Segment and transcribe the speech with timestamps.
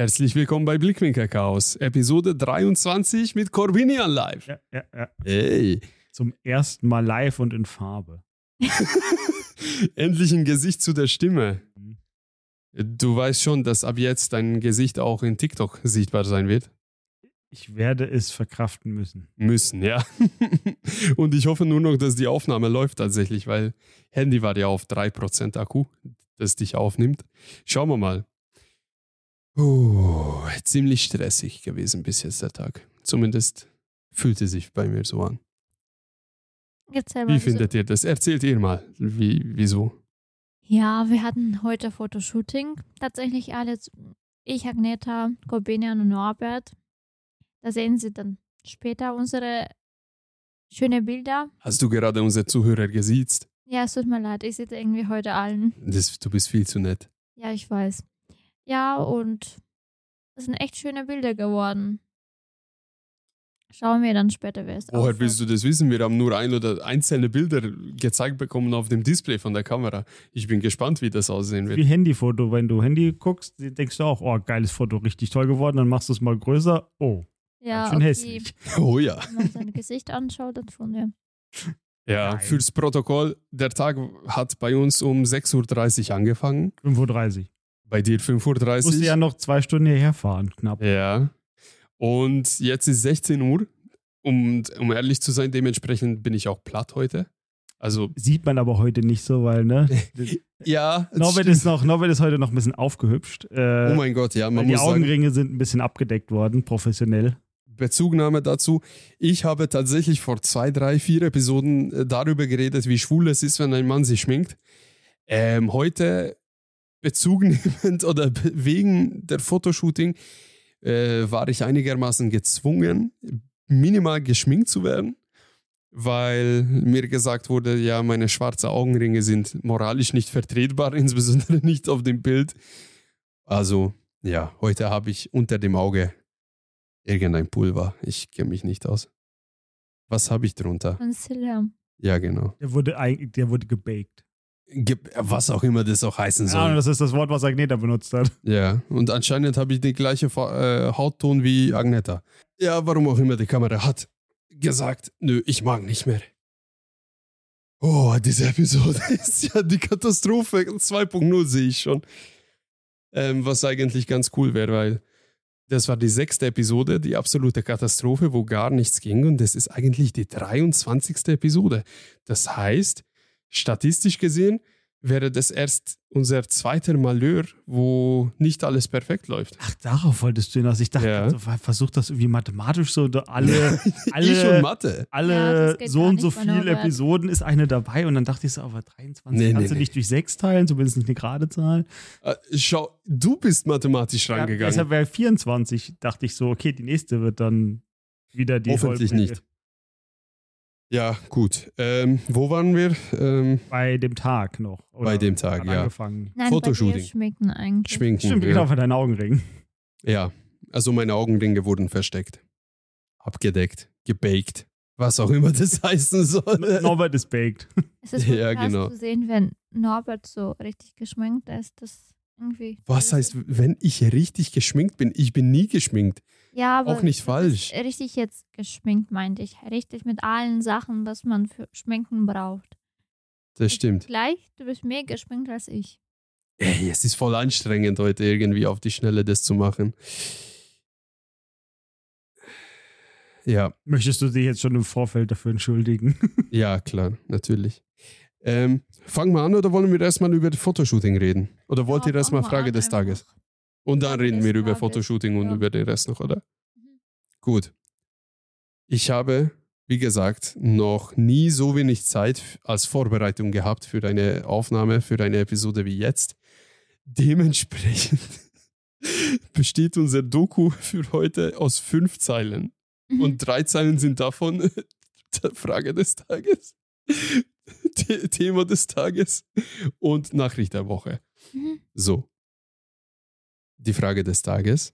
[0.00, 4.46] Herzlich willkommen bei Blickwinkel Chaos, Episode 23 mit Corbinian live.
[4.46, 5.10] Ja, ja, ja.
[5.22, 8.22] Hey, Zum ersten Mal live und in Farbe.
[9.96, 11.60] endlich ein Gesicht zu der Stimme.
[11.74, 11.98] Mhm.
[12.72, 16.70] Du weißt schon, dass ab jetzt dein Gesicht auch in TikTok sichtbar sein wird.
[17.50, 19.28] Ich werde es verkraften müssen.
[19.36, 20.02] Müssen, ja.
[21.16, 23.74] Und ich hoffe nur noch, dass die Aufnahme läuft tatsächlich, weil
[24.08, 25.84] Handy war ja auf 3% Akku,
[26.38, 27.20] das dich aufnimmt.
[27.66, 28.24] Schauen wir mal.
[29.56, 32.86] Uh, ziemlich stressig gewesen bis jetzt der Tag.
[33.02, 33.68] Zumindest
[34.12, 35.38] fühlte sich bei mir so an.
[36.92, 38.04] Erzähl mal, Wie wieso- findet ihr das?
[38.04, 39.92] Erzählt ihr mal, wie, wieso?
[40.62, 42.80] Ja, wir hatten heute Fotoshooting.
[43.00, 43.78] Tatsächlich alle,
[44.44, 46.72] ich, Agneta, Corbinian und Norbert.
[47.62, 49.68] Da sehen Sie dann später unsere
[50.72, 51.50] schönen Bilder.
[51.58, 53.48] Hast du gerade unsere Zuhörer gesiezt?
[53.66, 55.74] Ja, es tut mir leid, ich sehe irgendwie heute allen.
[55.84, 57.08] Das, du bist viel zu nett.
[57.36, 58.04] Ja, ich weiß.
[58.70, 59.58] Ja, und
[60.36, 61.98] es sind echt schöne Bilder geworden.
[63.72, 65.90] Schauen wir dann später, wer es Woher willst du das wissen?
[65.90, 67.62] Wir haben nur ein oder einzelne Bilder
[67.96, 70.04] gezeigt bekommen auf dem Display von der Kamera.
[70.32, 71.88] Ich bin gespannt, wie das aussehen Wie wird.
[71.88, 72.52] Handyfoto.
[72.52, 75.76] Wenn du Handy guckst, denkst du auch, oh, geiles Foto, richtig toll geworden.
[75.76, 76.88] Dann machst du es mal größer.
[77.00, 77.24] Oh,
[77.60, 78.06] Ja, schön okay.
[78.06, 78.54] hässlich.
[78.78, 79.20] Oh ja.
[79.26, 81.08] Wenn man sein Gesicht anschaut, dann schon, ja.
[82.06, 82.40] Ja, Nein.
[82.40, 83.96] fürs Protokoll, der Tag
[84.28, 86.72] hat bei uns um 6.30 Uhr angefangen.
[86.84, 87.44] 5.30 Uhr.
[87.90, 89.02] Bei dir Ich musste 5.30 Uhr.
[89.04, 90.82] ja noch zwei Stunden hierher fahren, knapp.
[90.82, 91.30] Ja.
[91.98, 93.66] Und jetzt ist 16 Uhr.
[94.22, 97.26] Und um ehrlich zu sein, dementsprechend bin ich auch platt heute.
[97.78, 99.88] Also, Sieht man aber heute nicht so, weil, ne?
[100.64, 101.08] ja.
[101.12, 101.56] Norbert stimmt.
[101.56, 103.46] ist, noch, Norbert ist heute noch ein bisschen aufgehübscht.
[103.50, 106.30] Äh, Oh mein Gott, ja, man weil die muss sagen, Augenringe sind ein bisschen abgedeckt
[106.30, 107.36] worden, professionell.
[107.66, 108.82] Bezugnahme dazu.
[109.18, 113.58] Ich habe tatsächlich vor zwei, drei, vier Episoden äh, darüber geredet, wie schwul es ist,
[113.58, 114.58] wenn ein Mann sich schminkt.
[115.26, 116.36] Ähm, heute
[117.00, 117.42] Bezug
[117.82, 120.14] nehmend oder wegen der Fotoshooting
[120.82, 123.12] äh, war ich einigermaßen gezwungen,
[123.66, 125.16] minimal geschminkt zu werden,
[125.90, 132.02] weil mir gesagt wurde, ja, meine schwarzen Augenringe sind moralisch nicht vertretbar, insbesondere nicht auf
[132.02, 132.54] dem Bild.
[133.44, 136.14] Also, ja, heute habe ich unter dem Auge
[137.04, 137.94] irgendein Pulver.
[138.02, 139.08] Ich kenne mich nicht aus.
[140.08, 140.94] Was habe ich drunter?
[140.94, 141.66] Concealer.
[141.98, 142.56] Ja, genau.
[142.60, 144.24] Der wurde, der wurde gebaked.
[145.16, 146.74] Was auch immer das auch heißen Ja, soll.
[146.74, 148.30] das ist das Wort, was Agneta benutzt hat.
[148.42, 152.22] Ja, und anscheinend habe ich den gleichen äh, Hautton wie Agneta.
[152.58, 154.08] Ja, warum auch immer die Kamera hat
[154.50, 156.20] gesagt, nö, ich mag nicht mehr.
[157.80, 162.02] Oh, diese Episode ist ja die Katastrophe 2.0 sehe ich schon.
[163.12, 165.02] Ähm, was eigentlich ganz cool wäre, weil
[165.68, 169.68] das war die sechste Episode, die absolute Katastrophe, wo gar nichts ging und das ist
[169.68, 171.28] eigentlich die 23.
[171.28, 171.84] Episode.
[172.26, 173.04] Das heißt,
[173.50, 174.60] statistisch gesehen
[175.02, 179.56] wäre das erst unser zweiter Malheur, wo nicht alles perfekt läuft.
[179.58, 180.78] Ach, darauf wolltest du hinaus.
[180.80, 181.22] Ich dachte, Ja.
[181.22, 184.98] also, versuch das irgendwie mathematisch so, da alle, ich und alle, Mathe.
[184.98, 186.70] Ja, alle geht so und so viele.
[186.70, 189.74] Episoden ist eine dabei und dann dachte ich so, aber 23 Nee, kannst nee, du
[189.74, 189.80] nee.
[189.80, 191.86] nicht durch 6 teilen, zumindest nicht eine gerade Zahl.
[192.20, 194.70] Äh, schau, du bist mathematisch Ja, rangegangen.
[194.70, 197.80] deshalb wäre 24, dachte ich so, okay, die nächste wird dann
[198.34, 199.30] wieder die Hoffentlich Vollfolge.
[199.32, 199.42] nicht.
[200.92, 201.72] Ja, gut.
[201.78, 202.96] Ähm, wo waren wir?
[203.16, 204.80] Ähm, Bei dem Tag noch.
[204.92, 205.82] Oder Bei dem Tag, ja.
[205.82, 206.32] Angefangen.
[206.34, 206.94] Nein, Fotoshooting.
[206.94, 207.94] Bei dir schminken eigentlich.
[207.96, 208.26] Schminken.
[208.26, 208.50] Stimmt, ja.
[208.50, 209.40] genau, bei deinen Augenringen.
[210.02, 210.32] ja,
[210.72, 212.44] also meine Augenringe wurden versteckt.
[213.18, 214.66] Abgedeckt, gebaked.
[214.96, 216.58] Was auch immer das heißen soll.
[216.82, 217.68] Norbert ist baked.
[218.02, 218.88] Es ist Ja, krass genau.
[218.88, 221.72] zu sehen, wenn Norbert so richtig geschminkt ist.
[221.80, 222.78] Das irgendwie.
[222.86, 225.12] Was heißt, wenn ich richtig geschminkt bin?
[225.14, 226.20] Ich bin nie geschminkt.
[226.52, 227.72] Ja, aber auch nicht falsch.
[227.72, 229.56] Richtig jetzt geschminkt, meinte ich.
[229.70, 232.76] Richtig mit allen Sachen, was man für Schminken braucht.
[233.54, 234.06] Das stimmt.
[234.06, 236.00] Gleich, du bist mehr geschminkt als ich.
[236.58, 239.94] Ey, es ist voll anstrengend, heute irgendwie auf die Schnelle das zu machen.
[243.46, 246.18] Ja, Möchtest du dich jetzt schon im Vorfeld dafür entschuldigen?
[246.50, 247.82] ja, klar, natürlich.
[248.42, 251.48] Ähm, fangen wir an oder wollen wir erstmal über das Fotoshooting reden?
[251.68, 252.88] Oder wollt Ja, ihr erstmal Frage an des.
[252.88, 253.26] Tages?
[253.84, 255.54] Und dann reden wir über Fotoshooting und ja.
[255.54, 256.42] über den Rest noch, oder?
[256.76, 257.00] Mhm.
[257.40, 257.72] Gut.
[258.86, 259.50] Ich habe,
[259.86, 265.38] wie gesagt, noch nie so wenig Zeit als Vorbereitung gehabt für eine Aufnahme, für eine
[265.38, 266.36] Episode wie jetzt.
[267.04, 268.20] Dementsprechend
[269.52, 272.72] besteht unser Doku für heute aus fünf Zeilen.
[273.08, 273.20] Mhm.
[273.20, 274.70] Und drei Zeilen sind davon
[275.54, 276.74] Frage des Tages,
[277.08, 279.44] The- Thema des Tages
[279.98, 281.20] und Nachricht der Woche.
[281.52, 281.80] Mhm.
[281.94, 282.28] So.
[283.82, 284.92] Die Frage des Tages.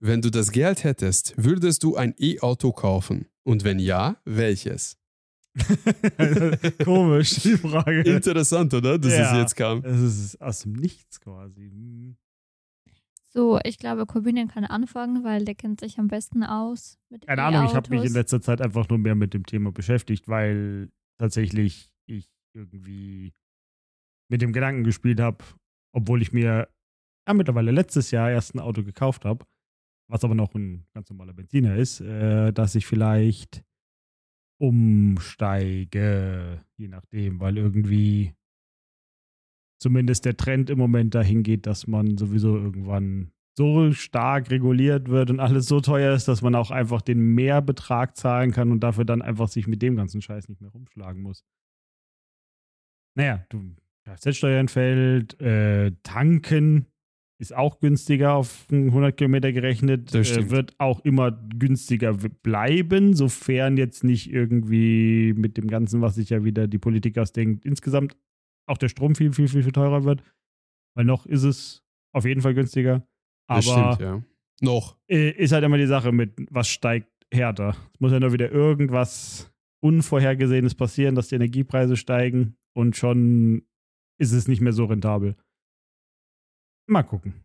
[0.00, 3.26] Wenn du das Geld hättest, würdest du ein E-Auto kaufen?
[3.44, 4.96] Und wenn ja, welches?
[6.84, 8.02] Komisch, die Frage.
[8.02, 8.98] Interessant, oder?
[8.98, 9.40] Dass es Ja.
[9.40, 9.84] jetzt kam.
[9.84, 11.68] Es ist aus dem Nichts quasi.
[11.70, 12.16] Hm.
[13.30, 16.98] So, ich glaube, Corbinian kann anfangen, weil der kennt sich am besten aus.
[17.10, 19.70] Mit Keine Ahnung, ich habe mich in letzter Zeit einfach nur mehr mit dem Thema
[19.70, 20.88] beschäftigt, weil
[21.18, 23.34] tatsächlich ich irgendwie
[24.30, 25.44] mit dem Gedanken gespielt habe,
[25.92, 26.68] obwohl ich mir
[27.28, 29.44] ja, mittlerweile letztes Jahr erst ein Auto gekauft habe,
[30.08, 33.62] was aber noch ein ganz normaler Benziner ist, äh, dass ich vielleicht
[34.60, 38.34] umsteige, je nachdem, weil irgendwie
[39.80, 45.30] zumindest der Trend im Moment dahin geht, dass man sowieso irgendwann so stark reguliert wird
[45.30, 49.04] und alles so teuer ist, dass man auch einfach den Mehrbetrag zahlen kann und dafür
[49.04, 51.44] dann einfach sich mit dem ganzen Scheiß nicht mehr rumschlagen muss.
[53.16, 56.86] Naja, du Kfz-Steuer entfällt, äh, tanken
[57.40, 64.02] ist auch günstiger auf 100 Kilometer gerechnet, äh, wird auch immer günstiger bleiben, sofern jetzt
[64.02, 68.16] nicht irgendwie mit dem Ganzen, was sich ja wieder die Politik ausdenkt, insgesamt
[68.66, 70.22] auch der Strom viel, viel, viel, viel teurer wird.
[70.96, 73.06] Weil noch ist es auf jeden Fall günstiger.
[73.48, 74.22] Aber Das stimmt, ja.
[74.60, 74.98] Noch.
[75.08, 77.76] äh, ist halt immer die Sache mit, was steigt härter.
[77.94, 83.62] Es muss ja nur wieder irgendwas Unvorhergesehenes passieren, dass die Energiepreise steigen und schon
[84.20, 85.36] ist es nicht mehr so rentabel.
[86.88, 87.44] Mal gucken.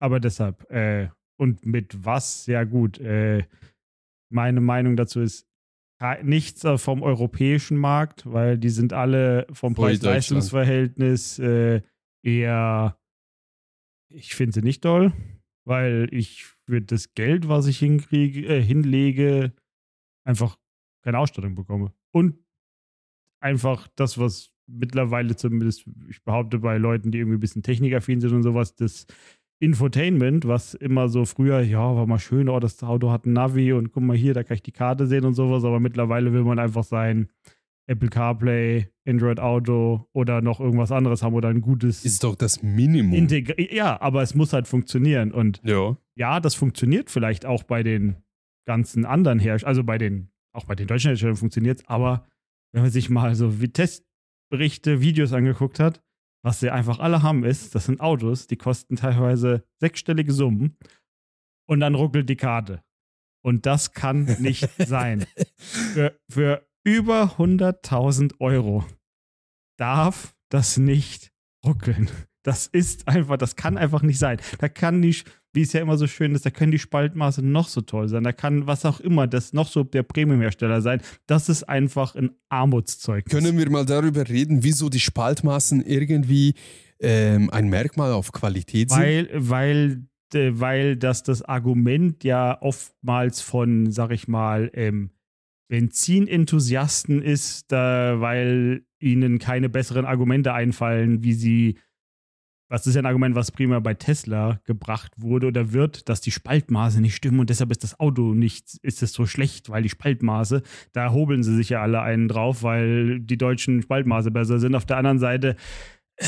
[0.00, 1.08] Aber deshalb, äh,
[1.38, 2.46] und mit was?
[2.46, 2.98] Ja, gut.
[2.98, 3.46] Äh,
[4.30, 5.46] meine Meinung dazu ist
[6.22, 11.82] nichts äh, vom europäischen Markt, weil die sind alle vom Preis-Leistungs-Verhältnis äh,
[12.24, 12.98] eher,
[14.10, 15.12] ich finde sie nicht doll,
[15.66, 19.52] weil ich für das Geld, was ich hinkriege, äh, hinlege,
[20.26, 20.58] einfach
[21.04, 21.92] keine Ausstattung bekomme.
[22.12, 22.42] Und
[23.42, 28.32] einfach das, was mittlerweile zumindest, ich behaupte, bei Leuten, die irgendwie ein bisschen technikaffin sind
[28.32, 29.06] und sowas, das
[29.62, 33.72] Infotainment, was immer so früher, ja, war mal schön, oh, das Auto hat ein Navi
[33.74, 36.44] und guck mal hier, da kann ich die Karte sehen und sowas, aber mittlerweile will
[36.44, 37.28] man einfach sein
[37.86, 42.62] Apple CarPlay, Android Auto oder noch irgendwas anderes haben oder ein gutes Ist doch das
[42.62, 43.12] Minimum.
[43.12, 45.96] Integri Ja, aber es muss halt funktionieren und ja.
[46.14, 48.16] ja, das funktioniert vielleicht auch bei den
[48.66, 52.26] ganzen anderen Herstellern, also bei den, auch bei den deutschen Herstellern funktioniert es, aber
[52.72, 53.72] wenn man sich mal so wie
[54.50, 56.02] Testberichte, Videos angeguckt hat,
[56.44, 60.76] was sie einfach alle haben ist, das sind Autos, die kosten teilweise sechsstellige Summen
[61.68, 62.82] und dann ruckelt die Karte.
[63.44, 65.26] Und das kann nicht sein.
[65.56, 68.84] Für, für über 100.000 Euro
[69.78, 71.32] darf das nicht
[71.64, 72.10] ruckeln.
[72.42, 74.40] Das ist einfach, das kann einfach nicht sein.
[74.58, 77.68] Da kann nicht, wie es ja immer so schön ist, da können die Spaltmaße noch
[77.68, 78.22] so toll sein.
[78.22, 81.00] Da kann was auch immer, das noch so der Premiumhersteller sein.
[81.26, 83.32] Das ist einfach ein Armutszeugnis.
[83.32, 86.54] Können wir mal darüber reden, wieso die Spaltmaßen irgendwie
[87.00, 89.00] ähm, ein Merkmal auf Qualität sind?
[89.00, 90.04] weil, weil,
[90.34, 95.10] äh, weil das das Argument ja oftmals von, sag ich mal, ähm,
[95.68, 101.78] Benzinenthusiasten ist, da, weil ihnen keine besseren Argumente einfallen, wie sie
[102.70, 106.30] was ist ja ein Argument, was prima bei Tesla gebracht wurde oder wird, dass die
[106.30, 109.88] Spaltmaße nicht stimmen und deshalb ist das Auto nicht, ist es so schlecht, weil die
[109.88, 110.62] Spaltmaße,
[110.92, 114.76] da hobeln sie sich ja alle einen drauf, weil die deutschen Spaltmaße besser sind.
[114.76, 115.56] Auf der anderen Seite,
[116.16, 116.26] äh,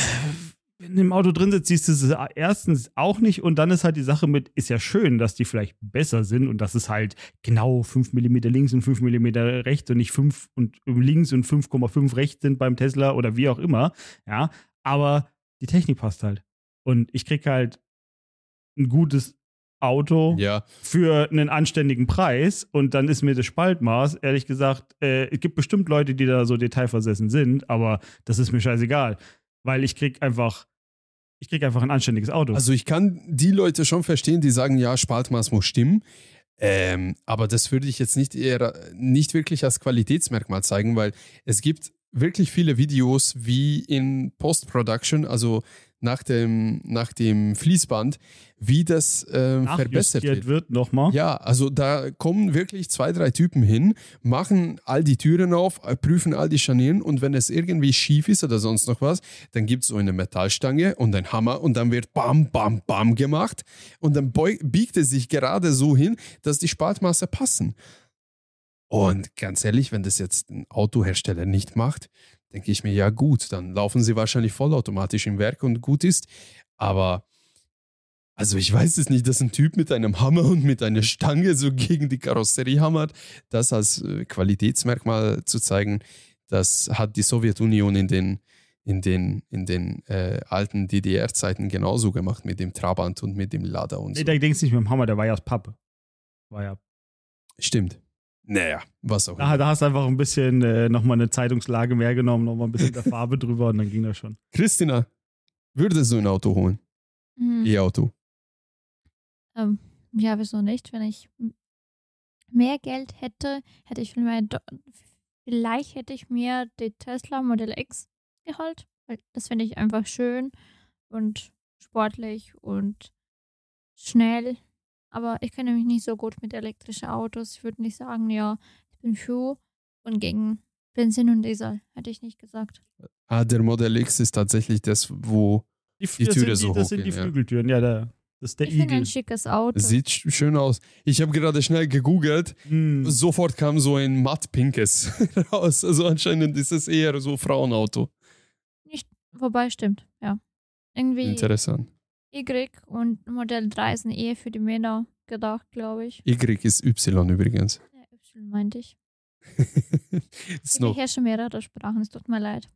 [0.81, 3.85] wenn du im Auto drin sitzt, siehst du es erstens auch nicht und dann ist
[3.85, 6.89] halt die Sache mit, ist ja schön, dass die vielleicht besser sind und dass es
[6.89, 9.27] halt genau 5 mm links und 5 mm
[9.65, 13.61] rechts und nicht 5 und links und 5,5 rechts sind beim Tesla oder wie auch
[13.61, 13.93] immer,
[14.27, 14.51] ja,
[14.83, 15.29] aber
[15.63, 16.43] die Technik passt halt.
[16.85, 17.81] Und ich krieg halt
[18.77, 19.37] ein gutes
[19.81, 25.29] Auto Ja, für einen anständigen Preis und dann ist mir das Spaltmaß, ehrlich gesagt, äh,
[25.31, 29.17] es gibt bestimmt Leute, die da so detailversessen sind, aber das ist mir scheißegal,
[29.65, 30.69] weil ich krieg einfach,
[31.41, 32.55] ich krieg einfach ein anständiges Auto.
[32.55, 36.05] also ich kann die Leute schon verstehen, die sagen, ja, Spaltmaß muss stimmen.
[36.59, 41.13] Ähm, aber das würde ich jetzt nicht eher nicht wirklich als Qualitätsmerkmal zeigen, weil
[41.45, 45.63] es gibt wirklich viele Videos wie in Post-Production, also
[46.03, 48.19] nach dem, nach dem Fließband,
[48.59, 50.47] wie das ähm, verbessert wird.
[50.47, 51.13] wird nochmal.
[51.15, 55.97] Ja, also da kommen wirklich zwei, drei Typen hin, machen all die Türen auf, äh,
[55.97, 59.21] prüfen all die Scharnieren und wenn es irgendwie schief ist oder sonst noch was,
[59.53, 63.15] dann gibt es so eine Metallstange und ein Hammer und dann wird bam, bam, bam
[63.15, 63.63] gemacht
[64.01, 67.75] und dann biegt es sich gerade so hin, dass die Spaltmaße passen.
[68.93, 72.11] Und ganz ehrlich, wenn das jetzt ein Autohersteller nicht macht,
[72.53, 76.27] denke ich mir, ja gut, dann laufen sie wahrscheinlich vollautomatisch im Werk und gut ist.
[76.77, 77.25] Aber
[78.35, 81.55] also ich weiß es nicht, dass ein Typ mit einem Hammer und mit einer Stange
[81.55, 83.15] so gegen die Karosserie hammert,
[83.49, 86.01] das als äh, Qualitätsmerkmal zu zeigen,
[86.49, 88.41] das hat die Sowjetunion in den,
[88.85, 93.65] in den, in den äh, alten DDR-Zeiten genauso gemacht mit dem Trabant und mit dem
[93.65, 94.25] Lada und Nee, so.
[94.25, 95.75] der Dings nicht mit dem Hammer, der war ja aus Pappe.
[96.51, 96.79] War ja.
[97.59, 97.99] Stimmt.
[98.45, 102.15] Naja, was auch Da, da hast du einfach ein bisschen äh, nochmal eine Zeitungslage mehr
[102.15, 104.37] genommen, nochmal ein bisschen der Farbe drüber und dann ging das schon.
[104.53, 105.07] Christina,
[105.75, 106.79] würdest du ein Auto holen?
[107.37, 107.65] Mhm.
[107.65, 108.13] E-Auto.
[109.55, 109.79] Ähm,
[110.13, 110.93] ja, wieso nicht?
[110.93, 111.29] Wenn ich
[112.51, 114.57] mehr Geld hätte, hätte ich vielleicht,
[115.45, 118.09] vielleicht hätte ich mir die Tesla Model X
[118.45, 118.87] geholt.
[119.07, 120.53] Weil das finde ich einfach schön
[121.09, 123.13] und sportlich und
[123.95, 124.57] schnell.
[125.15, 127.53] Aber ich kenne mich nicht so gut mit elektrischen Autos.
[127.57, 128.57] Ich würde nicht sagen, ja,
[128.95, 129.59] ich bin für
[130.05, 130.61] und gegen
[130.95, 132.83] Benzin und Diesel, hätte ich nicht gesagt.
[133.29, 135.65] Ah, der Model X ist tatsächlich das, wo
[136.01, 137.23] Die, Die Türe so die, Das sind die hochgehen, ja.
[137.23, 138.97] Flügeltüren, ja, der, das ist der Ich finde Igel.
[138.99, 139.79] ein schickes Auto.
[139.79, 140.81] sieht sch- schön aus.
[141.05, 142.55] Ich habe gerade schnell gegoogelt.
[142.69, 143.09] Hm.
[143.11, 145.13] Sofort kam so ein matt-pinkes
[145.53, 145.85] raus.
[145.85, 148.11] Also anscheinend ist es eher so Frauenauto.
[149.35, 150.39] Wobei, stimmt, ja.
[150.95, 151.89] Irgendwie Interessant.
[152.35, 156.23] Y und Modell 3 sind eher für die Männer gedacht, glaube ich.
[156.27, 157.81] Y ist Y übrigens.
[157.93, 158.97] Ja, Y meinte ich.
[160.63, 162.69] ist Ich noch, beherrsche mehrere Sprachen, es tut mir leid.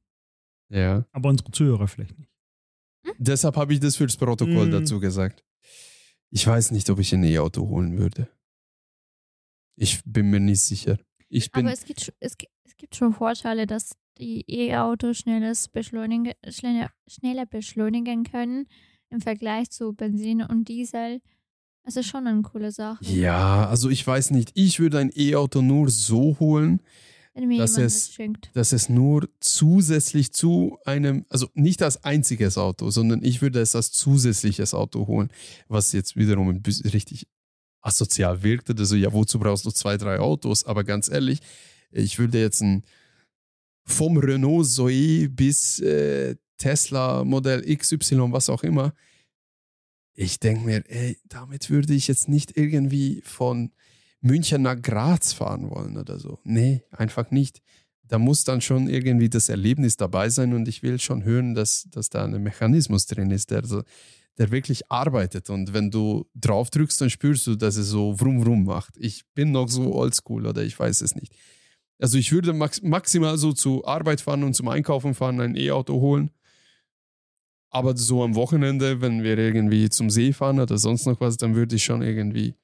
[0.68, 1.06] ja.
[1.12, 2.30] Aber unsere Zuhörer vielleicht nicht.
[3.18, 4.72] Deshalb habe ich das fürs Protokoll Mm.
[4.72, 5.44] dazu gesagt.
[6.30, 8.28] Ich weiß nicht, ob ich ein E-Auto holen würde.
[9.76, 10.98] Ich bin mir nicht sicher.
[11.28, 15.22] Ich bin Aber es gibt, es, es gibt schon Vorteile, dass die E-Autos
[15.72, 18.66] beschleunigen, schneller beschleunigen können
[19.10, 21.20] im Vergleich zu Benzin und Diesel.
[21.84, 23.04] Das ist schon eine coole Sache.
[23.04, 24.50] ja, also ich weiß nicht.
[24.54, 26.80] Ich würde ein E-Auto nur so holen,
[27.58, 28.08] dass es-
[28.54, 33.76] dass es nur zusätzlich zu einem, also nicht als einziges Auto, sondern ich würde es
[33.76, 35.30] als zusätzliches Auto holen,
[35.68, 37.28] was jetzt wiederum ein bisschen richtig
[37.82, 38.68] asozial wirkt.
[38.80, 40.64] Also ja, wozu brauchst du zwei, drei Autos?
[40.64, 41.38] Aber ganz ehrlich,
[41.92, 42.82] ich würde jetzt ein
[43.84, 48.94] vom Renault Zoe bis äh, Tesla Modell XY, was auch immer.
[50.14, 53.72] Ich denke mir, ey, damit würde ich jetzt nicht irgendwie von
[54.20, 56.38] München nach Graz fahren wollen oder so.
[56.44, 57.60] Nee, einfach nicht.
[58.08, 61.88] Da muss dann schon irgendwie das Erlebnis dabei sein und ich will schon hören, dass,
[61.90, 63.82] dass da ein Mechanismus drin ist, der, so,
[64.38, 65.50] der wirklich arbeitet.
[65.50, 68.96] Und wenn du drauf drückst, dann spürst du, dass es so wrum wrum macht.
[68.96, 71.34] Ich bin noch so oldschool oder ich weiß es nicht.
[71.98, 75.94] Also ich würde max maximal so zur Arbeit fahren und zum Einkaufen fahren, ein E-Auto
[75.94, 76.30] holen.
[77.76, 81.54] Aber so am Wochenende, wenn wir irgendwie zum See fahren oder sonst noch was, dann
[81.54, 82.54] würde ich schon irgendwie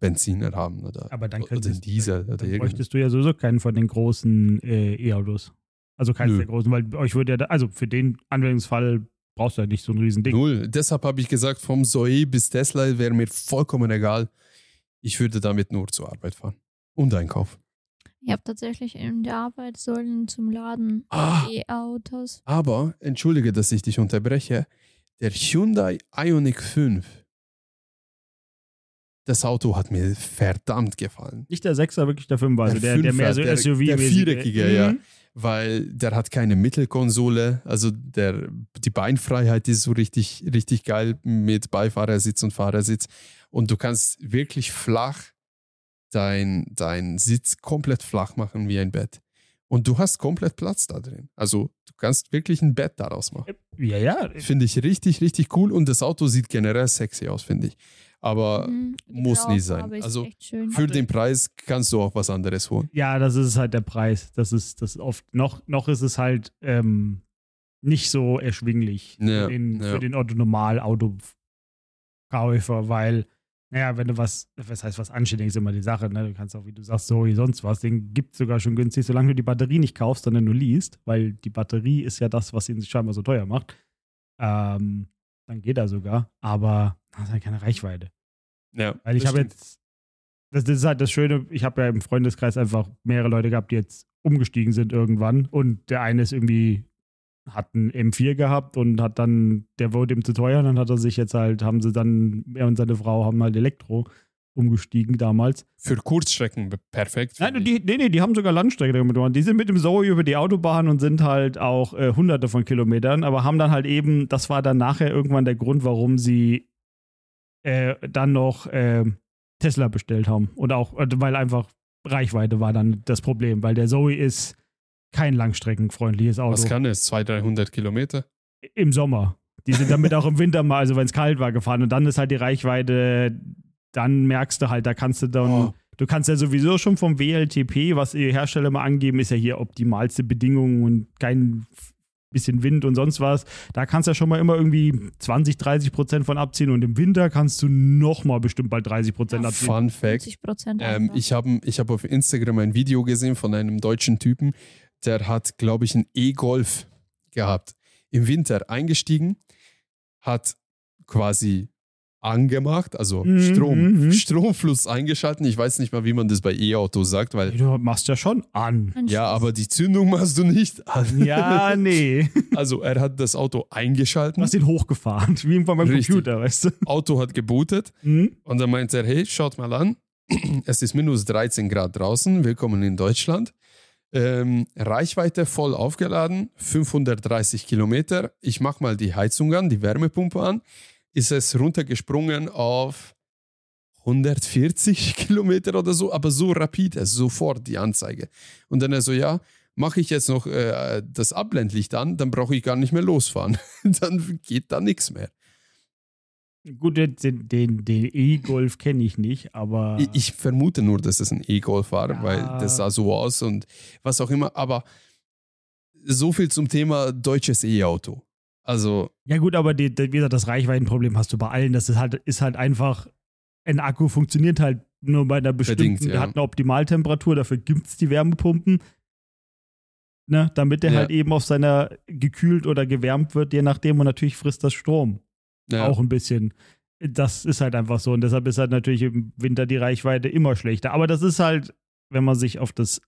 [0.00, 3.60] Benziner haben oder, Aber dann oder könntest Diesel oder Dann bräuchtest du ja sowieso keinen
[3.60, 5.52] von den großen äh, E-Autos.
[5.96, 6.38] Also keins Nö.
[6.38, 9.06] der großen, weil euch würde ja, da, also für den Anwendungsfall
[9.36, 10.34] brauchst du ja nicht so ein riesen Ding.
[10.34, 10.68] Null.
[10.68, 14.28] Deshalb habe ich gesagt, vom Zoe bis Tesla wäre mir vollkommen egal.
[15.00, 16.56] Ich würde damit nur zur Arbeit fahren
[16.94, 17.58] und einkaufen.
[18.20, 21.46] Ich habe tatsächlich in der Arbeit Säulen zum Laden Ah.
[21.50, 22.42] E-Autos.
[22.44, 24.66] Aber, entschuldige, dass ich dich unterbreche,
[25.20, 27.06] der Hyundai Ioniq 5,
[29.26, 31.46] das Auto hat mir verdammt gefallen.
[31.48, 33.84] Nicht der Sechser, wirklich der Fünfer, also Der der, der, mehr so Fünfer, der- SUV
[33.86, 34.08] der -mäßige.
[34.10, 34.92] viereckige, ja.
[34.92, 35.00] Mhm.
[35.34, 38.48] weil der hat keine Mittelkonsole, also der,
[38.78, 43.06] die Beinfreiheit ist so richtig, richtig geil mit Beifahrersitz und Fahrersitz
[43.50, 45.22] und du kannst wirklich flach
[46.10, 49.20] dein, dein Sitz komplett flach machen wie ein Bett.
[49.68, 51.28] Und du hast komplett Platz da drin.
[51.36, 53.52] Also du kannst wirklich ein Bett daraus machen.
[53.76, 54.30] Ja, ja.
[54.38, 57.76] Finde ich richtig, richtig cool und das Auto sieht generell sexy aus, finde ich.
[58.20, 60.02] Aber Mhm, muss nicht sein.
[60.02, 60.26] Also
[60.70, 62.88] für den Preis kannst du auch was anderes holen.
[62.92, 64.32] Ja, das ist halt der Preis.
[64.32, 67.20] Das ist das oft noch noch ist es halt ähm,
[67.80, 69.92] nicht so erschwinglich Ja, für den, ja.
[69.92, 71.28] für den Otto Normal Autokäufer,
[72.88, 73.26] weil
[73.70, 76.26] naja, wenn du was, was heißt was anständiges, ist immer die Sache, ne?
[76.26, 78.76] Du kannst auch, wie du sagst, so wie sonst was, den gibt es sogar schon
[78.76, 82.28] günstig, solange du die Batterie nicht kaufst, sondern nur liest, weil die Batterie ist ja
[82.28, 83.76] das, was ihn scheinbar so teuer macht.
[84.40, 85.08] Ähm,
[85.46, 88.10] dann geht er sogar, aber hat halt keine Reichweite.
[88.72, 89.80] Ja, Weil ich habe jetzt,
[90.50, 93.70] das, das ist halt das Schöne, ich habe ja im Freundeskreis einfach mehrere Leute gehabt,
[93.70, 96.84] die jetzt umgestiegen sind irgendwann und der eine ist irgendwie,
[97.50, 100.90] hat einen M4 gehabt und hat dann, der wurde ihm zu teuer und dann hat
[100.90, 104.06] er sich jetzt halt, haben sie dann, er und seine Frau haben halt Elektro
[104.54, 105.66] umgestiegen damals.
[105.76, 107.36] Für Kurzstrecken perfekt.
[107.38, 109.36] Nein, die, nee, nee, die haben sogar Landstrecke damit gemacht.
[109.36, 112.64] Die sind mit dem Zoe über die Autobahn und sind halt auch äh, hunderte von
[112.64, 116.68] Kilometern, aber haben dann halt eben, das war dann nachher irgendwann der Grund, warum sie
[117.62, 119.04] äh, dann noch äh,
[119.60, 120.50] Tesla bestellt haben.
[120.56, 121.68] Und auch, äh, weil einfach
[122.04, 124.56] Reichweite war dann das Problem, weil der Zoe ist
[125.12, 126.52] kein langstreckenfreundliches Auto.
[126.52, 127.02] Was kann es?
[127.04, 128.24] 200, 300 Kilometer?
[128.74, 129.36] Im Sommer.
[129.66, 131.82] Die sind damit auch im Winter mal, also wenn es kalt war, gefahren.
[131.82, 133.38] Und dann ist halt die Reichweite,
[133.92, 135.74] dann merkst du halt, da kannst du dann, Oh.
[135.96, 139.58] du kannst ja sowieso schon vom WLTP, was die Hersteller mal angeben, ist ja hier
[139.60, 141.66] optimalste Bedingungen und kein
[142.30, 143.46] bisschen Wind und sonst was.
[143.72, 146.96] Da kannst du ja schon mal immer irgendwie 20, 30 Prozent von abziehen und im
[146.98, 149.66] Winter kannst du noch mal bestimmt bald 30 Prozent Ja, abziehen.
[149.66, 150.22] Fun Fact.
[150.24, 150.82] 50 Prozent.
[150.84, 154.52] Ähm, ich habe ich hab auf Instagram ein Video gesehen von einem deutschen Typen,
[155.04, 156.86] der hat, glaube ich, einen E-Golf
[157.32, 157.74] gehabt.
[158.10, 159.36] Im Winter eingestiegen,
[160.20, 160.54] hat
[161.06, 161.68] quasi
[162.20, 164.12] angemacht, also Mhm, Strom, mhm.
[164.12, 165.46] Stromfluss eingeschalten.
[165.46, 168.44] Ich weiß nicht mal, wie man das bei E-Autos sagt, weil Du machst ja schon
[168.52, 168.92] an.
[169.06, 171.06] ja, aber die Zündung machst du nicht an.
[171.24, 172.28] Ja, nee.
[172.56, 176.06] Also er hat das Auto eingeschalten, Du hast ihn hochgefahren, wie beim Richtig.
[176.08, 176.70] Computer, weißt du?
[176.86, 178.32] Auto hat gebootet Hm?
[178.42, 179.96] und dann meint er, hey, schaut mal an,
[180.66, 183.54] es ist minus 13 Grad draußen, willkommen in Deutschland.
[184.12, 188.32] Ähm, Reichweite voll aufgeladen, 530 Kilometer.
[188.40, 190.62] Ich mache mal die Heizung an, die Wärmepumpe an.
[191.12, 193.14] Ist es runtergesprungen auf
[194.00, 198.28] 140 Kilometer oder so, aber so rapide, sofort die Anzeige.
[198.68, 199.40] Und dann er so, ja,
[199.74, 203.58] mache ich jetzt noch äh, das Abblendlicht an, dann brauche ich gar nicht mehr losfahren.
[203.84, 205.30] dann geht da nichts mehr.
[206.78, 207.16] Gut, den,
[207.48, 209.96] den, E-Golf kenne ich nicht, aber.
[210.00, 212.22] Ich, ich vermute nur, dass es ein E-Golf war, Ja.
[212.22, 213.66] weil das sah so aus und
[214.02, 214.54] was auch immer.
[214.56, 214.84] Aber
[216.04, 218.22] so viel zum Thema deutsches E-Auto.
[218.64, 221.72] Also, ja, gut, aber die, die, wie gesagt, das Reichweitenproblem hast du bei allen.
[221.72, 223.06] Das ist halt, ist halt einfach.
[223.64, 225.82] Ein Akku funktioniert halt nur bei einer bestimmten.
[225.94, 226.08] Bedingt, ja.
[226.12, 228.80] Der hat eine Optimaltemperatur, dafür gibt es die Wärmepumpen.
[230.26, 230.98] Ne, damit der Ja.
[230.98, 233.98] halt eben auf seiner gekühlt oder gewärmt wird, je nachdem.
[234.00, 235.20] Und natürlich frisst das Strom.
[235.70, 236.54] Ja, auch ein bisschen.
[237.00, 238.12] Das ist halt einfach so.
[238.12, 240.92] Und deshalb ist halt natürlich im Winter die Reichweite immer schlechter.
[240.92, 241.74] Aber das ist halt,
[242.10, 243.00] wenn man sich auf das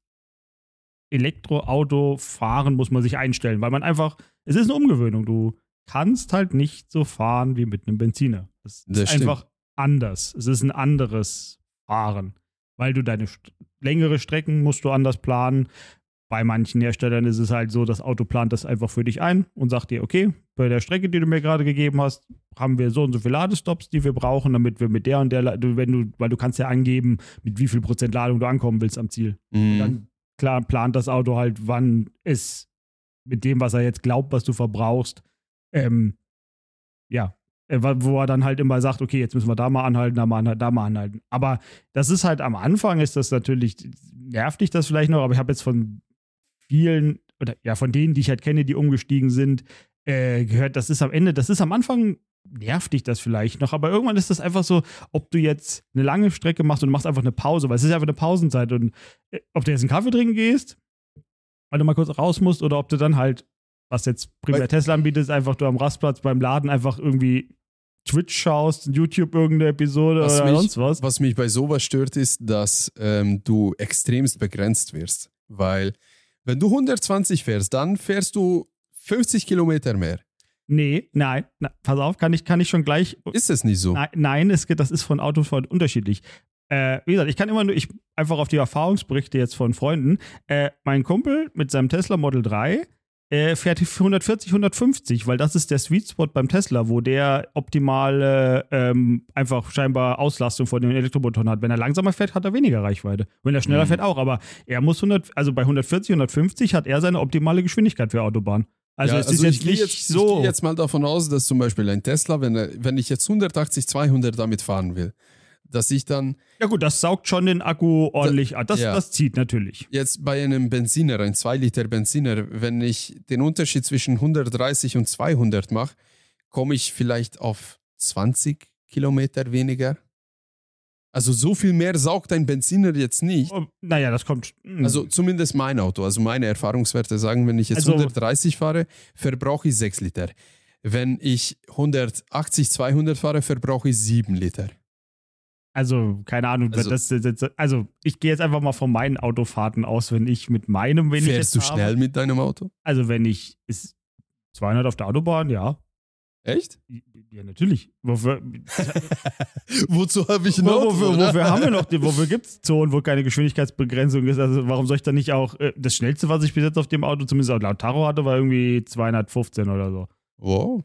[1.10, 5.26] Elektroauto fahren, muss man sich einstellen, weil man einfach, es ist eine Umgewöhnung.
[5.26, 8.48] Du kannst halt nicht so fahren wie mit einem Benziner.
[8.62, 9.22] Das, Das ist stimmt.
[9.22, 10.34] einfach anders.
[10.34, 12.34] Es ist ein anderes Fahren,
[12.76, 13.26] weil du deine
[13.80, 15.68] längere Strecken musst du anders planen.
[16.30, 19.46] Bei manchen Herstellern ist es halt so, das Auto plant das einfach für dich ein
[19.54, 22.92] und sagt dir, okay, bei der Strecke, die du mir gerade gegeben hast, haben wir
[22.92, 25.90] so und so viele Ladestops, die wir brauchen, damit wir mit der und der, wenn
[25.90, 29.10] du, weil du kannst ja angeben, mit wie viel Prozent Ladung du ankommen willst am
[29.10, 29.38] Ziel.
[29.50, 29.78] mhm.
[29.78, 30.06] Dann
[30.38, 32.70] klar plant das Auto halt, wann es
[33.24, 35.24] mit dem, was er jetzt glaubt, was du verbrauchst,
[35.72, 36.16] ähm,
[37.10, 37.34] ja,
[37.66, 40.26] äh, wo er dann halt immer sagt, okay, jetzt müssen wir da mal anhalten, da
[40.26, 41.22] mal anhalten, da mal anhalten.
[41.28, 41.58] Aber
[41.92, 43.76] das ist halt am Anfang ist das natürlich,
[44.14, 46.02] nervt dich das vielleicht noch, aber ich habe jetzt von
[46.70, 49.64] vielen, oder ja, von denen, die ich halt kenne, die umgestiegen sind,
[50.06, 53.72] äh, gehört, das ist am Ende, das ist am Anfang, nervt dich das vielleicht noch,
[53.72, 57.06] aber irgendwann ist das einfach so, ob du jetzt eine lange Strecke machst und machst
[57.06, 58.94] einfach eine Pause, weil es ist einfach eine Pausenzeit und
[59.32, 60.78] äh, ob du jetzt einen Kaffee trinken gehst,
[61.72, 63.44] weil du mal kurz raus musst oder ob du dann halt,
[63.90, 67.52] was jetzt primär Tesla anbietet, ist einfach du am Rastplatz beim Laden einfach irgendwie
[68.08, 71.02] Twitch schaust, YouTube irgendeine Episode Was oder mich- sonst was.
[71.02, 75.30] Was mich bei sowas stört, ist, dass ähm, du extremst begrenzt wirst.
[75.48, 75.92] Weil,
[76.44, 78.68] wenn du 120 fährst, dann fährst du
[79.02, 80.20] 50 Kilometer mehr.
[80.66, 83.94] Nee, nein, na, pass auf, kann ich, kann ich schon gleich Ist es nicht so?
[83.94, 86.22] Nein, nein es geht, das ist von Auto zu Auto unterschiedlich.
[86.68, 90.18] Äh, wie gesagt, ich kann immer nur, ich einfach auf die Erfahrungsberichte jetzt von Freunden.
[90.46, 92.86] Äh, mein Kumpel mit seinem Tesla Model 3
[93.30, 98.66] äh, fährt 140, 150, weil das ist der Sweet Spot beim Tesla, wo der optimale
[98.70, 101.62] ähm, einfach scheinbar Auslastung von den Elektromotoren hat.
[101.62, 103.26] Wenn er langsamer fährt, hat er weniger Reichweite.
[103.42, 103.88] Wenn er schneller Mhm.
[103.88, 104.18] fährt, auch.
[104.18, 108.66] Aber er muss 100, also bei 140, 150 hat er seine optimale Geschwindigkeit für Autobahn.
[108.96, 110.26] Also ja, es ist jetzt nicht jetzt, so.
[110.26, 113.08] ich gehe jetzt mal davon aus, dass zum Beispiel ein Tesla, wenn, er, wenn ich
[113.08, 115.14] jetzt 180, 200 damit fahren will,
[115.70, 118.66] dass ich dann ja gut, das saugt schon den Akku ordentlich an.
[118.66, 118.94] Das, ja.
[118.94, 119.88] das zieht natürlich.
[119.90, 125.08] jetzt bei einem Benziner, ein 2 Liter Benziner, wenn ich den Unterschied zwischen 130 und
[125.08, 125.94] 200 mache,
[126.48, 129.96] komme ich vielleicht auf 20 Kilometer weniger.
[131.12, 133.50] Also so viel mehr saugt ein Benziner jetzt nicht.
[133.50, 134.54] Oh, naja, das kommt.
[134.62, 134.84] hm.
[134.84, 139.68] Also zumindest mein Auto, also meine Erfahrungswerte sagen, wenn ich jetzt Also- 130 fahre, verbrauche
[139.68, 140.28] ich 6 Liter.
[140.82, 144.68] Wenn ich 180, 200 fahre, verbrauche ich 7 Liter.
[145.72, 146.72] Also, keine Ahnung.
[146.72, 150.26] Also- das, das, das, also, ich gehe jetzt einfach mal von meinen Autofahrten aus, wenn
[150.26, 152.70] ich mit meinem, wenn ich Fährst du habe, schnell mit deinem Auto?
[152.82, 153.94] Also, wenn ich ist
[154.56, 155.78] 200 auf der Autobahn, ja.
[156.42, 156.80] Echt?
[157.30, 157.92] Ja, natürlich.
[158.02, 158.40] Wofür,
[159.88, 160.86] Wozu habe ich Auto?
[160.90, 164.38] wofür, wofür haben wir noch, die- wofür gibt es Zonen, wo keine Geschwindigkeitsbegrenzung ist?
[164.38, 166.86] Also, warum soll ich dann nicht auch, äh, das schnellste, was ich bis jetzt auf
[166.88, 170.08] dem Auto, zumindest laut Taro hatte, war irgendwie 215 oder so.
[170.38, 170.82] Wow.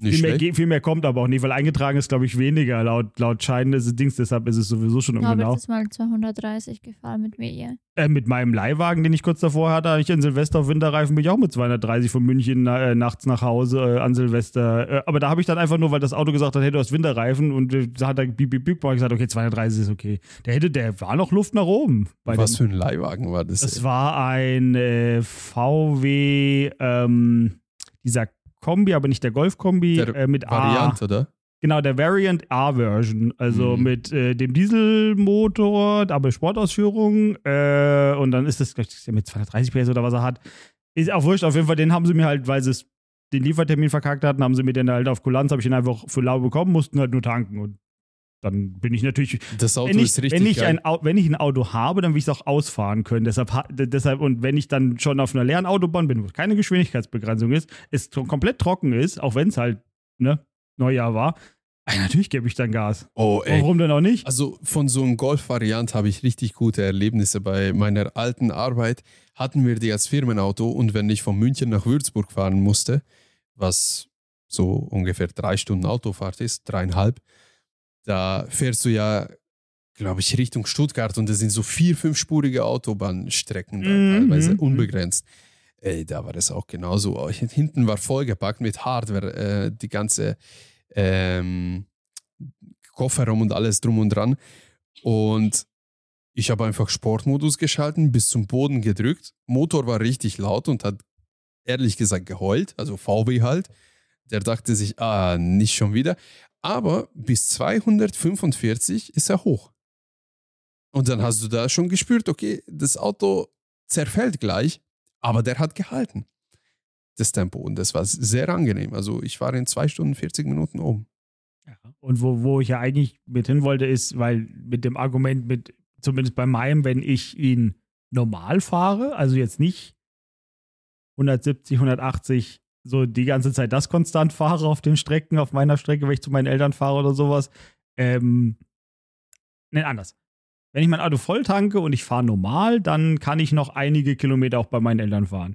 [0.00, 2.82] Nicht Viel mehr, viel mehr kommt aber auch nicht, weil eingetragen ist, glaube ich, weniger
[2.84, 5.54] laut, laut Schein des Dings, deshalb ist es sowieso schon ungenau.
[5.54, 7.76] ist mal 230 gefahren mit mir.
[7.94, 11.24] Äh, mit meinem Leihwagen, den ich kurz davor hatte, ich in Silvester auf Winterreifen, bin
[11.24, 14.90] ich auch mit 230 von München äh, nachts nach Hause äh, an Silvester.
[14.90, 16.78] Äh, aber da habe ich dann einfach nur, weil das Auto gesagt hat, hey, du
[16.78, 19.90] hast Winterreifen und äh, da hat er bieb, bieb, bieb, ich gesagt, okay, 230 ist
[19.90, 20.20] okay.
[20.44, 22.08] Der hätte, der war noch Luft nach oben.
[22.24, 23.60] Bei Was dem, für ein Leihwagen war das?
[23.60, 27.60] das war ein äh, VW, ähm,
[28.04, 28.28] dieser
[28.66, 30.50] Kombi, aber nicht der Golf-Kombi, Der äh, mit A.
[30.50, 31.28] Variant, oder?
[31.60, 33.32] Genau, der Variant A-Version.
[33.38, 33.82] Also Mhm.
[33.84, 37.36] mit äh, dem Dieselmotor, aber Sportausführung.
[37.44, 40.40] Äh, und dann ist das, glaub ich, mit 230 PS oder was er hat.
[40.96, 42.86] Ist auch wurscht, auf jeden Fall, den haben sie mir halt, weil sie es
[43.32, 46.04] den Liefertermin verkackt hatten, haben sie mir den halt auf Kulanz, habe ich ihn einfach
[46.08, 47.78] für lau bekommen, mussten halt nur tanken und
[48.40, 49.38] dann bin ich natürlich.
[49.58, 50.80] Das Auto wenn ich, ist richtig wenn ich, geil.
[50.82, 53.24] ein, wenn ich ein Auto habe, dann will ich es auch ausfahren können.
[53.24, 57.52] Deshalb, deshalb, und wenn ich dann schon auf einer leeren Autobahn bin, wo keine Geschwindigkeitsbegrenzung
[57.52, 59.80] ist, es komplett trocken ist, auch wenn es halt
[60.18, 60.44] ne,
[60.76, 61.34] Neujahr war,
[61.86, 63.08] ey, natürlich gebe ich dann Gas.
[63.14, 63.60] oh, ey.
[63.62, 64.26] Warum denn auch nicht?
[64.26, 67.40] Also von so einem Golf-Variant habe ich richtig gute Erlebnisse.
[67.40, 69.02] Bei meiner alten Arbeit
[69.34, 73.02] hatten wir die als Firmenauto und wenn ich von München nach Würzburg fahren musste,
[73.54, 74.08] was
[74.48, 77.20] so ungefähr drei Stunden Autofahrt ist, dreieinhalb,
[78.06, 79.28] da fährst du ja,
[79.94, 84.60] glaube ich, Richtung Stuttgart und das sind so vier, fünfspurige Autobahnstrecken, da, Mhm, teilweise mhm.
[84.60, 85.24] unbegrenzt.
[85.78, 87.28] Ey, da war das auch genauso.
[87.28, 90.36] Hinten war vollgepackt mit Hardware, äh, die ganze
[90.94, 91.86] ähm,
[92.92, 94.36] Kofferraum und alles drum und dran.
[95.02, 95.66] Und
[96.32, 99.32] ich habe einfach Sportmodus geschalten, bis zum Boden gedrückt.
[99.46, 101.00] Motor war richtig laut und hat
[101.64, 103.68] ehrlich gesagt geheult, also VW halt.
[104.30, 106.16] Der dachte sich, ah, nicht schon wieder.
[106.66, 109.72] Aber bis 245 ist er hoch.
[110.90, 113.46] Und dann hast du da schon gespürt, okay, das Auto
[113.86, 114.80] zerfällt gleich,
[115.20, 116.26] aber der hat gehalten.
[117.16, 117.60] Das Tempo.
[117.60, 118.94] Und das war sehr angenehm.
[118.94, 121.06] Also ich war in zwei Stunden 40 Minuten oben.
[121.66, 121.78] Ja.
[122.00, 125.72] Und wo, wo ich ja eigentlich mit hin wollte, ist, weil mit dem Argument, mit,
[126.00, 127.76] zumindest bei meinem, wenn ich ihn
[128.10, 129.94] normal fahre, also jetzt nicht
[131.16, 136.06] 170, 180, so die ganze Zeit das konstant fahre auf den Strecken, auf meiner Strecke,
[136.06, 137.50] wenn ich zu meinen Eltern fahre oder sowas.
[137.96, 138.56] Ähm,
[139.70, 140.16] ne, anders.
[140.72, 144.14] Wenn ich mein Auto voll tanke und ich fahre normal, dann kann ich noch einige
[144.16, 145.54] Kilometer auch bei meinen Eltern fahren.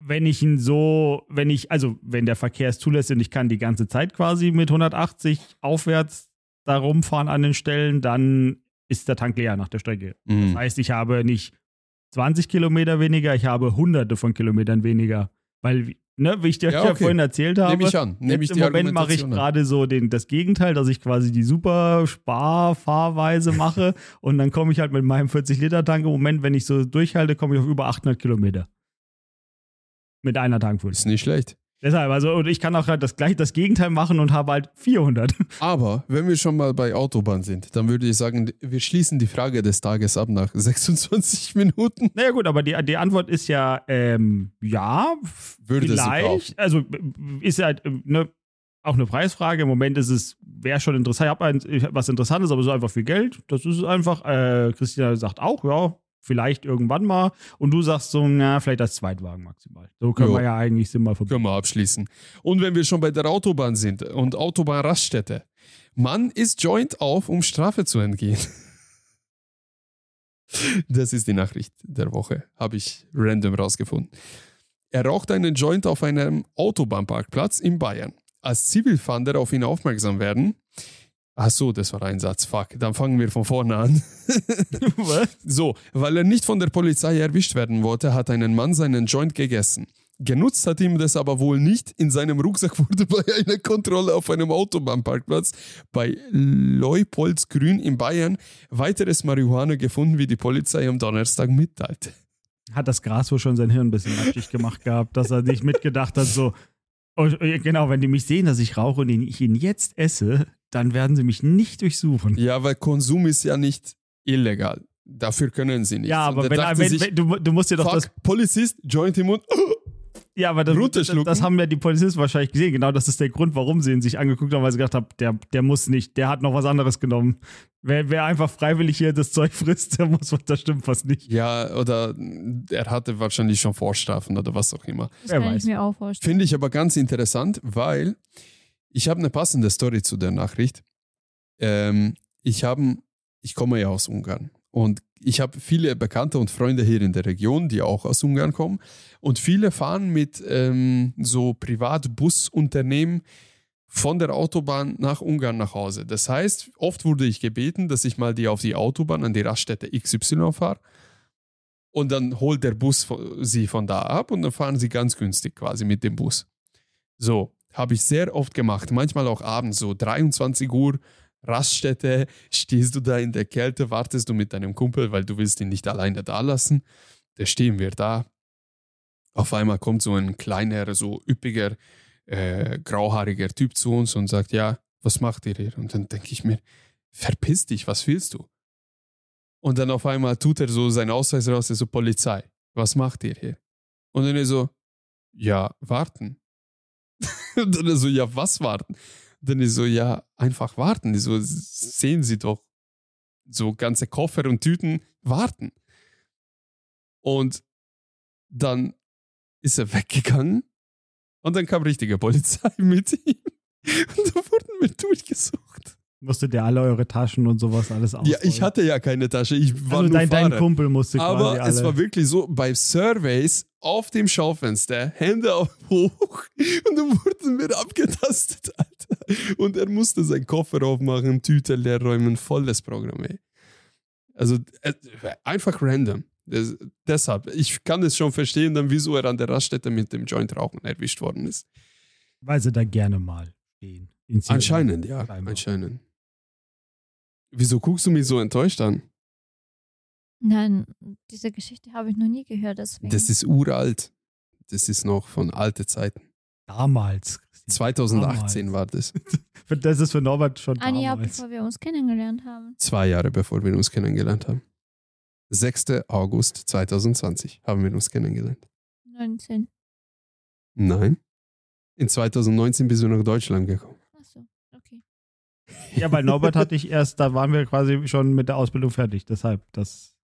[0.00, 3.48] Wenn ich ihn so, wenn ich, also wenn der Verkehr es zulässt und ich kann
[3.48, 6.30] die ganze Zeit quasi mit 180 aufwärts
[6.64, 10.16] da rumfahren an den Stellen, dann ist der Tank leer nach der Strecke.
[10.24, 10.48] Mhm.
[10.48, 11.54] Das heißt, ich habe nicht
[12.12, 15.30] 20 Kilometer weniger, ich habe hunderte von Kilometern weniger.
[15.62, 17.02] Weil, ne, wie ich dir Ja, ja, okay.
[17.02, 18.16] vorhin erzählt habe, Nehme ich an.
[18.20, 21.42] Nehme ich Im Moment mache ich gerade so den, das Gegenteil, dass ich quasi die
[21.42, 26.66] super Sparfahrweise mache und dann komme ich halt mit meinem 40-Liter-Tank im Moment, wenn ich
[26.66, 28.68] so durchhalte, komme ich auf über 800 Kilometer.
[30.22, 30.92] Mit einer Tankfüllung.
[30.92, 31.56] Ist nicht schlecht.
[31.80, 34.70] Deshalb, also, und ich kann auch halt das gleich das Gegenteil machen und habe halt
[34.74, 35.32] 400.
[35.60, 39.28] Aber wenn wir schon mal bei Autobahn sind, dann würde ich sagen, wir schließen die
[39.28, 42.10] Frage des Tages ab nach 26 Minuten.
[42.14, 45.14] Naja, gut, aber die, die Antwort ist ja, ähm, ja,
[45.64, 46.58] Würde vielleicht.
[46.58, 46.82] Also,
[47.42, 48.28] ist halt, äh, ne,
[48.82, 49.62] auch eine Preisfrage.
[49.62, 51.64] Im Moment ist es, wäre schon interessant.
[51.66, 53.38] Ich habe was Interessantes, aber so einfach viel Geld.
[53.46, 55.96] Das ist einfach, äh, Christina sagt auch, ja,
[56.28, 57.32] vielleicht irgendwann mal.
[57.58, 59.90] Und du sagst so, na, vielleicht als Zweitwagen maximal.
[59.98, 60.36] So können Jo.
[60.36, 61.42] wir ja eigentlich sind mal verbinden.
[61.42, 62.08] Können wir abschließen.
[62.44, 65.42] Und wenn wir schon bei der Autobahn sind und Autobahnraststätte.
[65.94, 68.38] Mann ist Joint auf, um Strafe zu entgehen.
[70.88, 72.44] Das ist die Nachricht der Woche.
[72.56, 74.10] Habe ich random rausgefunden.
[74.90, 78.14] Er raucht einen Joint auf einem Autobahnparkplatz in Bayern.
[78.40, 80.54] Als Zivilfahnder auf ihn aufmerksam werden.
[81.40, 82.46] Ach so, das war ein Satz.
[82.46, 82.70] Fuck.
[82.76, 84.02] Dann fangen wir von vorne an.
[84.96, 85.28] Was?
[85.44, 89.36] So, weil er nicht von der Polizei erwischt werden wollte, hat ein Mann seinen Joint
[89.36, 89.86] gegessen.
[90.18, 91.92] Genutzt hat ihm das aber wohl nicht.
[91.92, 95.52] In seinem Rucksack wurde bei einer Kontrolle auf einem Autobahnparkplatz
[95.92, 98.36] bei Leupoldsgrün in Bayern
[98.70, 102.10] weiteres Marihuana gefunden, wie die Polizei am Donnerstag mitteilte.
[102.72, 105.62] Hat das Gras wohl schon sein Hirn ein bisschen matschig gemacht gehabt, dass er nicht
[105.62, 106.52] mitgedacht hat, so,
[107.16, 110.94] oh, genau, wenn die mich sehen, dass ich rauche und ich ihn jetzt esse, dann
[110.94, 112.36] werden sie mich nicht durchsuchen.
[112.38, 114.84] Ja, weil Konsum ist ja nicht illegal.
[115.04, 116.10] Dafür können sie nicht.
[116.10, 118.10] Ja, aber er wenn, wenn, sich, wenn du, du musst dir doch fuck, das.
[118.22, 119.42] Polizist, Joint im Mund.
[120.38, 122.70] Ja, aber das, das haben ja die Polizisten wahrscheinlich gesehen.
[122.70, 125.06] Genau das ist der Grund, warum sie ihn sich angeguckt haben, weil sie gedacht haben,
[125.18, 127.40] der, der muss nicht, der hat noch was anderes genommen.
[127.82, 131.32] Wer, wer einfach freiwillig hier das Zeug frisst, der muss, das stimmt fast nicht.
[131.32, 132.14] Ja, oder
[132.70, 135.10] er hatte wahrscheinlich schon Vorstrafen oder was auch immer.
[135.22, 135.62] Das Wer kann weiß.
[135.64, 136.30] ich mir auch vorstellen.
[136.30, 138.14] Finde ich aber ganz interessant, weil
[138.90, 140.82] ich habe eine passende Story zu der Nachricht.
[141.58, 142.96] Ähm, ich habe,
[143.42, 147.26] ich komme ja aus Ungarn und ich habe viele Bekannte und Freunde hier in der
[147.26, 148.78] Region, die auch aus Ungarn kommen
[149.20, 153.22] und viele fahren mit ähm, so Privatbusunternehmen
[153.88, 156.04] von der Autobahn nach Ungarn nach Hause.
[156.06, 159.40] Das heißt, oft wurde ich gebeten, dass ich mal die auf die Autobahn an die
[159.40, 160.80] Raststätte XY fahre
[161.90, 163.06] und dann holt der Bus
[163.40, 166.46] sie von da ab und dann fahren sie ganz günstig quasi mit dem Bus.
[167.16, 170.98] So, habe ich sehr oft gemacht, manchmal auch abends, so 23 Uhr,
[171.42, 175.60] Raststätte, stehst du da in der Kälte, wartest du mit deinem Kumpel, weil du willst
[175.60, 176.82] ihn nicht alleine da lassen.
[177.36, 178.26] Da stehen wir da.
[179.34, 181.76] Auf einmal kommt so ein kleiner, so üppiger,
[182.26, 185.78] äh, grauhaariger Typ zu uns und sagt, ja, was macht ihr hier?
[185.78, 186.58] Und dann denke ich mir,
[187.12, 188.46] verpiss dich, was willst du?
[189.60, 192.42] Und dann auf einmal tut er so seinen Ausweis raus, er so, Polizei,
[192.74, 193.58] was macht ihr hier?
[194.12, 194.70] Und dann er so,
[195.32, 196.40] ja, warten.
[197.56, 198.94] Und dann so, ja, was warten?
[199.40, 201.12] Dann ist so, ja, einfach warten.
[201.12, 202.64] Die so, sehen Sie doch.
[203.50, 205.72] So ganze Koffer und Tüten warten.
[207.22, 207.62] Und
[208.50, 208.94] dann
[209.62, 210.64] ist er weggegangen
[211.42, 213.42] und dann kam richtige Polizei mit ihm.
[214.16, 215.98] Und da wurden wir durchgesucht.
[216.20, 218.32] Musstet ihr alle eure Taschen und sowas alles ausräumen?
[218.32, 219.54] Ja, ich hatte ja keine Tasche.
[219.54, 220.48] Ich war also nur dein, Fahrer.
[220.50, 221.70] dein Kumpel musste Aber alle.
[221.70, 225.50] es war wirklich so, bei Surveys auf dem Schaufenster, Hände
[225.90, 229.58] hoch und dann wurden wir abgetastet, Alter.
[229.58, 233.38] Und er musste seinen Koffer aufmachen, Tüte leer räumen, volles Programm, ey.
[234.34, 234.92] Also äh,
[235.44, 236.24] einfach random.
[236.46, 240.24] Das, deshalb, ich kann es schon verstehen, dann wieso er an der Raststätte mit dem
[240.24, 241.66] Joint rauchen erwischt worden ist.
[242.40, 244.08] Weil sie da gerne mal stehen.
[244.46, 246.00] Anscheinend, ja, anscheinend.
[247.50, 249.02] Wieso guckst du mich so enttäuscht an?
[250.40, 250.86] Nein,
[251.30, 253.10] diese Geschichte habe ich noch nie gehört, deswegen.
[253.10, 254.12] Das ist uralt.
[254.70, 256.20] Das ist noch von alte Zeiten.
[256.66, 257.40] Damals.
[257.40, 257.74] Christine.
[257.74, 258.72] 2018 Damals.
[258.72, 259.12] war das.
[259.82, 261.36] Das ist für Norbert schon Ein Jahr damals.
[261.36, 262.74] bevor wir uns kennengelernt haben.
[262.78, 264.62] Zwei Jahre bevor wir uns kennengelernt haben.
[265.50, 265.84] 6.
[266.08, 268.66] August 2020 haben wir uns kennengelernt.
[269.04, 269.68] 19.
[270.74, 271.18] Nein.
[271.96, 273.98] In 2019 bist du nach Deutschland gekommen.
[274.18, 275.02] Achso, okay.
[275.96, 279.26] Ja, weil Norbert hatte ich erst, da waren wir quasi schon mit der Ausbildung fertig.
[279.26, 280.16] Deshalb, das,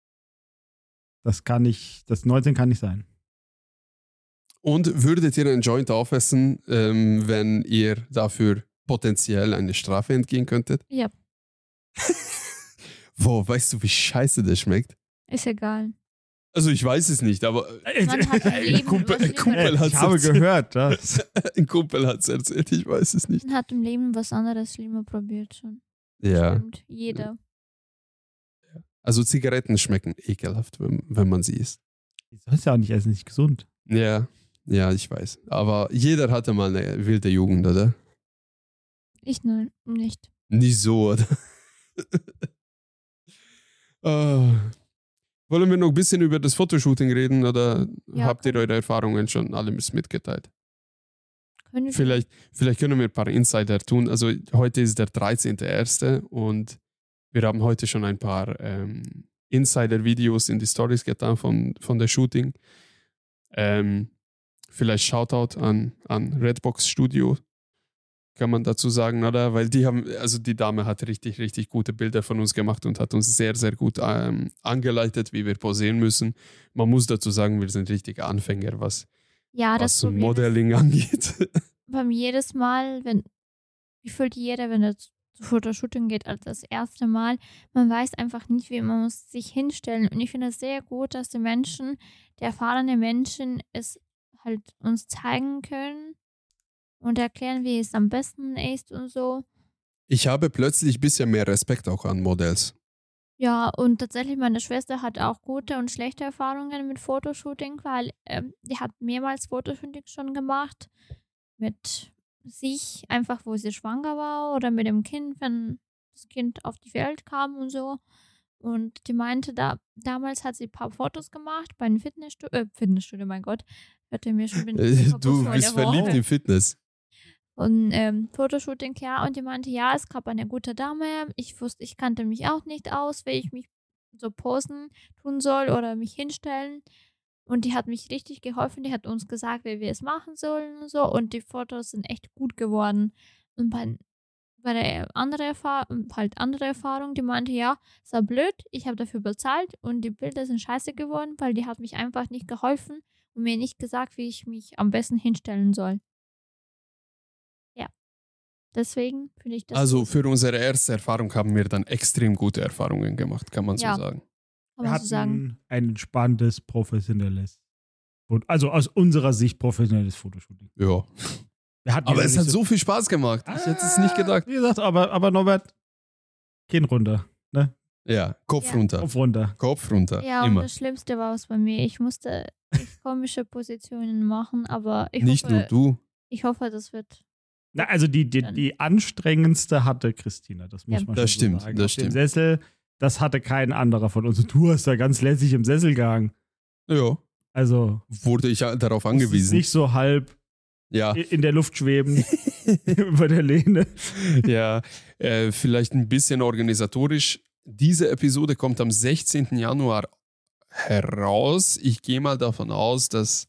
[1.25, 3.03] das kann nicht, das 19 kann nicht sein.
[4.61, 10.83] Und würdet ihr einen Joint aufessen, ähm, wenn ihr dafür potenziell eine Strafe entgehen könntet?
[10.87, 11.09] Ja.
[13.17, 14.95] Wo, weißt du, wie scheiße das schmeckt?
[15.27, 15.93] Ist egal.
[16.53, 19.79] Also ich weiß es nicht, aber Man hat im ein Leben Kumpel, was ein Kumpel
[19.79, 20.33] hat ich habe erzählt.
[20.35, 21.27] gehört, das.
[21.57, 23.45] Ein Kumpel hat es erzählt, ich weiß es nicht.
[23.45, 25.81] Man hat im Leben was anderes schlimmer probiert schon.
[26.21, 26.55] Ja.
[26.55, 26.85] Stimmt.
[26.87, 27.37] Jeder.
[29.05, 31.79] Also Zigaretten schmecken ekelhaft, wenn, wenn man sie isst.
[32.31, 33.67] Du sollst ja auch nicht essen, nicht gesund.
[33.85, 34.27] Ja,
[34.65, 35.39] ja, ich weiß.
[35.47, 37.93] Aber jeder hatte mal eine wilde Jugend, oder?
[39.21, 40.31] Ich nein, nicht.
[40.49, 41.27] Nicht so, oder?
[44.07, 44.71] Ah.
[45.49, 49.27] wollen wir noch ein bisschen über das Fotoshooting reden oder Ja, habt ihr eure Erfahrungen
[49.27, 50.51] schon alles mitgeteilt?
[51.71, 54.07] Können wir Vielleicht, vielleicht können wir ein paar Insider tun.
[54.07, 56.19] Also heute ist der 13.01.
[56.19, 56.77] und
[57.35, 62.07] wir haben heute schon ein paar ähm, Insider-Videos in die Stories getan von, von der
[62.07, 62.53] Shooting.
[63.53, 64.07] Ähm,
[64.69, 67.37] vielleicht Shoutout an, an Redbox Studio,
[68.35, 69.53] kann man dazu sagen, oder?
[69.53, 73.01] Weil die haben, also die Dame hat richtig, richtig gute Bilder von uns gemacht und
[73.01, 76.35] hat uns sehr, sehr gut ähm, angeleitet, wie wir posieren müssen.
[76.73, 79.07] Man muss dazu sagen, wir sind richtige Anfänger, was,
[79.51, 81.49] Ja, was Modeling angeht.
[81.87, 83.23] beim jedes Mal, wenn,
[84.03, 84.95] wie fühlt jeder, wenn er
[85.43, 87.37] Fotoshooting geht, als das erste Mal,
[87.73, 90.07] man weiß einfach nicht, wie man muss sich hinstellen.
[90.07, 91.97] Und ich finde es sehr gut, dass die Menschen,
[92.39, 93.99] die erfahrenen Menschen, es
[94.43, 96.15] halt uns zeigen können
[96.99, 99.43] und erklären, wie es am besten ist und so.
[100.07, 102.75] Ich habe plötzlich ein bisschen mehr Respekt auch an Modells.
[103.37, 108.53] Ja, und tatsächlich, meine Schwester hat auch gute und schlechte Erfahrungen mit Fotoshooting, weil ähm,
[108.61, 110.89] die hat mehrmals Fotoshooting schon gemacht.
[111.57, 112.13] Mit
[112.45, 115.79] sich, einfach wo sie schwanger war oder mit dem Kind, wenn
[116.13, 117.97] das Kind auf die Welt kam und so.
[118.59, 122.65] Und die meinte, da, damals hat sie ein paar Fotos gemacht bei einem Fitnessstudio, äh,
[122.73, 123.63] Fitnessstudio, mein Gott,
[124.25, 125.93] ihr mir schon Äh, Du bist der Woche.
[125.93, 126.77] verliebt in Fitness.
[127.55, 131.05] Und ähm, Fotoshooting, ja, und die meinte, ja, es gab eine gute Dame.
[131.35, 133.65] Ich wusste, ich kannte mich auch nicht aus, wie ich mich
[134.17, 134.89] so posen
[135.21, 136.81] tun soll oder mich hinstellen.
[137.45, 138.83] Und die hat mich richtig geholfen.
[138.83, 141.09] Die hat uns gesagt, wie wir es machen sollen und so.
[141.11, 143.13] Und die Fotos sind echt gut geworden.
[143.55, 143.97] Und bei,
[144.57, 148.95] bei der andere Erfahrung, halt andere Erfahrung, die meinte, ja, es war blöd, ich habe
[148.95, 153.01] dafür bezahlt und die Bilder sind scheiße geworden, weil die hat mich einfach nicht geholfen
[153.35, 155.99] und mir nicht gesagt, wie ich mich am besten hinstellen soll.
[158.75, 159.77] Deswegen finde ich das.
[159.77, 163.95] Also für unsere erste Erfahrung haben wir dann extrem gute Erfahrungen gemacht, kann man Ja.
[163.95, 164.21] so sagen.
[164.75, 165.31] Kann Wir man so sagen.
[165.31, 167.59] hatten ein entspanntes, professionelles,
[168.47, 170.69] also aus unserer Sicht professionelles Fotoshooting.
[170.75, 171.03] Ja.
[171.83, 173.45] Wir hatten Aber ja es hat so viel Spaß gemacht.
[173.47, 174.47] Ich hätte es nicht gedacht.
[174.47, 175.75] Wie gesagt, aber, aber Norbert,
[176.67, 177.75] Kinn runter, ne?
[178.07, 178.75] Ja, Kopf Ja.
[178.77, 178.99] runter.
[178.99, 179.55] Kopf runter.
[179.57, 180.23] Kopf runter.
[180.23, 180.61] Ja, und Immer.
[180.63, 181.83] das Schlimmste war es bei mir.
[181.85, 182.47] Ich musste
[183.03, 185.97] komische Positionen machen, aber ich Nicht hoffe, nur du.
[186.29, 187.23] ich hoffe, das wird.
[187.73, 191.05] Na, also die, die, die anstrengendste hatte Christina, das muss Ja.
[191.07, 191.77] man Das schon stimmt, so sagen.
[191.77, 192.13] das Auf stimmt.
[192.13, 192.59] Sessel,
[192.99, 194.39] das hatte kein anderer von uns.
[194.39, 196.31] Und du hast da ganz lässig im Sessel gehangen.
[196.87, 197.17] Ja.
[197.53, 199.55] Also Wurde ich ja darauf angewiesen.
[199.57, 200.35] nicht so halb
[200.91, 201.13] Ja.
[201.13, 202.23] in der Luft schweben
[202.85, 203.87] über der Lehne.
[204.45, 204.81] ja,
[205.19, 207.39] äh, vielleicht ein bisschen organisatorisch.
[207.63, 209.57] Diese Episode kommt am 16.
[209.57, 210.07] Januar
[210.69, 211.77] heraus.
[211.81, 213.47] Ich gehe mal davon aus, dass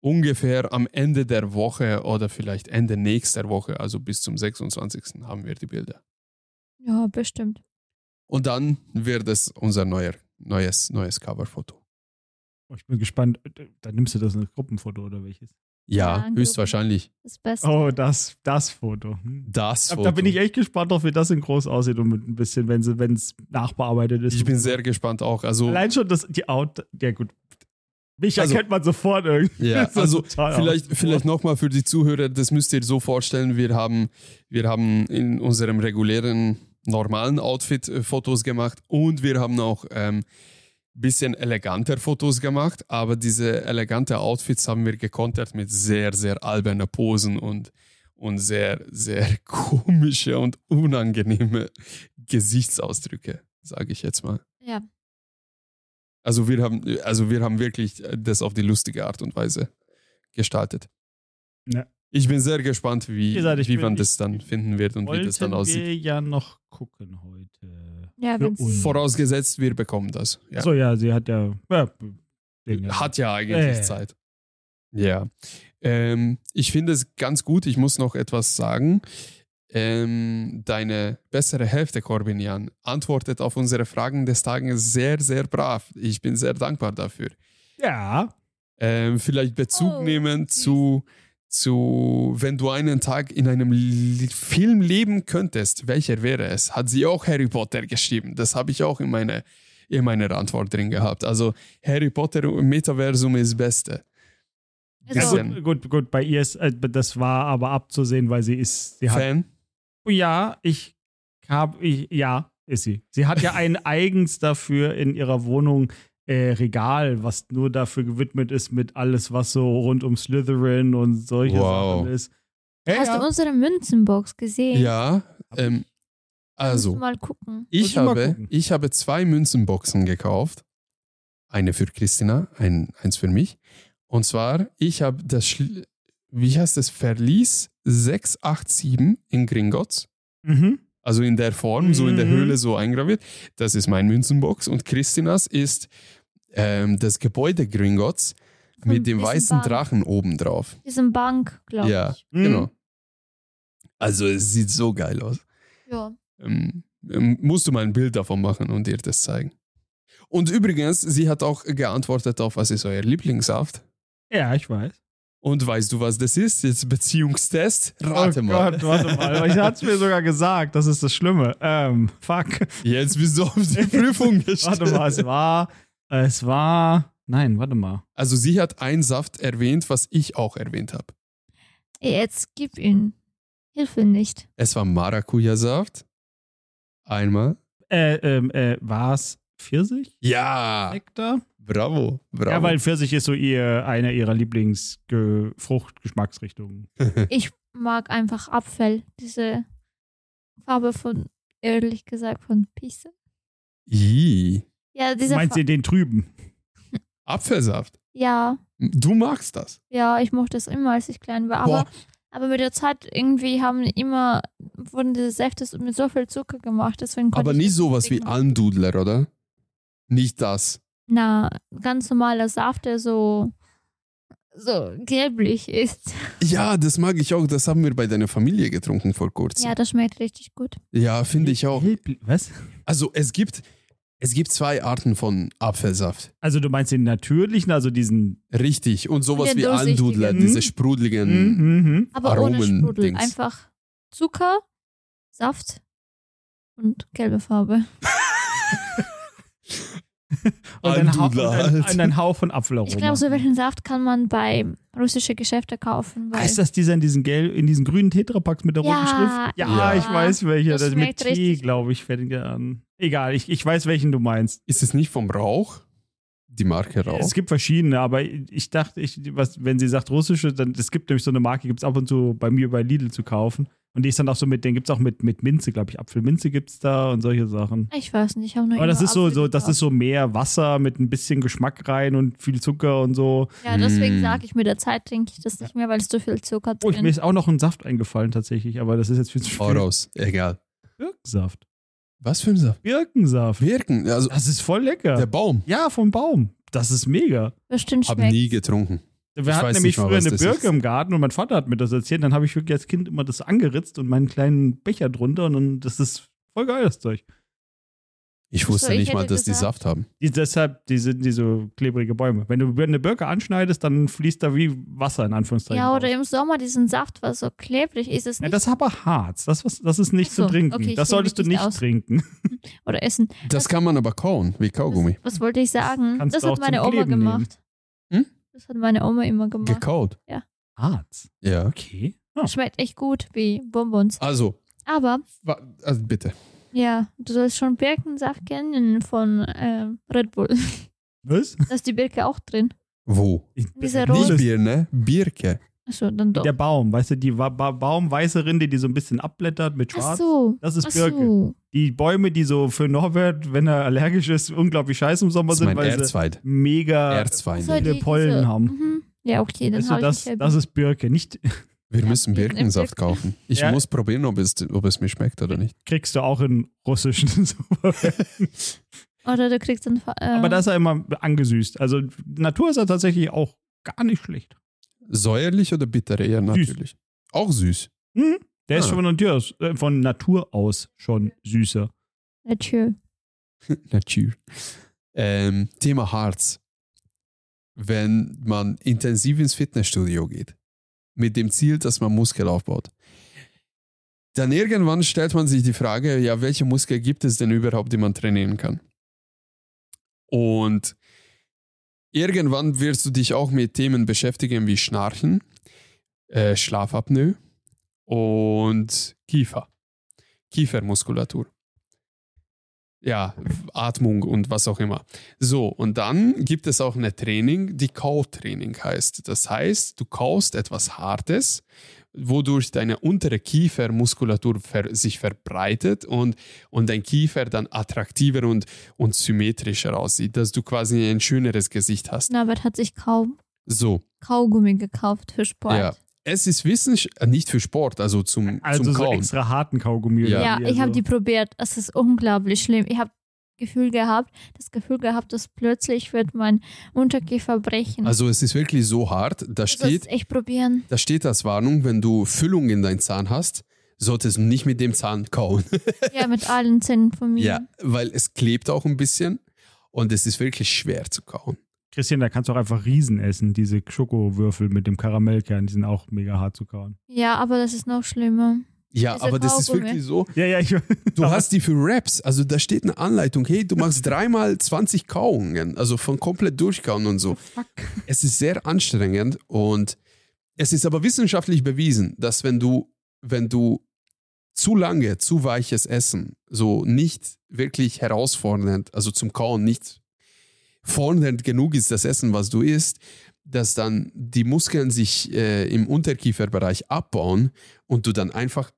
[0.00, 5.22] ungefähr am Ende der Woche oder vielleicht Ende nächster Woche, also bis zum 26.
[5.22, 6.02] haben wir die Bilder.
[6.78, 7.62] Ja, bestimmt.
[8.28, 11.74] Und dann wird es unser neuer, neues, neues Coverfoto.
[12.70, 13.40] Oh, ich bin gespannt.
[13.80, 15.50] Dann nimmst du das als Gruppenfoto oder welches?
[15.86, 17.10] Ja, Ja, ein höchstwahrscheinlich.
[17.22, 17.66] Das Beste.
[17.66, 19.16] Oh, das, das Foto.
[19.22, 19.46] Hm.
[19.48, 20.04] Das Da, Foto.
[20.04, 22.68] da bin ich echt gespannt drauf, wie das in groß aussieht und mit ein bisschen,
[22.68, 22.82] wenn
[23.14, 24.34] es nachbearbeitet ist.
[24.34, 25.44] Ich bin sehr gespannt auch.
[25.44, 27.30] Also, Allein schon das, die Out, ja gut.
[28.20, 29.68] Mich Also- erkennt man sofort irgendwie.
[29.70, 30.98] Ja, also total vielleicht, aus.
[30.98, 34.10] vielleicht nochmal für die Zuhörer, das müsst ihr so vorstellen, wir haben,
[34.50, 40.24] wir haben in unserem regulären, normalen Outfit äh, Fotos gemacht und wir haben auch ähm,
[41.00, 46.86] bisschen eleganter Fotos gemacht, aber diese elegante Outfits haben wir gekontert mit sehr, sehr alberner
[46.86, 47.72] Posen und,
[48.14, 51.70] und sehr, sehr komische und unangenehme
[52.16, 54.40] Gesichtsausdrücke, sage ich jetzt mal.
[54.60, 54.82] Ja.
[56.24, 59.72] Also wir haben, also wir haben wirklich das auf die lustige Art und Weise
[60.32, 60.88] gestaltet.
[61.66, 61.86] Ja.
[62.10, 65.10] Ich bin sehr gespannt, wie, Wie gesagt, wie bin- man das dann finden wird und
[65.12, 65.84] wie das dann aussieht.
[65.84, 68.10] wir ja noch gucken heute.
[68.16, 68.38] Ja.
[68.82, 70.40] Vorausgesetzt, wir bekommen das.
[70.50, 70.58] Ja.
[70.58, 71.52] Achso, ja, sie hat ja.
[71.70, 71.90] ja.
[72.90, 73.82] Hat ja eigentlich Äh.
[73.82, 74.16] Zeit.
[74.92, 75.26] Ja.
[75.82, 77.66] Ähm, ich finde es ganz gut.
[77.66, 79.00] Ich muss noch etwas sagen.
[79.70, 85.84] Ähm, deine bessere Hälfte, Corbinian, antwortet auf unsere Fragen des Tages sehr, sehr brav.
[85.94, 87.28] Ich bin sehr dankbar dafür.
[87.78, 88.34] Ja.
[88.80, 90.62] Ähm, vielleicht Bezug Oh, nehmen süß.
[90.62, 91.04] zu,
[91.48, 93.72] zu, wenn du einen Tag in einem
[94.30, 96.76] Film leben könntest, welcher wäre es?
[96.76, 98.34] Hat sie auch Harry Potter geschrieben?
[98.34, 99.44] Das habe ich auch in, meine,
[99.88, 101.24] in meiner Antwort drin gehabt.
[101.24, 104.04] Also Harry Potter im Metaversum ist das Beste.
[105.08, 108.98] Also, gut, gut, gut, bei ihr ist, äh, das war aber abzusehen, weil sie ist,
[108.98, 109.44] sie hat, Fan?
[110.06, 110.94] ja, ich
[111.48, 113.02] habe, ja, ist sie.
[113.10, 115.90] Sie hat ja ein eigens dafür in ihrer Wohnung
[116.28, 121.14] äh, Regal, was nur dafür gewidmet ist mit alles, was so rund um Slytherin und
[121.14, 122.00] solche Wow.
[122.02, 122.30] Sachen ist.
[122.86, 123.18] Ja, Hast ja.
[123.18, 124.80] du unsere Münzenbox gesehen?
[124.80, 125.22] Ja.
[125.56, 125.84] Ähm,
[126.56, 127.66] also, mal gucken.
[127.70, 128.46] ich mal habe, gucken.
[128.50, 130.64] ich habe zwei Münzenboxen gekauft.
[131.50, 133.58] Eine für Christina, ein, eins für mich.
[134.06, 135.84] Und zwar, ich habe das, Schl
[136.30, 140.08] wie heißt das, Verlies 687 in Gringotts.
[140.42, 140.80] Mhm.
[141.02, 142.30] Also in der Form, so in der Mhm.
[142.32, 143.22] Höhle so eingraviert.
[143.56, 144.68] Das ist mein Münzenbox.
[144.68, 145.88] Und Christinas ist
[146.52, 148.34] ähm, das Gebäude Gringotts
[148.84, 149.64] mit dem weißen Bank.
[149.68, 150.76] Drachen obendrauf.
[150.84, 152.26] Diesem Bank, glaube Ja, ich.
[152.30, 152.42] Mhm.
[152.42, 152.70] genau.
[153.98, 155.38] Also es sieht so geil aus.
[155.90, 156.12] Ja.
[156.40, 159.52] Ähm, ähm, musst du mal ein Bild davon machen und dir das zeigen.
[160.28, 163.82] Und übrigens, sie hat auch geantwortet auf, was ist euer Lieblingssaft?
[164.30, 164.92] Ja, ich weiß.
[165.40, 166.64] Und weißt du, was das ist?
[166.64, 167.94] Jetzt Beziehungstest?
[168.00, 168.72] Rate oh mal.
[168.72, 169.46] Gott, warte mal.
[169.48, 170.74] Ich hat's mir sogar gesagt.
[170.74, 171.56] Das ist das Schlimme.
[171.60, 172.46] Ähm, fuck.
[172.82, 174.80] Jetzt bist du auf die Prüfung gestellt.
[174.80, 175.68] Warte mal, es war,
[176.08, 178.04] es war, nein, warte mal.
[178.14, 181.06] Also sie hat einen Saft erwähnt, was ich auch erwähnt habe.
[182.00, 183.14] Jetzt gib ihn.
[183.72, 184.48] Hilfe nicht.
[184.56, 186.06] Es war Maracuja-Saft.
[187.04, 187.56] Einmal.
[187.90, 190.16] Äh, ähm, äh, war es Pfirsich?
[190.20, 191.40] Ja, Nektar?
[191.58, 192.50] bravo, bravo.
[192.50, 196.88] Ja, weil Pfirsich ist so ihr, eine ihrer Lieblingsfruchtgeschmacksrichtungen.
[197.30, 199.02] Ich mag einfach Apfel.
[199.20, 199.64] Diese
[200.64, 201.26] Farbe von,
[201.60, 203.10] ehrlich gesagt, von Pisse.
[203.86, 204.62] Ih,
[204.98, 206.26] Ja, diese Meinst du den trüben?
[207.24, 207.98] Apfelsaft.
[208.12, 209.80] Ja, Du magst das.
[209.88, 211.58] ja, ich mochte es immer, als ich klein war.
[211.58, 211.86] Aber, Boah.
[212.30, 214.40] aber mit der Zeit irgendwie haben immer,
[214.76, 217.00] wurden diese Säfte mit so viel Zucker gemacht.
[217.00, 218.22] Deswegen Aber ich nicht das sowas wie.
[218.22, 219.26] Almdudler, oder?
[220.08, 220.80] Nicht das.
[221.08, 221.48] Na,
[221.80, 223.52] ganz normaler Saft, der so,
[224.54, 226.12] so gelblich ist.
[226.42, 227.46] Ja, das mag ich auch.
[227.48, 229.66] Das haben wir bei deiner Familie getrunken vor kurzem.
[229.66, 230.76] Ja, das schmeckt richtig gut.
[230.92, 231.82] Ja, finde ich auch.
[232.22, 232.50] Was?
[232.86, 233.62] Also es gibt,
[234.20, 236.32] es gibt zwei Arten von Apfelsaft.
[236.40, 238.42] Also du meinst den natürlichen, also diesen.
[238.52, 239.08] Richtig.
[239.08, 239.66] Und sowas wie.
[239.66, 240.40] Almdudler, Mhm.
[240.40, 241.56] diese sprudeligen.
[241.82, 242.10] Mhm.
[242.12, 243.04] Aber ohne Aromen- Sprudel.
[243.04, 243.20] Dings.
[243.20, 243.68] Einfach
[244.10, 244.58] Zucker,
[245.30, 245.80] Saft
[246.76, 247.84] und gelbe Farbe.
[250.82, 251.90] Und ein, Hauch, und, ein, halt.
[251.90, 252.90] und ein Hauch von Apfelaroma.
[252.90, 254.66] Ich glaube, so welchen Saft kann man bei
[254.96, 256.30] russischen Geschäften kaufen.
[256.30, 259.06] Weil Heißt das dieser in diesen, gelb, in diesen grünen Tetrapacks mit der roten Ja,
[259.06, 259.58] Schrift?
[259.58, 259.94] Ja, ja.
[259.94, 260.72] ich weiß welcher.
[260.72, 262.82] Das Das mit Tee, glaube ich, fängt er an.
[262.98, 264.62] Egal, ich, ich weiß, welchen du meinst.
[264.66, 265.80] Ist es nicht vom Rauch?
[266.48, 267.20] Die Marke Rauch?
[267.20, 271.08] Es gibt verschiedene, aber ich dachte, ich, was, wenn sie sagt russische, dann es gibt
[271.08, 273.68] nämlich so eine Marke, gibt es ab und zu bei mir bei Lidl zu kaufen.
[273.98, 275.90] Und die ist dann auch so mit, den gibt es auch mit, mit Minze, glaube
[275.90, 275.98] ich.
[275.98, 277.88] Apfelminze gibt es da und solche Sachen.
[277.96, 280.32] ich weiß nicht, ich habe nur Aber das ist so, so, das ist so mehr
[280.34, 283.48] Wasser mit ein bisschen Geschmack rein und viel Zucker und so.
[283.64, 284.22] Ja, deswegen Mm.
[284.22, 286.76] sage ich, mit der Zeit trinke ich das nicht mehr, weil es zu viel Zucker
[286.84, 289.32] Oh, ich, drin mir ist auch noch ein Saft eingefallen tatsächlich, aber das ist jetzt
[289.32, 289.76] viel zu viel.
[289.76, 290.08] raus.
[290.14, 290.60] Egal.
[290.96, 291.66] Birkensaft.
[292.20, 292.82] Was für ein Saft?
[292.82, 293.60] Birkensaft.
[293.60, 294.08] Wirken.
[294.08, 295.16] Also Das ist voll lecker.
[295.16, 295.62] der Baum.
[295.66, 296.50] ja, vom Baum.
[296.70, 297.52] Das ist mega.
[297.68, 298.32] Bestimmt Hab schmeckt.
[298.32, 299.00] nie getrunken.
[299.46, 300.64] Wir Ich hatten nämlich mal, früher was eine das Birke ist.
[300.64, 302.22] im Garten und mein Vater hat mir das erzählt.
[302.24, 305.52] Dann habe ich wirklich als Kind immer das angeritzt und meinen kleinen Becher drunter und
[305.52, 307.24] dann, das ist voll geil, das Zeug.
[308.50, 310.06] Ich Ach so, wusste ich nicht mal, dass die gesagt- Saft haben.
[310.22, 312.46] Die, deshalb, die sind die so klebrige Bäume.
[312.48, 315.76] Wenn du eine Birke anschneidest, dann fließt da wie Wasser in Anführungszeichen.
[315.76, 316.16] Ja, oder raus.
[316.16, 318.54] im Sommer diesen Saft, was so klebrig ist, es Ja, nicht.
[318.54, 319.44] das ist aber Harz.
[319.44, 320.74] Das, was, das ist nicht so, zu trinken.
[320.74, 321.76] okay, das solltest du nicht aus.
[321.76, 322.22] trinken.
[322.86, 323.28] oder essen.
[323.50, 325.18] Das kann man aber kauen, wie Kaugummi.
[325.22, 326.16] Was, was wollte ich sagen?
[326.16, 327.20] Kannst das auch hat meine Oma Kleben nehmen.
[327.20, 327.52] gemacht.
[327.52, 327.67] Hm?
[328.58, 329.68] Das hat meine Oma immer gemacht.
[329.68, 330.18] Gekaut.
[330.76, 331.30] Harz.
[331.40, 331.66] Ja.
[331.66, 332.16] Okay.
[332.34, 332.48] Ah.
[332.48, 334.20] Schmeckt echt gut wie Bonbons.
[334.20, 335.20] Also, Aber
[335.84, 336.32] also bitte.
[336.72, 340.48] ja, du sollst schon Birkensaft kennen von ähm, Red Bull.
[341.22, 341.56] Was?
[341.68, 342.74] Da ist die Birke auch drin.
[343.06, 343.48] Wo?
[343.76, 344.88] Dieser Nicht Nicht Bier, ne?
[344.90, 345.60] Birke.
[345.88, 346.42] Achso, dann doch.
[346.42, 349.92] Der Baum, weißt du, die ba ba baumweiße Rinde, die so ein bisschen abblättert mit
[349.94, 350.18] Ach Schwarz.
[350.18, 350.58] so.
[350.60, 351.16] Das ist Ach Birke.
[351.16, 351.54] so.
[351.72, 355.58] Die Bäume, die so für Norbert, wenn er allergisch ist, unglaublich scheiße im Sommer Das
[355.58, 356.40] sind, weil sie Erzfeind.
[356.42, 357.64] mega Erzfeind.
[357.64, 358.64] Viele die- Pollen diese- haben.
[358.64, 359.02] Mhm.
[359.24, 361.10] Ja, okay, dann Weißt du, habe das, ich mich das ist Birke.
[361.10, 361.40] Nicht
[361.90, 363.08] Wir müssen Ja, Birkensaft Birken.
[363.14, 363.34] kaufen.
[363.48, 363.72] Ich Ja.
[363.72, 365.74] muss probieren, ob es, ob es mir schmeckt oder nicht.
[365.86, 368.48] kriegst du auch in russischen Supermärkten.
[369.24, 370.00] Oder du kriegst dann.
[370.20, 371.80] Äh, Aber da ist er immer angesüßt.
[371.80, 374.54] Also Natur ist er tatsächlich auch gar nicht schlecht.
[375.08, 376.96] Säuerlich oder bitter eher natürlich.
[377.32, 377.90] Auch süß.
[378.14, 378.38] Mhm.
[378.68, 378.94] Der ist Ah.
[378.94, 381.90] von Natur, aus, äh, von Natur aus schon süßer.
[382.44, 382.94] Natürlich.
[383.90, 384.32] Natur.
[385.14, 386.60] Ähm, Thema Harz.
[387.74, 390.56] Wenn man intensiv ins Fitnessstudio geht,
[391.14, 392.90] mit dem Ziel, dass man Muskel aufbaut,
[394.34, 397.96] dann irgendwann stellt man sich die Frage, ja, welche Muskel gibt es denn überhaupt, die
[397.96, 398.80] man trainieren kann?
[400.26, 400.96] Und
[402.10, 405.42] irgendwann wirst du dich auch mit Themen beschäftigen wie Schnarchen,
[406.28, 407.34] äh, Schlafapnoe
[408.04, 409.68] und Kiefer,
[410.50, 411.46] Kiefermuskulatur
[413.00, 413.34] ja,
[413.74, 415.04] Atmung und was auch immer.
[415.38, 419.28] So, und dann gibt es auch ein Training, die Kautraining heißt.
[419.28, 421.62] Das heißt, du kaust etwas Hartes,
[422.20, 426.36] wodurch deine untere Kiefermuskulatur ver sich verbreitet und,
[426.70, 428.66] und dein Kiefer dann attraktiver und,
[428.96, 432.32] und symmetrischer aussieht, dass du quasi ein schöneres Gesicht hast.
[432.32, 435.78] Norbert hat sich kaum So, Kaugummi gekauft für Sport.
[435.78, 435.94] ja.
[436.24, 439.16] Es ist wissenschaftlich, nicht für Sport, also zum, Also zum so Kauen.
[439.18, 440.28] extra harten Kaugummi.
[440.28, 441.54] Ja, wie, ich habe die probiert.
[441.56, 442.84] Es ist unglaublich schlimm.
[442.86, 443.10] Ich habe
[443.58, 446.60] Gefühl gehabt, das Gefühl gehabt, dass plötzlich wird mein
[446.94, 448.06] Unterkiefer brechen.
[448.06, 450.84] Also es ist wirklich so hart, da das steht, ist echt probieren.
[450.88, 453.64] Da steht als Warnung, wenn du Füllung in deinen Zahn hast,
[453.98, 455.64] solltest du nicht mit dem Zahn kauen.
[456.14, 457.44] Ja, mit allen Zähnen von mir.
[457.44, 459.40] ja, weil es klebt auch ein bisschen
[459.90, 461.58] und es ist wirklich schwer zu kauen.
[461.90, 463.54] Christian, da kannst du auch einfach Riesen essen.
[463.54, 466.96] Diese Schokowürfel mit dem Karamellkern, die sind auch mega hart zu kauen.
[467.08, 468.58] Ja, aber das ist noch schlimmer.
[468.90, 470.26] Ja, Diese aber das ist wirklich so.
[470.34, 470.74] Ja, ja, ich.
[471.14, 475.06] Du hast die für Raps, also da steht eine Anleitung, hey, du machst dreimal 20
[475.06, 477.34] Kauungen, also von komplett durchkauen und so.
[477.34, 477.66] Fuck.
[478.06, 479.98] Es ist sehr anstrengend und
[480.56, 483.84] es ist aber wissenschaftlich bewiesen, dass wenn du, wenn du
[484.54, 490.00] zu lange, zu weiches Essen, so nicht wirklich herausfordernd, also zum Kauen nicht
[490.82, 492.98] fordernd genug ist, das Essen, was du isst,
[493.44, 497.50] dass dann die Muskeln sich äh, im Unterkieferbereich abbauen
[497.86, 498.70] und du dann einfach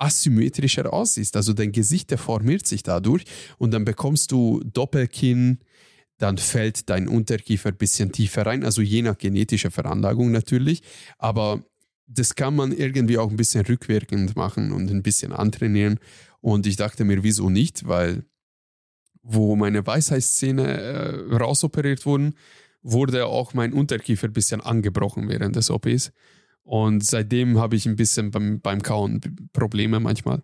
[0.00, 1.36] asymmetrischer aussiehst.
[1.36, 3.24] Also dein Gesicht deformiert sich dadurch
[3.58, 5.58] und dann bekommst du Doppelkinn,
[6.18, 10.82] dann fällt dein Unterkiefer ein bisschen tiefer rein, also je nach genetischer Veranlagung natürlich.
[11.18, 11.64] Aber
[12.06, 15.98] das kann man irgendwie auch ein bisschen rückwirkend machen und ein bisschen antrainieren.
[16.40, 17.86] Und ich dachte mir, wieso nicht?
[17.86, 18.24] Weil
[19.22, 22.34] wo meine Weisheitszähne äh, rausoperiert wurden,
[22.82, 26.12] wurde auch mein Unterkiefer ein bisschen angebrochen während des OPs.
[26.70, 29.20] Und seitdem habe ich ein bisschen beim, beim Kauen
[29.52, 30.40] Probleme manchmal.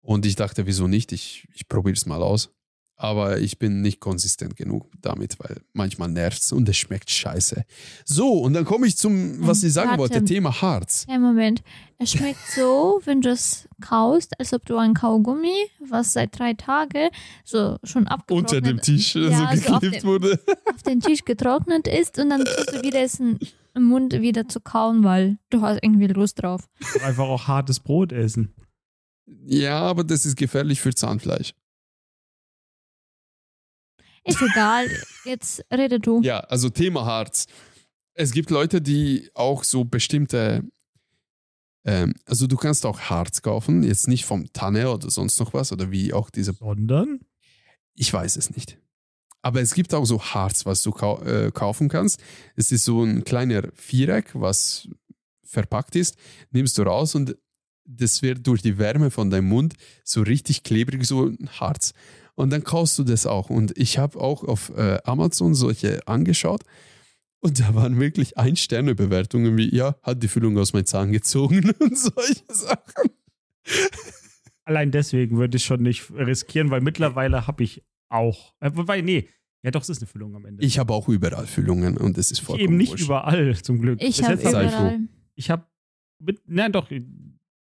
[0.00, 1.12] Und ich dachte, wieso nicht?
[1.12, 2.48] Ich, ich probiere es mal aus.
[2.96, 7.62] Aber ich bin nicht konsistent genug damit, weil manchmal nervt es und es schmeckt scheiße.
[8.06, 9.98] So, und dann komme ich zum, was ich sagen Warte.
[10.00, 11.04] wollte, Thema Harz.
[11.10, 11.62] Ja, Moment.
[11.98, 16.54] Es schmeckt so, wenn du es kaust, als ob du ein Kaugummi, was seit drei
[16.54, 17.10] Tagen
[17.44, 20.40] so schon abgetrocknet Unter dem Tisch Ja, so so auf geklebt wurde.
[20.74, 23.38] auf den Tisch getrocknet ist und dann tust du wieder es in-
[23.74, 26.68] im Mund wieder zu kauen, weil du hast irgendwie Lust drauf.
[27.02, 28.54] Einfach auch hartes Brot essen.
[29.26, 31.54] Ja, aber das ist gefährlich für Zahnfleisch.
[34.24, 34.88] Ist egal,
[35.24, 36.22] jetzt rede du.
[36.22, 37.46] Ja, also Thema Harz.
[38.14, 40.62] Es gibt Leute, die auch so bestimmte,
[41.84, 45.72] ähm, also du kannst auch Harz kaufen, jetzt nicht vom Tanne oder sonst noch was
[45.72, 47.20] oder wie auch diese, Sondern?
[47.94, 48.78] ich weiß es nicht.
[49.44, 52.18] Aber es gibt auch so Harz, was du kau äh, kaufen kannst.
[52.56, 54.88] Es ist so ein kleiner Viereck, was
[55.42, 56.16] verpackt ist,
[56.50, 57.36] nimmst du raus und
[57.84, 61.92] das wird durch die Wärme von deinem Mund so richtig klebrig, so ein Harz.
[62.34, 63.50] Und dann kaufst du das auch.
[63.50, 66.62] Und ich habe auch auf äh, Amazon solche angeschaut.
[67.40, 71.98] Und da waren wirklich Ein-Sterne-Bewertungen wie, ja, hat die Füllung aus meinem Zahn gezogen und
[71.98, 73.10] solche Sachen.
[74.64, 78.54] Allein deswegen würde ich schon nicht riskieren, weil mittlerweile habe ich auch.
[78.60, 79.28] Äh, wobei, nee.
[79.62, 80.62] Ja, doch, es ist eine Füllung am Ende.
[80.62, 83.04] Ich habe auch überall Füllungen und es ist Ich vollkommen eben nicht wurscht.
[83.04, 84.02] überall, zum Glück.
[84.02, 85.00] Ich habe überall.
[85.34, 85.66] ich habe,
[86.46, 86.90] nein, doch,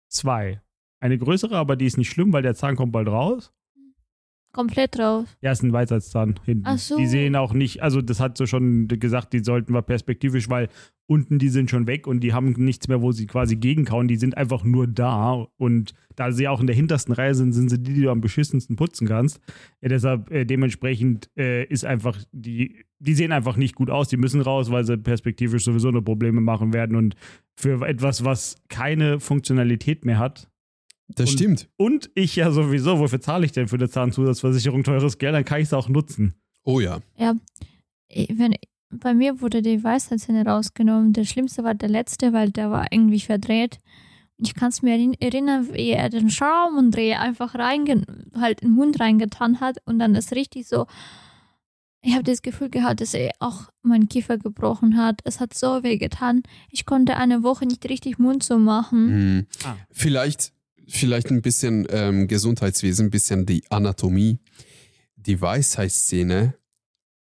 [0.08, 0.62] zwei.
[1.00, 3.54] Eine größere, aber die ist nicht schlimm, weil der Zahn kommt bald raus.
[4.58, 5.28] Komplett raus.
[5.40, 6.64] Ja, ist ein Weisheitszahn hinten.
[6.66, 6.98] Ach so.
[6.98, 10.68] Die sehen auch nicht, also das hat so schon gesagt, die sollten wir perspektivisch, weil
[11.06, 14.08] unten die sind schon weg und die haben nichts mehr, wo sie quasi gegenkauen.
[14.08, 17.70] Die sind einfach nur da und da sie auch in der hintersten Reihe sind, sind
[17.70, 19.40] sie die, die du am beschissensten putzen kannst.
[19.80, 24.08] Ja, deshalb äh, dementsprechend äh, ist einfach, die, die sehen einfach nicht gut aus.
[24.08, 27.16] Die müssen raus, weil sie perspektivisch sowieso nur Probleme machen werden und
[27.56, 30.50] für etwas, was keine Funktionalität mehr hat,
[31.16, 31.70] Das Und- stimmt.
[31.78, 35.60] und ich ja sowieso, wofür zahle ich denn für eine Zahnzusatzversicherung teures Geld, dann kann
[35.62, 36.36] ich es auch nutzen.
[36.64, 37.00] Oh ja.
[38.10, 38.56] Ich- Wenn,
[38.90, 41.14] bei mir wurde die Weisheitszähne rausgenommen.
[41.14, 43.80] Der schlimmste war der letzte, weil der war irgendwie verdreht.
[44.38, 48.04] Ich kann es mir erinn- erinnern, wie er den Schraubendreher einfach reinge
[48.36, 50.86] halt in den Mund reingetan hat und dann ist richtig so.
[52.02, 55.22] Ich habe das Gefühl gehabt, dass er auch meinen Kiefer gebrochen hat.
[55.24, 56.44] Es hat so weh getan.
[56.70, 59.10] Ich konnte eine Woche nicht richtig Mund zu machen.
[59.10, 59.48] Hm.
[59.66, 59.76] Ah.
[59.92, 60.54] Vielleicht,
[60.88, 64.40] vielleicht ein bisschen ähm, Gesundheitswesen, ein bisschen die Anatomie.
[65.16, 66.56] Die Weisheitszähne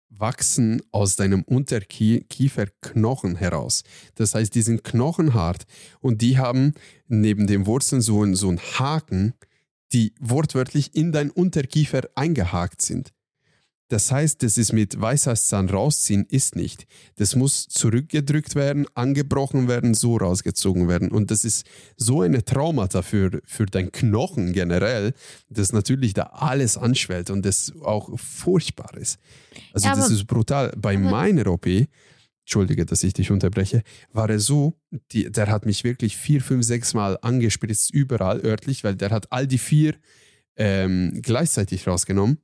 [0.09, 3.83] wachsen aus deinem Unterkieferknochen heraus.
[4.15, 5.65] Das heißt, die sind knochenhart
[5.99, 6.73] und die haben
[7.07, 9.33] neben den Wurzeln so, so einen Haken,
[9.93, 13.13] die wortwörtlich in dein Unterkiefer eingehakt sind.
[13.89, 16.87] Das heißt, das ist mit Weisheitszahn rausziehen, ist nicht.
[17.15, 21.09] Das muss zurückgedrückt werden, angebrochen werden, so rausgezogen werden.
[21.09, 21.65] Und das ist
[21.95, 25.13] so eine Traumata für, für dein Knochen generell,
[25.49, 29.19] dass natürlich da alles anschwellt und das auch furchtbar ist.
[29.71, 30.73] Also Ja, das ist brutal.
[30.77, 31.67] Bei meiner OP,
[32.47, 34.73] Entschuldige, dass ich dich unterbreche, war es so,
[35.11, 39.31] die, der hat mich wirklich vier, fünf, sechs Mal angespritzt, überall örtlich, weil der hat
[39.31, 39.95] all die vier
[40.57, 42.39] ähm, gleichzeitig rausgenommen.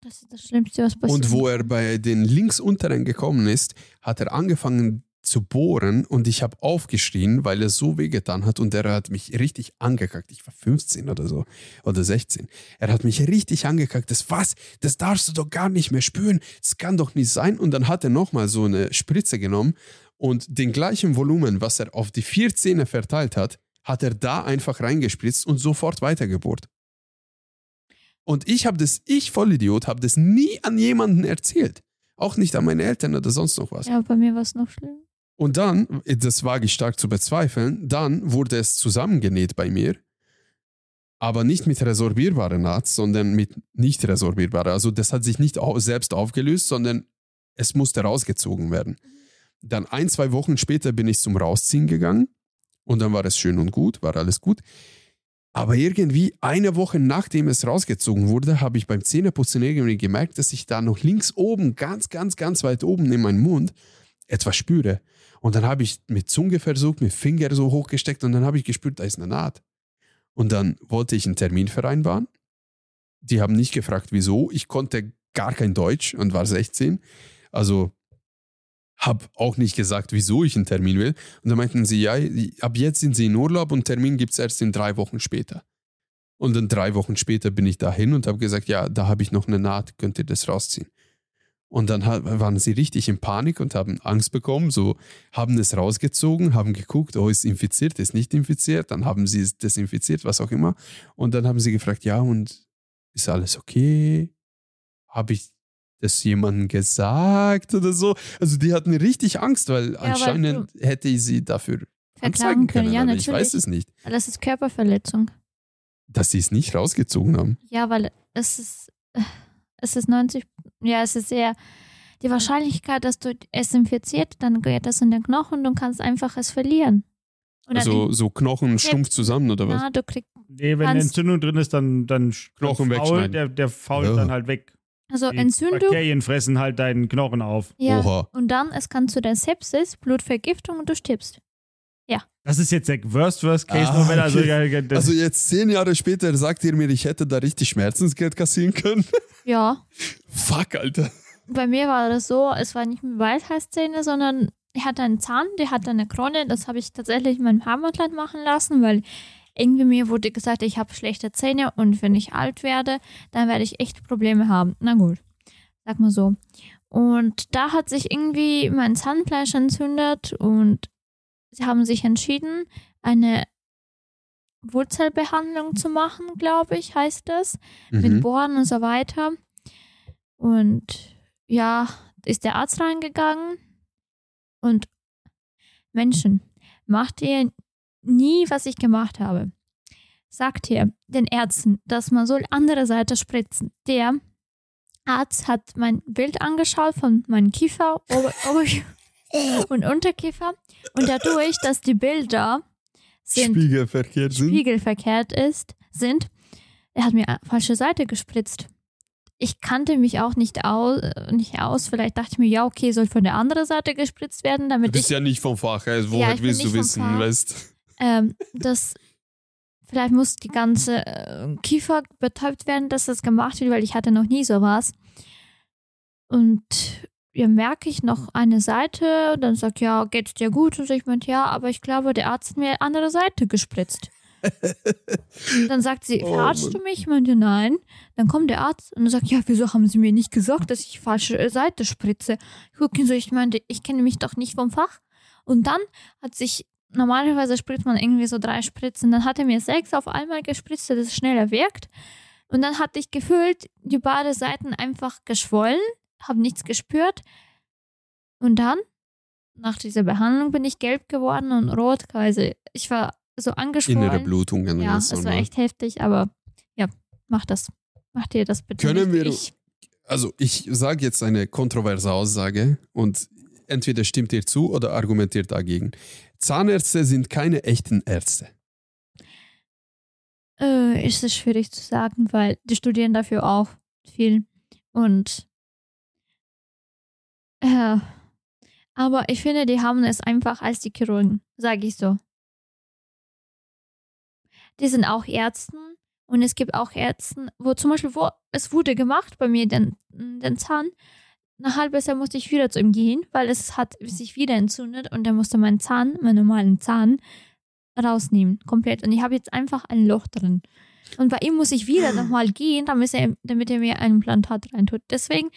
[0.00, 1.24] Das ist das Schlimmste, was passiert.
[1.24, 6.28] Und wo er bei den links unteren gekommen ist, hat er angefangen zu bohren und
[6.28, 10.30] ich habe aufgeschrien, weil er so wehgetan hat und er hat mich richtig angekackt.
[10.30, 11.44] Ich war 15 oder so
[11.82, 12.46] oder 16.
[12.78, 14.10] Er hat mich richtig angekackt.
[14.10, 14.54] Das was?
[14.80, 16.40] Das darfst du doch gar nicht mehr spüren.
[16.62, 17.58] Das kann doch nicht sein.
[17.58, 19.74] Und dann hat er nochmal so eine Spritze genommen
[20.16, 24.44] und den gleichen Volumen, was er auf die vier Zähne verteilt hat, hat er da
[24.44, 26.68] einfach reingespritzt und sofort weitergebohrt.
[28.26, 31.80] Und ich habe das, ich Vollidiot, habe das nie an jemanden erzählt.
[32.16, 33.86] Auch nicht an meine Eltern oder sonst noch was.
[33.86, 34.98] Ja, bei mir war es noch schlimm.
[35.36, 39.96] Und dann, das wage ich stark zu bezweifeln, dann wurde es zusammengenäht bei mir.
[41.18, 44.72] Aber nicht mit resorbierbarer Naht, sondern mit nicht resorbierbarer.
[44.72, 47.06] Also das hat sich nicht selbst aufgelöst, sondern
[47.54, 48.96] es musste rausgezogen werden.
[49.62, 52.28] Dann ein, zwei Wochen später bin ich zum Rausziehen gegangen
[52.84, 54.60] und dann war es schön und gut, war alles gut.
[55.56, 60.52] Aber irgendwie eine Woche nachdem es rausgezogen wurde, habe ich beim Zähneputzen irgendwie gemerkt, dass
[60.52, 63.72] ich da noch links oben, ganz, ganz, ganz weit oben in meinem Mund
[64.26, 65.00] etwas spüre.
[65.40, 68.64] Und dann habe ich mit Zunge versucht, mit Finger so hochgesteckt und dann habe ich
[68.64, 69.62] gespürt, da ist eine Naht.
[70.34, 72.28] Und dann wollte ich einen Termin vereinbaren.
[73.22, 74.50] Die haben nicht gefragt, wieso.
[74.50, 77.00] Ich konnte gar kein Deutsch und war 16.
[77.50, 77.92] Also
[78.96, 81.14] habe auch nicht gesagt, wieso ich einen Termin will.
[81.42, 82.14] Und dann meinten sie, ja,
[82.60, 85.64] ab jetzt sind sie in Urlaub und Termin gibt es erst in drei Wochen später.
[86.38, 89.32] Und dann drei Wochen später bin ich dahin und habe gesagt, ja, da habe ich
[89.32, 90.88] noch eine Naht, könnt ihr das rausziehen?
[91.68, 94.96] Und dann waren sie richtig in Panik und haben Angst bekommen, so
[95.32, 99.56] haben es rausgezogen, haben geguckt, oh, ist infiziert, ist nicht infiziert, dann haben sie es
[99.56, 100.76] desinfiziert, was auch immer.
[101.16, 102.66] Und dann haben sie gefragt, ja, und
[103.14, 104.30] ist alles okay?
[105.08, 105.48] Habe ich
[106.00, 108.14] das jemandem gesagt oder so?
[108.40, 111.78] Also die hatten richtig Angst, weil weil anscheinend hätte ich sie dafür
[112.18, 113.28] Verklagen anzeigen können, können, ja, aber natürlich.
[113.28, 113.88] ich weiß es nicht.
[114.02, 115.30] Weil Das ist Körperverletzung.
[116.08, 117.58] Dass sie es nicht rausgezogen haben.
[117.68, 118.92] Ja, weil es ist,
[119.78, 120.44] es ist 90,
[120.82, 121.54] ja, es ist sehr,
[122.22, 126.00] die Wahrscheinlichkeit, dass du es infiziert, dann geht das in den Knochen und du kannst
[126.00, 127.04] einfach es verlieren.
[127.68, 129.82] Und Also so Knochen stumpf zusammen oder was?
[129.82, 133.32] na, du kriegst, Nee, wenn eine Entzündung drin ist, dann, dann Knochen faul, wegschneiden.
[133.32, 134.14] der, der fault Ja.
[134.14, 134.72] dann halt weg.
[135.10, 137.74] Also Die Entzündung, Bakterien fressen halt deinen Knochen auf.
[137.78, 138.28] ja, Oha.
[138.32, 141.40] und dann, es kann zu der Sepsis, Blutvergiftung und du stirbst.
[142.44, 144.20] Das ist jetzt der Worst Worst Case Ah, Moment.
[144.20, 144.46] Also, okay.
[144.46, 148.36] ja, ja, Also jetzt zehn Jahre später sagt ihr mir, ich hätte da richtig Schmerzensgeld
[148.36, 149.04] kassieren können?
[149.44, 149.84] Ja,
[150.28, 151.10] Fuck, Alter.
[151.48, 155.46] bei mir war das so, es war nicht mit Weisheitszähne, sondern er hatte einen Zahn,
[155.58, 159.02] der hatte eine Krone, das habe ich tatsächlich in meinem Heimatland machen lassen, weil
[159.58, 162.98] irgendwie mir wurde gesagt, ich habe schlechte Zähne und wenn ich alt werde,
[163.30, 164.76] dann werde ich echt Probleme haben.
[164.80, 165.18] Na gut,
[165.84, 166.34] sag mal so.
[166.88, 170.88] Und da hat sich irgendwie mein Zahnfleisch entzündet und
[171.50, 172.64] sie haben sich entschieden,
[173.02, 173.44] eine
[174.62, 177.58] Wurzelbehandlung zu machen, glaube ich, heißt das,
[177.90, 178.20] mit Mhm.
[178.20, 179.32] Bohren und so weiter.
[180.36, 181.88] Und ja,
[182.24, 183.58] ist der Arzt reingegangen
[184.60, 184.86] und
[185.92, 186.42] Menschen,
[186.86, 187.50] macht ihr
[188.06, 189.50] nie, was ich gemacht habe.
[190.28, 193.72] Sagt ihr den Ärzten, dass man soll andere Seite spritzen.
[193.86, 194.14] Der
[195.04, 198.32] Arzt hat mein Bild angeschaut von meinem Kiefer Ober
[199.68, 200.52] und Unterkiefer
[200.94, 202.62] und dadurch, dass die Bilder
[203.22, 204.48] sind Spiegelverkehrt sind.
[204.48, 206.28] spiegelverkehrt ist, sind,
[206.94, 208.68] er hat mir falsche Seite gespritzt.
[209.38, 211.88] Ich kannte mich auch nicht aus, nicht aus.
[211.88, 214.92] Vielleicht dachte ich mir, ja, okay, soll von der anderen Seite gespritzt werden, Du damit
[214.92, 218.34] bist ich ja nicht vom Fach, also Ja, woher bin willst du wissen, weißt ähm,
[218.52, 218.94] das
[219.88, 224.10] vielleicht muss die ganze äh, Kiefer betäubt werden, dass das gemacht wird, weil ich hatte
[224.10, 224.92] noch nie sowas.
[226.28, 226.64] Und
[227.32, 230.78] ja, merke ich noch eine Seite, dann sagt ja, geht's dir gut?
[230.78, 234.10] Und ich meinte, ja, aber ich glaube, der Arzt hat mir andere Seite gespritzt.
[235.68, 236.72] Dann sagt sie, Oh, verarschst Mann.
[236.74, 237.00] du mich?
[237.00, 237.78] Ich meinte, nein.
[238.16, 241.00] Dann kommt der Arzt und sagt, ja, wieso haben sie mir nicht gesagt, dass ich
[241.00, 242.38] falsche äh, Seite spritze?
[242.72, 245.00] Ich gucke ihn so, ich meinte, ich kenne mich doch nicht vom Fach.
[245.44, 245.80] Und dann
[246.22, 246.66] hat sich,
[246.96, 250.88] normalerweise spritzt man irgendwie so drei Spritzen, dann hat er mir sechs auf einmal gespritzt,
[250.90, 251.88] dass es schneller wirkt.
[252.48, 255.80] Und dann hatte ich gefühlt, die beiden Seiten einfach geschwollen,
[256.22, 257.22] habe nichts gespürt.
[258.38, 258.78] Und dann,
[259.56, 262.02] nach dieser Behandlung, bin ich gelb geworden und rot.
[262.12, 264.02] Also ich war so angeschwollen.
[264.02, 264.80] Innere Blutungen.
[264.80, 266.30] Ja, ganz es war echt heftig, aber
[266.76, 266.86] ja,
[267.28, 267.68] mach das.
[268.12, 268.86] Mach dir das bitte.
[268.86, 269.24] Können nicht.
[269.24, 269.52] wir- Ich,
[270.04, 273.28] Also ich sage jetzt eine kontroverse Aussage und
[273.66, 275.90] entweder stimmt ihr zu oder argumentiert dagegen.
[276.38, 278.48] Zahnärzte sind keine echten Ärzte.
[280.60, 283.68] äh, ist es schwierig zu sagen, weil die studieren dafür auch
[284.04, 284.44] viel.
[284.92, 285.48] Und
[287.60, 287.98] äh,
[288.94, 292.18] aber ich finde, die haben es einfach als die Chirurgen, sage ich so.
[294.80, 295.76] Die sind auch Ärzten
[296.26, 299.96] und es gibt auch Ärzten, wo zum Beispiel, wo es wurde gemacht bei mir, den,
[300.10, 300.88] den Zahn.
[301.58, 305.10] Nach halbes Jahr musste ich wieder zu ihm gehen, weil es hat sich wieder entzündet
[305.12, 307.18] und er musste meinen Zahn, meinen normalen Zahn,
[307.98, 309.06] rausnehmen, komplett.
[309.06, 310.62] Und ich habe jetzt einfach ein Loch drin.
[311.18, 314.72] Und bei ihm muss ich wieder nochmal gehen, damit er, damit er mir ein Implantat
[314.74, 315.02] reintut.
[315.10, 315.50] Deswegen,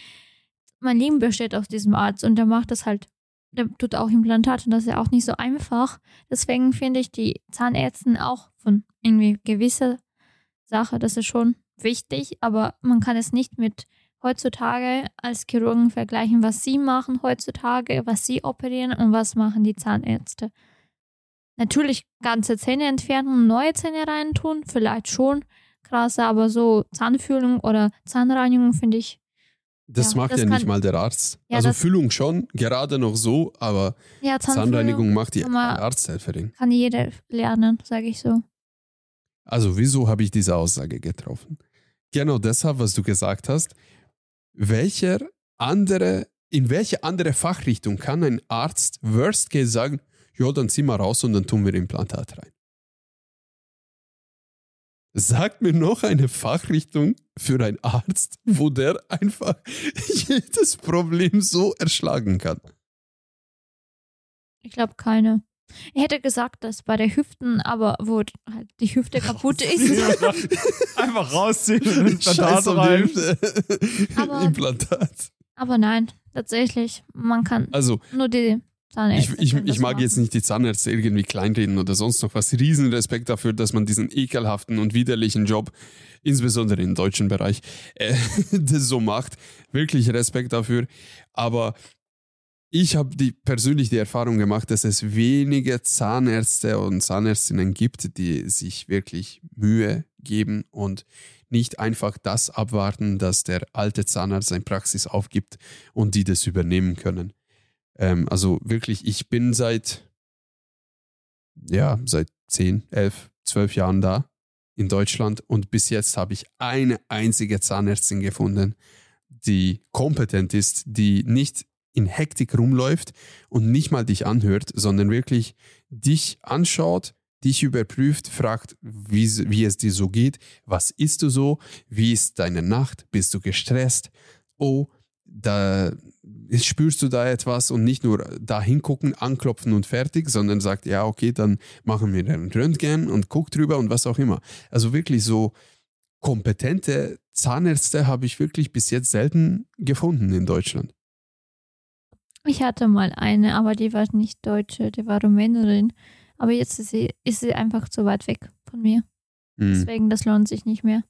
[0.80, 3.08] mein Leben besteht aus diesem Arzt und der macht das halt,
[3.52, 6.00] der tut auch Implantate und das ist ja auch nicht so einfach.
[6.30, 9.97] Deswegen finde ich die Zahnärzten auch von irgendwie gewisser
[10.66, 13.86] Sache, das ist schon wichtig, aber man kann es nicht mit
[14.24, 19.76] heutzutage als Chirurgen vergleichen, was sie machen heutzutage, was sie operieren und was machen die
[19.76, 20.51] Zahnärzte.
[21.57, 25.43] Natürlich ganze Zähne entfernen und neue Zähne reintun, vielleicht schon
[25.84, 29.20] krass, aber so Zahnfüllung oder Zahnreinigung finde ich,
[29.88, 31.39] Das Ja, macht das ja nicht mal der Arzt.
[31.49, 36.53] Ja, also Füllung schon, gerade noch so, aber ja, Zahnreinigung macht die Arzthelferin.
[36.53, 38.41] kann jeder lernen, sage ich so.
[39.45, 41.57] Also wieso habe ich diese Aussage getroffen?
[42.11, 43.74] Genau deshalb, was du gesagt hast.
[44.54, 45.20] Welcher
[45.58, 50.02] andere, in welche andere Fachrichtung kann ein Arzt Worst Case sagen,
[50.38, 52.52] ja, dann zieh mal raus und dann tun wir Implantat rein?
[55.14, 59.56] Sag mir noch eine Fachrichtung für einen Arzt, wo der einfach
[60.08, 62.62] jedes Problem so erschlagen kann.
[64.62, 65.43] Ich glaube keine.
[65.93, 68.17] Ich hätte gesagt, dass bei der Hüften, aber wo
[68.53, 69.91] halt die Hüfte kaputt ist.
[70.97, 73.03] Einfach rausziehen und Implantat um die rein.
[73.03, 73.38] Hüfte.
[74.15, 75.11] Aber- Implantat.
[75.55, 78.57] aber nein, tatsächlich, man kann Also nur die
[78.89, 79.36] Ich, Zahnärzte.
[79.39, 80.01] ich, das ich mag machen.
[80.03, 82.51] jetzt nicht die Zahnärzte irgendwie kleinreden oder sonst noch was.
[82.53, 85.72] Riesen Respekt dafür, dass man diesen ekelhaften und widerlichen Job,
[86.24, 87.61] insbesondere im deutschen Bereich,
[87.95, 88.15] äh,
[88.51, 89.36] das so macht.
[89.72, 90.88] Wirklich Respekt dafür.
[91.34, 91.76] Aber
[92.72, 98.49] ich habe die, persönlich die Erfahrung gemacht, dass es wenige Zahnärzte und Zahnärztinnen gibt, die
[98.49, 101.05] sich wirklich Mühe geben und
[101.49, 105.57] nicht einfach das abwarten, dass der alte Zahnarzt seine Praxis aufgibt
[105.93, 107.34] und die das übernehmen können.
[107.97, 110.07] Ähm, also wirklich, ich bin seit,
[111.70, 114.30] ja, seit 10, 11, 12 Jahren da
[114.76, 118.76] in Deutschland und bis jetzt habe ich eine einzige Zahnärztin gefunden,
[119.28, 121.65] die kompetent ist, die nicht
[122.00, 123.12] in Hektik rumläuft
[123.50, 125.56] und nicht mal dich anhört, sondern wirklich
[125.89, 131.60] dich anschaut, dich überprüft, fragt, wie, wie es dir so geht, was isst du so,
[131.88, 134.10] wie ist deine Nacht, bist du gestresst,
[134.58, 134.88] oh,
[135.26, 135.91] da
[136.58, 141.06] spürst du da etwas und nicht nur da hingucken, anklopfen und fertig, sondern sagt, ja,
[141.06, 144.41] okay, dann machen wir ein Röntgen und guck drüber und was auch immer.
[144.72, 145.54] Also wirklich so
[146.20, 150.93] kompetente Zahnärzte habe ich wirklich bis jetzt selten gefunden in Deutschland.
[152.46, 155.94] Ich hatte mal eine, aber die war nicht Deutsche, die war Rumänerin.
[156.38, 159.04] Aber jetzt ist sie, ist sie einfach zu weit weg von mir.
[159.58, 159.74] Hm.
[159.74, 161.04] Deswegen, das lohnt sich nicht mehr.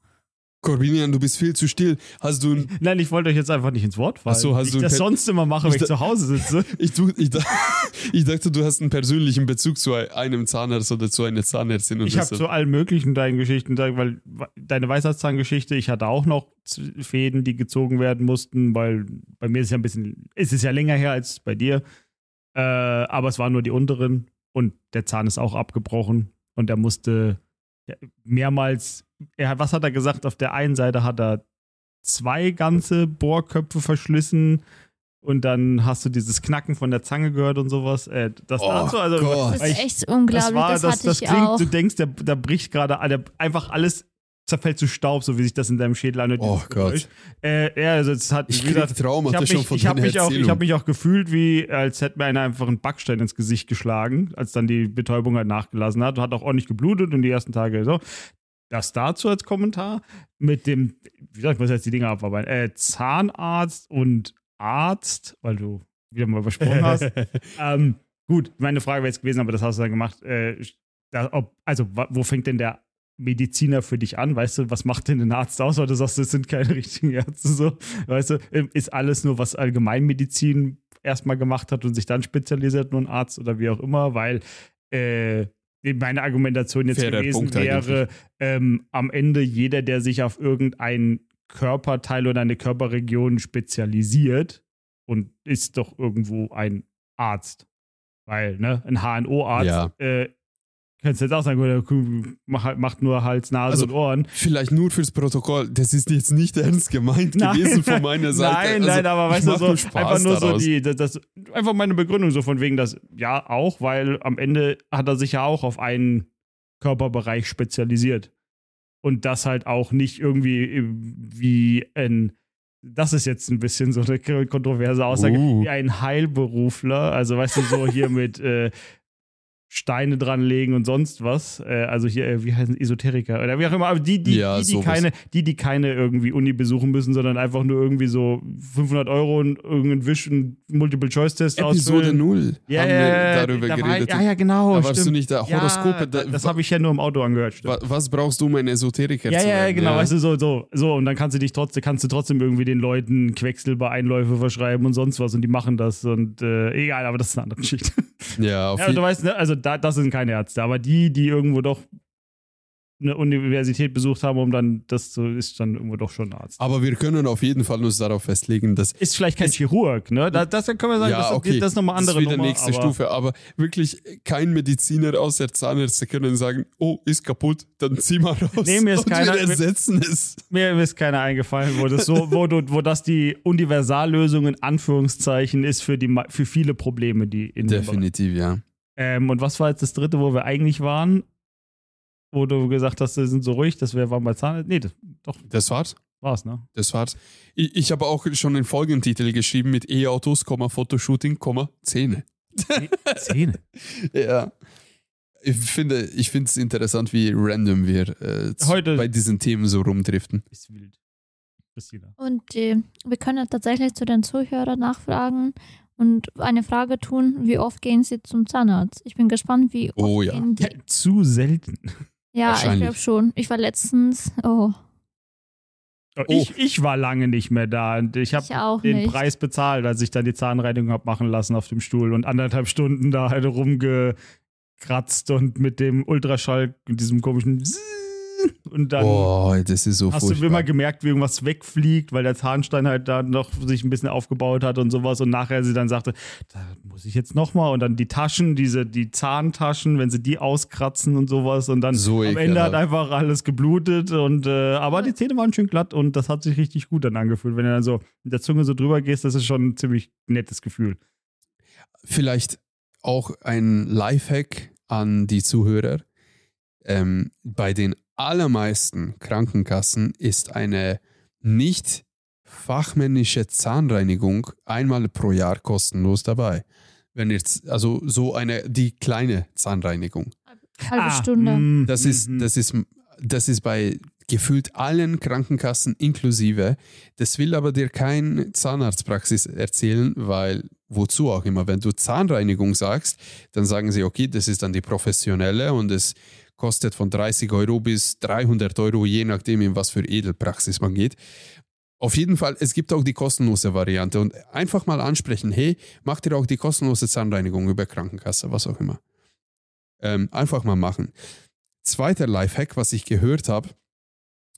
[0.62, 1.98] Corbinian, du bist viel zu still.
[2.20, 4.36] Hast du ein Nein, ich wollte euch jetzt einfach nicht ins Wort fallen.
[4.36, 6.66] Ach so, hast ich du das sonst immer mache, wenn Ich ich zu Hause sitze.
[6.78, 7.30] Ich, ich,
[8.14, 12.02] ich dachte, du hast einen persönlichen Bezug zu einem Zahnarzt oder zu einer Zahnärztin.
[12.02, 14.22] Und Ich habe zu allen möglichen deinen Geschichten, weil
[14.56, 16.48] deine Weisheitszahngeschichte, ich hatte auch noch
[17.00, 19.06] Fäden, die gezogen werden mussten, weil
[19.40, 21.84] bei mir ist es ja ein bisschen, ist es ja länger her als bei dir.
[22.54, 26.78] Äh, aber es waren nur die unteren und der Zahn ist auch abgebrochen und er
[26.78, 27.40] musste
[28.24, 29.06] mehrmals,
[29.38, 30.26] er, was hat er gesagt?
[30.26, 31.44] Auf der einen Seite hat er
[32.04, 34.62] zwei ganze Bohrköpfe verschlissen
[35.22, 38.08] und dann hast du dieses Knacken von der Zange gehört und sowas.
[38.08, 39.56] Äh, das Oh dazu, also Gott.
[39.56, 40.54] Das ist echt unglaublich.
[40.54, 41.58] Das, das, hatte das ich klingt, auch.
[41.58, 44.06] du denkst, der, da bricht gerade der- einfach alles
[44.48, 46.42] zerfällt zu Staub, so wie sich das in deinem Schädel anhört.
[46.42, 47.08] Oh Gott.
[47.44, 50.00] Äh, ja, also es hat, Ich wie krieg gesagt, Traumata ich habe mich, ich hab
[50.00, 53.20] mich, auch, ich hab mich auch gefühlt, wie als hätte mir einer einfach einen Backstein
[53.20, 56.18] ins Gesicht geschlagen, als dann die Betäubung halt nachgelassen hat.
[56.18, 58.00] Hat auch ordentlich geblutet und die ersten Tage so.
[58.70, 60.02] Das dazu als Kommentar
[60.38, 65.56] mit dem, wie gesagt, ich muss jetzt die Dinge abarbeiten, äh, Zahnarzt und Arzt, weil
[65.56, 67.12] du wieder mal übersprungen hast.
[67.60, 67.96] ähm,
[68.28, 70.22] gut, meine Frage wäre jetzt gewesen, aber das hast du dann gemacht.
[70.24, 70.62] Äh,
[71.12, 72.84] da, ob, also, wo fängt denn der
[73.18, 74.36] Mediziner für dich an?
[74.36, 75.78] Weißt du, was macht denn ein Arzt aus?
[75.78, 77.50] Weil du sagst, das sind keine richtigen Ärzte.
[77.50, 77.78] So.
[78.08, 82.92] Weißt du, ähm, ist alles nur, was Allgemeinmedizin erstmal gemacht hat und sich dann spezialisiert,
[82.92, 84.42] nur ein Arzt oder wie auch immer, weil
[84.92, 85.48] äh,
[85.84, 88.08] meine Argumentation jetzt Fairer gewesen Punkt wäre,
[88.40, 94.64] ähm, am Ende jeder, der sich auf irgendein Körperteil oder eine Körperregion spezialisiert
[95.08, 96.84] und ist doch irgendwo ein
[97.18, 97.68] Arzt.
[98.28, 99.94] Weil, ne, ein HNO-Arzt, Ja.
[99.98, 100.30] äh,
[101.02, 101.84] kannst du jetzt auch sagen, oder,
[102.46, 104.28] mach- macht nur Hals, Nase Also, und Ohren.
[104.30, 105.70] Vielleicht nur fürs Protokoll.
[105.70, 108.54] Das ist jetzt nicht ernst gemeint Nein, gewesen von meiner Seite.
[108.56, 110.40] Nein, Also, nein, aber weißt du, so, nur einfach nur daraus.
[110.40, 111.22] so die, das, das,
[111.54, 115.34] einfach meine Begründung so von wegen das, ja, auch, weil am Ende hat er sich
[115.34, 116.26] ja auch auf einen
[116.82, 118.32] Körperbereich spezialisiert.
[119.02, 122.34] Und das halt auch nicht irgendwie wie ein,
[122.82, 125.62] das ist jetzt ein bisschen so eine kontroverse Aussage, Uh.
[125.64, 128.72] wie ein Heilberufler, also weißt du, so hier mit äh,
[129.72, 131.60] Steine dranlegen und sonst was.
[131.60, 134.60] Äh, also hier, äh, wie heißen Esoteriker oder wie auch immer, aber die, die, Ja,
[134.60, 138.42] die, die keine, die, die keine irgendwie Uni besuchen müssen, sondern einfach nur irgendwie so
[138.74, 142.18] 500 Euro und irgendeinen Wisch- und Multiple-Choice-Test Episode ausfüllen.
[142.18, 142.96] 0 Ja, haben ja,
[143.40, 144.10] wir darüber da geredet.
[144.10, 144.70] Ja, ja, genau.
[144.76, 145.08] da warst stimmt.
[145.08, 145.48] du nicht da.
[145.48, 145.90] Horoskope.
[146.00, 147.54] Ja, da, das habe ich ja nur im Auto angehört.
[147.54, 147.72] Stimmt.
[147.76, 149.76] wa- was brauchst du, um ein Esoteriker Ja, zu ja, werden?
[149.76, 152.42] genau, weißt du, so, so, so, und dann kannst du dich trotzdem, kannst du trotzdem
[152.42, 157.06] irgendwie den Leuten Quecksilbereinläufe verschreiben und sonst was und die machen das und äh, egal,
[157.06, 157.92] aber das ist eine andere Geschichte.
[158.40, 161.12] Ja, auf Ja, jeden du weißt, ne, also da, das sind keine Ärzte, aber die,
[161.14, 161.80] die irgendwo doch
[163.02, 166.60] eine Universität besucht haben, um dann das zu, ist dann irgendwo doch schon ein Arzt.
[166.60, 170.12] Aber wir können auf jeden Fall uns darauf festlegen, dass Ist vielleicht kein Es- Chirurg,
[170.12, 170.30] ne?
[170.30, 172.36] Da, das können wir sagen, ja, das, okay, das ist nochmal andere das ist wieder
[172.36, 172.50] Nummer.
[172.50, 173.10] nächste aber Stufe.
[173.10, 178.66] Aber wirklich kein Mediziner außer Zahnärzte können sagen, oh, ist kaputt, dann zieh mal raus.
[178.68, 180.36] Nee, mir ist und keiner- wir ersetzen es.
[180.50, 185.64] Mir ist keiner eingefallen, wo das so, wo, du, wo das die Universallösung in Anführungszeichen
[185.64, 188.58] ist für, die, für viele Probleme, die in Definitiv, ja.
[189.02, 191.24] Ähm, und was war jetzt das dritte, wo wir eigentlich waren?
[192.34, 194.68] Wo du gesagt hast, wir sind so ruhig, das wäre war bei Zahn.
[194.68, 194.94] Nee, das,
[195.24, 195.96] doch, Das war's.
[196.22, 196.62] war's, ne?
[196.74, 197.16] Das war's.
[197.56, 202.24] Ich, ich habe auch schon den Folgentitel geschrieben mit E-Autos, Komma, Fotoshooting, Komma, Zähne.
[203.16, 203.60] Zähne.
[204.14, 204.52] Ja.
[205.42, 209.82] Ich finde ich finde es interessant, wie random wir äh, Heute- bei diesen Themen so
[209.82, 210.44] rumdriften.
[210.52, 211.00] Ist wild.
[211.74, 212.14] Christina.
[212.18, 212.76] Und äh,
[213.06, 215.54] wir können tatsächlich zu den Zuhörern nachfragen
[216.00, 219.02] und eine Frage tun, wie oft gehen sie zum Zahnarzt?
[219.06, 220.34] Ich bin gespannt, wie oft Oh ja.
[220.34, 220.64] gehen die.
[220.64, 221.76] Ja, zu selten.
[222.34, 223.32] Ja, ich glaube schon.
[223.36, 224.72] Ich war letztens, oh,
[226.18, 227.98] Oh, Ich, ich war lange nicht mehr da.
[227.98, 229.12] Und ich habe den nicht.
[229.12, 232.68] Preis bezahlt, als ich dann die Zahnreinigung habe machen lassen auf dem Stuhl und anderthalb
[232.68, 237.62] Stunden da halt rumgekratzt und mit dem Ultraschall, mit diesem komischen
[238.70, 240.48] und dann oh, das ist so Hast du furchtbar.
[240.48, 244.64] immer gemerkt, wie irgendwas wegfliegt, weil der Zahnstein halt da noch sich ein bisschen aufgebaut
[244.64, 246.14] hat und sowas und nachher sie dann sagte,
[246.54, 250.38] da muss ich jetzt nochmal und dann die Taschen, diese, die Zahntaschen, wenn sie die
[250.38, 255.02] auskratzen und sowas und dann So am Ende hat einfach alles geblutet und äh, aber
[255.02, 257.56] die Zähne waren schön glatt und das hat sich richtig gut dann angefühlt.
[257.56, 260.12] Wenn du dann so mit der Zunge so drüber gehst, das ist schon ein ziemlich
[260.28, 260.98] nettes Gefühl.
[262.04, 262.60] Vielleicht
[263.02, 266.00] auch ein Lifehack an die Zuhörer.
[266.86, 271.00] Ähm, bei den allermeisten Krankenkassen ist eine
[271.42, 272.04] nicht
[272.44, 276.66] fachmännische Zahnreinigung einmal pro Jahr kostenlos dabei.
[277.14, 280.32] Wenn jetzt, also so eine, die kleine Zahnreinigung.
[280.90, 281.52] Halbe Stunde.
[281.52, 282.40] mm, Das ist, mhm.
[282.40, 282.74] das ist,
[283.22, 286.76] das ist bei gefühlt allen Krankenkassen inklusive.
[287.18, 291.68] Das will aber dir kein Zahnarztpraxis erzählen, weil wozu auch immer.
[291.68, 293.18] Wenn du Zahnreinigung sagst,
[293.54, 296.14] dann sagen sie, okay, das ist dann die professionelle und es
[296.60, 301.16] kostet von 30 Euro bis 300 Euro, je nachdem, in was für Edelpraxis man geht.
[301.98, 306.26] Auf jeden Fall, es gibt auch die kostenlose Variante und einfach mal ansprechen, hey, macht
[306.26, 309.02] ihr auch die kostenlose Zahnreinigung über Krankenkasse, was auch immer.
[310.02, 311.12] Ähm, einfach mal machen.
[311.84, 313.70] Zweiter Lifehack, was ich gehört habe,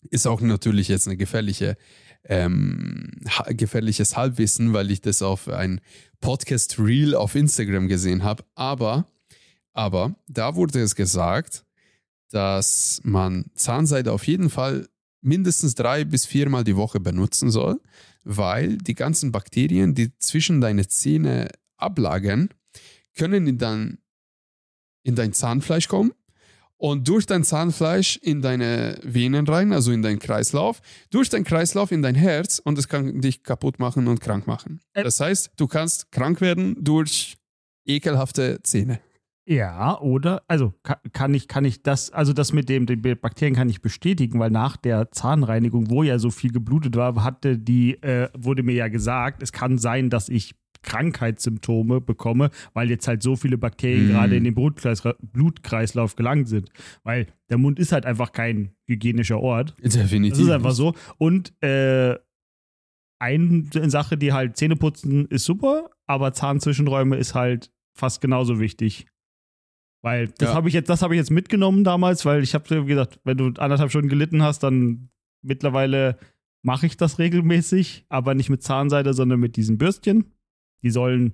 [0.10, 1.78] ist auch natürlich jetzt eine gefährliche,
[2.26, 5.82] ähm, gefährliches Halbwissen, weil ich das auf ein
[6.20, 8.44] Podcast Reel auf Instagram gesehen habe.
[8.54, 9.06] Aber,
[9.74, 11.64] aber da wurde es gesagt,
[12.32, 14.88] dass man Zahnseide auf jeden Fall
[15.22, 17.80] mindestens drei bis viermal die Woche benutzen soll,
[18.24, 22.50] weil die ganzen Bakterien, die zwischen deine Zähne ablagern,
[23.16, 24.00] können in dein,
[25.04, 26.14] in dein Zahnfleisch kommen
[26.78, 31.92] und durch dein Zahnfleisch in deine Venen rein, also in deinen Kreislauf, durch deinen Kreislauf
[31.92, 34.82] in dein Herz und es kann dich kaputt machen und krank machen.
[34.94, 37.38] Das heißt, du kannst krank werden durch
[37.86, 39.00] ekelhafte Zähne.
[39.46, 43.56] Ja, oder, also kann, kann, ich, kann ich das, also das mit dem, den Bakterien
[43.56, 48.02] kann ich bestätigen, weil nach der Zahnreinigung, wo ja so viel geblutet war, hatte die,
[48.04, 53.22] äh, wurde mir ja gesagt, es kann sein, dass ich Krankheitssymptome bekomme, weil jetzt halt
[53.22, 54.12] so viele Bakterien mm.
[54.12, 56.70] gerade in den Blutkreisla Blutkreislauf gelangt sind.
[57.04, 59.76] Weil der Mund ist halt einfach kein hygienischer Ort.
[59.82, 60.38] Definitiv.
[60.38, 60.96] Das ist einfach so.
[61.18, 62.16] Und äh,
[63.20, 69.06] eine Sache, die halt Zähne putzen, ist super, aber Zahnzwischenräume ist halt fast genauso wichtig.
[70.02, 70.56] Weil das ja.
[70.56, 73.46] habe ich jetzt, das habe ich jetzt mitgenommen damals, weil ich habe gesagt, wenn du
[73.62, 75.10] anderthalb Stunden gelitten hast, dann
[75.44, 76.18] mittlerweile
[76.64, 80.34] mache ich das regelmäßig, aber nicht mit Zahnseide, sondern mit diesen Bürstchen.
[80.84, 81.34] Die sollen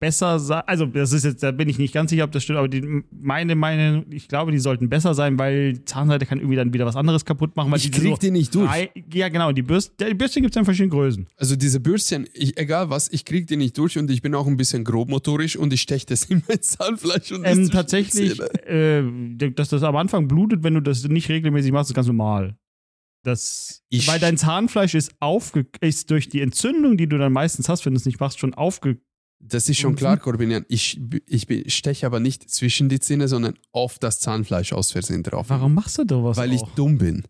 [0.00, 0.62] besser sein.
[0.66, 3.02] Also, das ist jetzt, da bin ich nicht ganz sicher, ob das stimmt, aber die,
[3.12, 6.96] meine, meine, ich glaube, die sollten besser sein, weil Zahnseide kann irgendwie dann wieder was
[6.96, 7.70] anderes kaputt machen.
[7.70, 8.68] Weil ich krieg so die nicht durch.
[8.68, 9.52] Drei, ja, genau.
[9.52, 11.26] Die, Bürst, die Bürstchen gibt es in verschiedenen Größen.
[11.36, 14.46] Also, diese Bürstchen, ich, egal was, ich krieg die nicht durch und ich bin auch
[14.46, 17.30] ein bisschen grobmotorisch und ich steche das in mein Zahnfleisch.
[17.30, 19.02] Und ähm, tatsächlich, äh,
[19.54, 22.56] dass das am Anfang blutet, wenn du das nicht regelmäßig machst, ist ganz normal.
[23.22, 27.68] Das, ich weil dein Zahnfleisch ist, aufge, ist durch die Entzündung, die du dann meistens
[27.68, 28.98] hast, wenn du es nicht machst, schon aufge
[29.42, 30.64] das ist schon klar, Corbinian.
[30.68, 35.46] Ich, ich steche aber nicht zwischen die Zähne, sondern auf das Zahnfleisch aus Versehen drauf.
[35.48, 36.36] Warum machst du da was?
[36.36, 36.54] Weil auch?
[36.54, 37.24] ich dumm bin.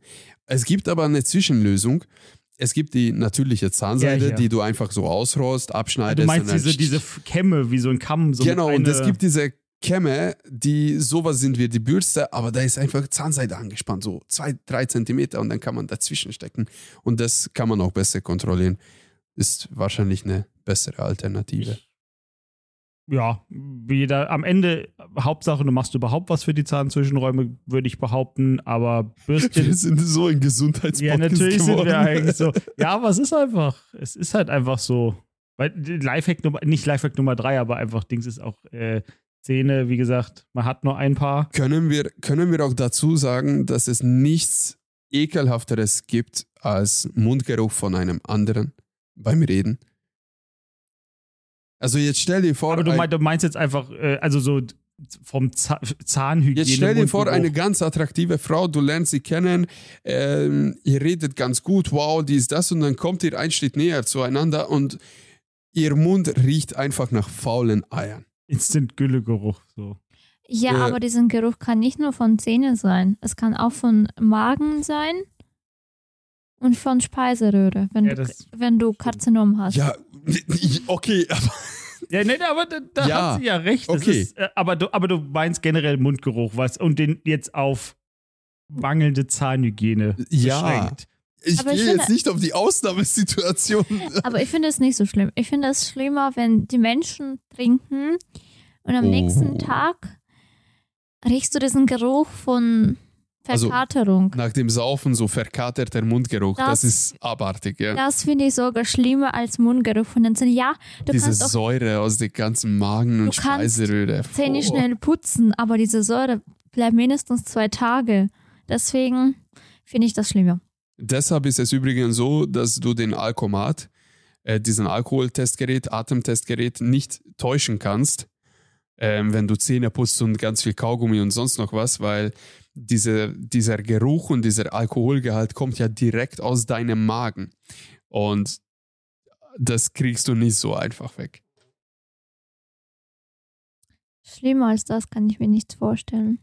[0.47, 2.05] Es gibt aber eine Zwischenlösung.
[2.59, 4.37] Es gibt die natürliche Zahnseide, ja, ja.
[4.37, 6.25] die du einfach so ausrollst, abschneidest.
[6.25, 8.35] Du meinst diese, diese Kämme, wie so ein Kamm.
[8.35, 12.61] So genau, und es gibt diese Kämme, die sowas sind wie die Bürste, aber da
[12.61, 16.67] ist einfach Zahnseide angespannt, so zwei, drei Zentimeter und dann kann man dazwischen stecken.
[17.03, 18.77] Und das kann man auch besser kontrollieren.
[19.37, 21.71] Ist wahrscheinlich eine bessere Alternative.
[21.73, 21.90] Ich
[23.11, 23.45] ja,
[23.89, 24.89] jeder am Ende,
[25.19, 29.67] Hauptsache, du machst überhaupt was für die Zahnzwischenräume, würde ich behaupten, aber Bürstchen.
[29.67, 31.79] Wir sind so ein Gesundheitspodcast Ja, natürlich geworden.
[31.79, 32.53] sind wir eigentlich so.
[32.79, 35.17] Ja, aber es ist einfach, es ist halt einfach so.
[35.57, 39.03] Weil Lifehack Nummer, nicht Lifehack Nummer drei, aber einfach Dings ist auch äh,
[39.43, 41.49] Zähne, wie gesagt, man hat nur ein paar.
[41.51, 44.79] Können wir, können wir auch dazu sagen, dass es nichts
[45.11, 48.73] ekelhafteres gibt als Mundgeruch von einem anderen
[49.17, 49.79] beim Reden?
[51.81, 52.75] Also jetzt stell dir vor.
[52.75, 54.61] Aber du, meinst, du meinst jetzt einfach, äh, also so
[55.23, 56.61] vom Zahnhygiene.
[56.61, 59.67] Jetzt stell dir vor, eine ganz attraktive Frau, du lernst sie kennen,
[60.05, 63.77] ähm, ihr redet ganz gut, wow, die ist das, und dann kommt ihr einen Schritt
[63.77, 64.99] näher zueinander und
[65.73, 68.27] ihr Mund riecht einfach nach faulen Eiern.
[68.47, 69.97] Instant Güllegeruch, so.
[70.49, 74.09] Ja, äh, aber dieser Geruch kann nicht nur von Zähnen sein, es kann auch von
[74.21, 75.15] Magen sein
[76.61, 79.77] und von Speiseröhre, wenn, ja, du, wenn du Karzinom hast.
[79.77, 79.95] Ja,
[80.87, 81.53] okay, aber.
[82.09, 83.89] Ja, nee, aber da, da ja, hat sie ja recht.
[83.89, 84.23] Okay.
[84.23, 87.97] Ist, äh, aber, du, aber du meinst generell Mundgeruch was und den jetzt auf
[88.69, 90.61] mangelnde Zahnhygiene ja.
[90.61, 91.09] beschränkt.
[91.43, 93.85] Ich aber gehe ich finde, jetzt nicht auf die Ausnahmesituation.
[94.25, 95.31] Aber ich finde es nicht so schlimm.
[95.35, 98.19] Ich finde es schlimmer, wenn die Menschen trinken
[98.83, 99.09] und am oh.
[99.09, 100.21] nächsten Tag
[101.27, 102.99] riechst du diesen Geruch von
[103.43, 104.33] Verkaterung.
[104.33, 107.95] Also nach dem Saufen so verkaterter Mundgeruch, das, das ist abartig, ja.
[107.95, 110.55] Das finde ich sogar schlimmer als Mundgeruch von den Zähnen.
[110.55, 110.75] Ja,
[111.05, 114.23] du diese kannst Säure aus dem ganzen Magen und Speiseröhre.
[114.33, 114.63] Zähne oh.
[114.63, 118.29] schnell putzen, aber diese Säure bleibt mindestens zwei Tage.
[118.69, 119.37] Deswegen
[119.85, 120.61] finde ich das schlimmer.
[120.99, 123.89] Deshalb ist es übrigens so, dass du den Alkomat,
[124.43, 128.29] äh, diesen Alkoholtestgerät, Atemtestgerät nicht täuschen kannst,
[129.01, 132.33] ähm, wenn du Zähne putzt und ganz viel Kaugummi und sonst noch was, weil
[132.75, 137.53] diese, dieser Geruch und dieser Alkoholgehalt kommt ja direkt aus deinem Magen.
[138.09, 138.61] Und
[139.59, 141.43] das kriegst du nicht so einfach weg.
[144.23, 146.39] Schlimmer als das kann ich mir nicht vorstellen.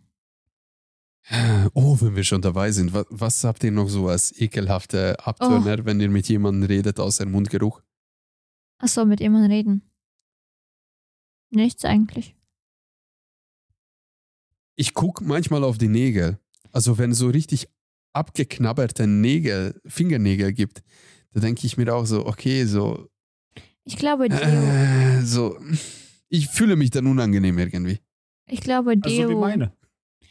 [1.73, 5.77] Oh, wenn wir schon dabei sind, was, was habt ihr noch so als ekelhafte Abtörner,
[5.81, 5.85] oh.
[5.85, 7.81] wenn ihr mit jemandem redet, außer Mundgeruch?
[8.77, 9.81] Achso, mit jemandem reden.
[11.49, 12.36] Nichts eigentlich.
[14.77, 16.37] Ich gucke manchmal auf die Nägel.
[16.71, 17.67] Also wenn so richtig
[18.13, 20.83] abgeknabberte Nägel, Fingernägel gibt,
[21.33, 23.07] da denke ich mir auch so, okay, so,
[23.83, 24.39] Ich glaube, Deo.
[24.39, 25.57] äh, so,
[26.29, 27.99] ich fühle mich dann unangenehm irgendwie.
[28.47, 29.39] ich glaube, Also so wie Deo.
[29.39, 29.73] meine.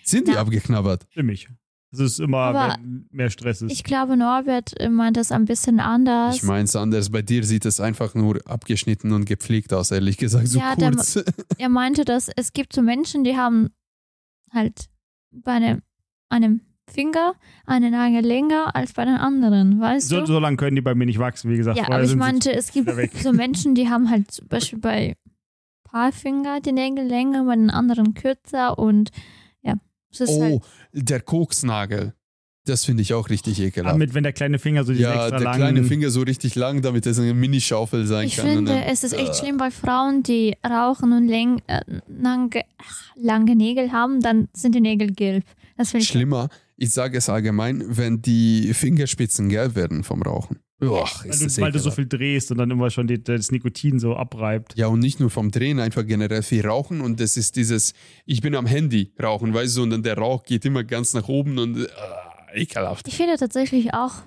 [0.05, 0.41] Sind die Na.
[0.41, 1.07] abgeknabbert?
[1.11, 1.49] Stimmig.
[1.93, 3.73] Es ist immer, Aber wenn mehr Stress ist.
[3.73, 6.37] ich glaube, Norbert äh, meint das ein bisschen anders.
[6.37, 7.11] Ich meine es anders.
[7.11, 10.91] Bei dir sieht es einfach nur abgeschnitten und gepflegt aus, ehrlich gesagt, so Ja, der-
[10.93, 11.23] kurz.
[11.59, 13.71] er meinte, dass es gibt so Menschen, die haben
[14.53, 14.89] halt
[15.31, 15.83] bei einem,
[16.29, 17.35] einem Finger
[17.65, 20.27] einen Nagel länger als bei den anderen, weißt so, du?
[20.27, 21.79] so lange können die bei mir nicht wachsen, wie gesagt.
[21.79, 22.89] ja, aber ich meinte, es gibt
[23.19, 25.17] so Menschen, die haben halt zum Beispiel bei
[25.85, 29.11] Paarfinger die Nägel länger, bei den anderen kürzer und
[29.63, 29.75] ja,
[30.11, 32.15] es ist oh, halt, der Koksnagel.
[32.67, 33.97] Das finde ich auch richtig ekelhaft.
[33.97, 35.57] mit, wenn der kleine Finger so diese ja, extra der langen.
[35.59, 38.47] kleine Finger so richtig lang, damit es eine Minischaufel sein ich kann.
[38.49, 39.35] und finde, dann- es ist echt Äh.
[39.35, 44.81] schlimm bei Frauen, die rauchen und äh, lange, ach, lange Nägel haben, dann sind die
[44.81, 45.45] Nägel gelb.
[45.77, 50.59] Das finde ich Schlimmer, ich sage es allgemein, wenn die Fingerspitzen gelb werden vom Rauchen.
[50.83, 53.51] Ach, weil du, das weil du so viel drehst und dann immer schon die, das
[53.51, 54.77] Nikotin so abreibt.
[54.77, 57.95] Ja, und nicht nur vom Drehen, einfach generell viel Rauchen und das ist dieses,
[58.27, 61.29] ich bin am Handy rauchen, weißt du, und dann der Rauch geht immer ganz nach
[61.29, 61.87] oben und äh,
[62.55, 63.07] ekelhaft.
[63.09, 64.23] Ich finde tatsächlich auch,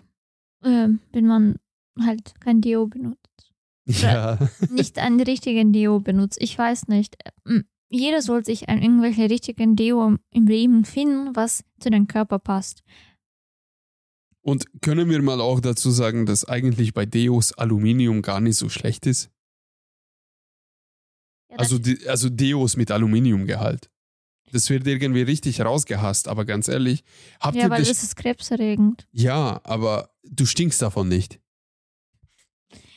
[0.63, 1.55] ähm, wenn man
[1.99, 3.19] halt kein Deo benutzt.
[3.85, 4.37] Ja,
[4.69, 6.37] Nicht einen richtigen Deo benutzt.
[6.41, 7.17] Ich weiß nicht.
[7.47, 12.37] Ähm, Jeder soll sich an irgendwelche richtigen Deo im Leben finden, was zu dem Körper
[12.39, 12.83] passt.
[14.41, 18.69] und können wir mal auch dazu sagen, dass eigentlich bei Deos Aluminium gar nicht so
[18.69, 19.31] schlecht ist?
[21.51, 23.89] Ja, Also, also Deos mit Aluminiumgehalt.
[24.51, 27.03] Das wird irgendwie richtig rausgehasst, aber ganz ehrlich,
[27.39, 29.07] habt ja ihr weil das ist krebserregend.
[29.11, 31.39] Ja, aber du stinkst davon nicht.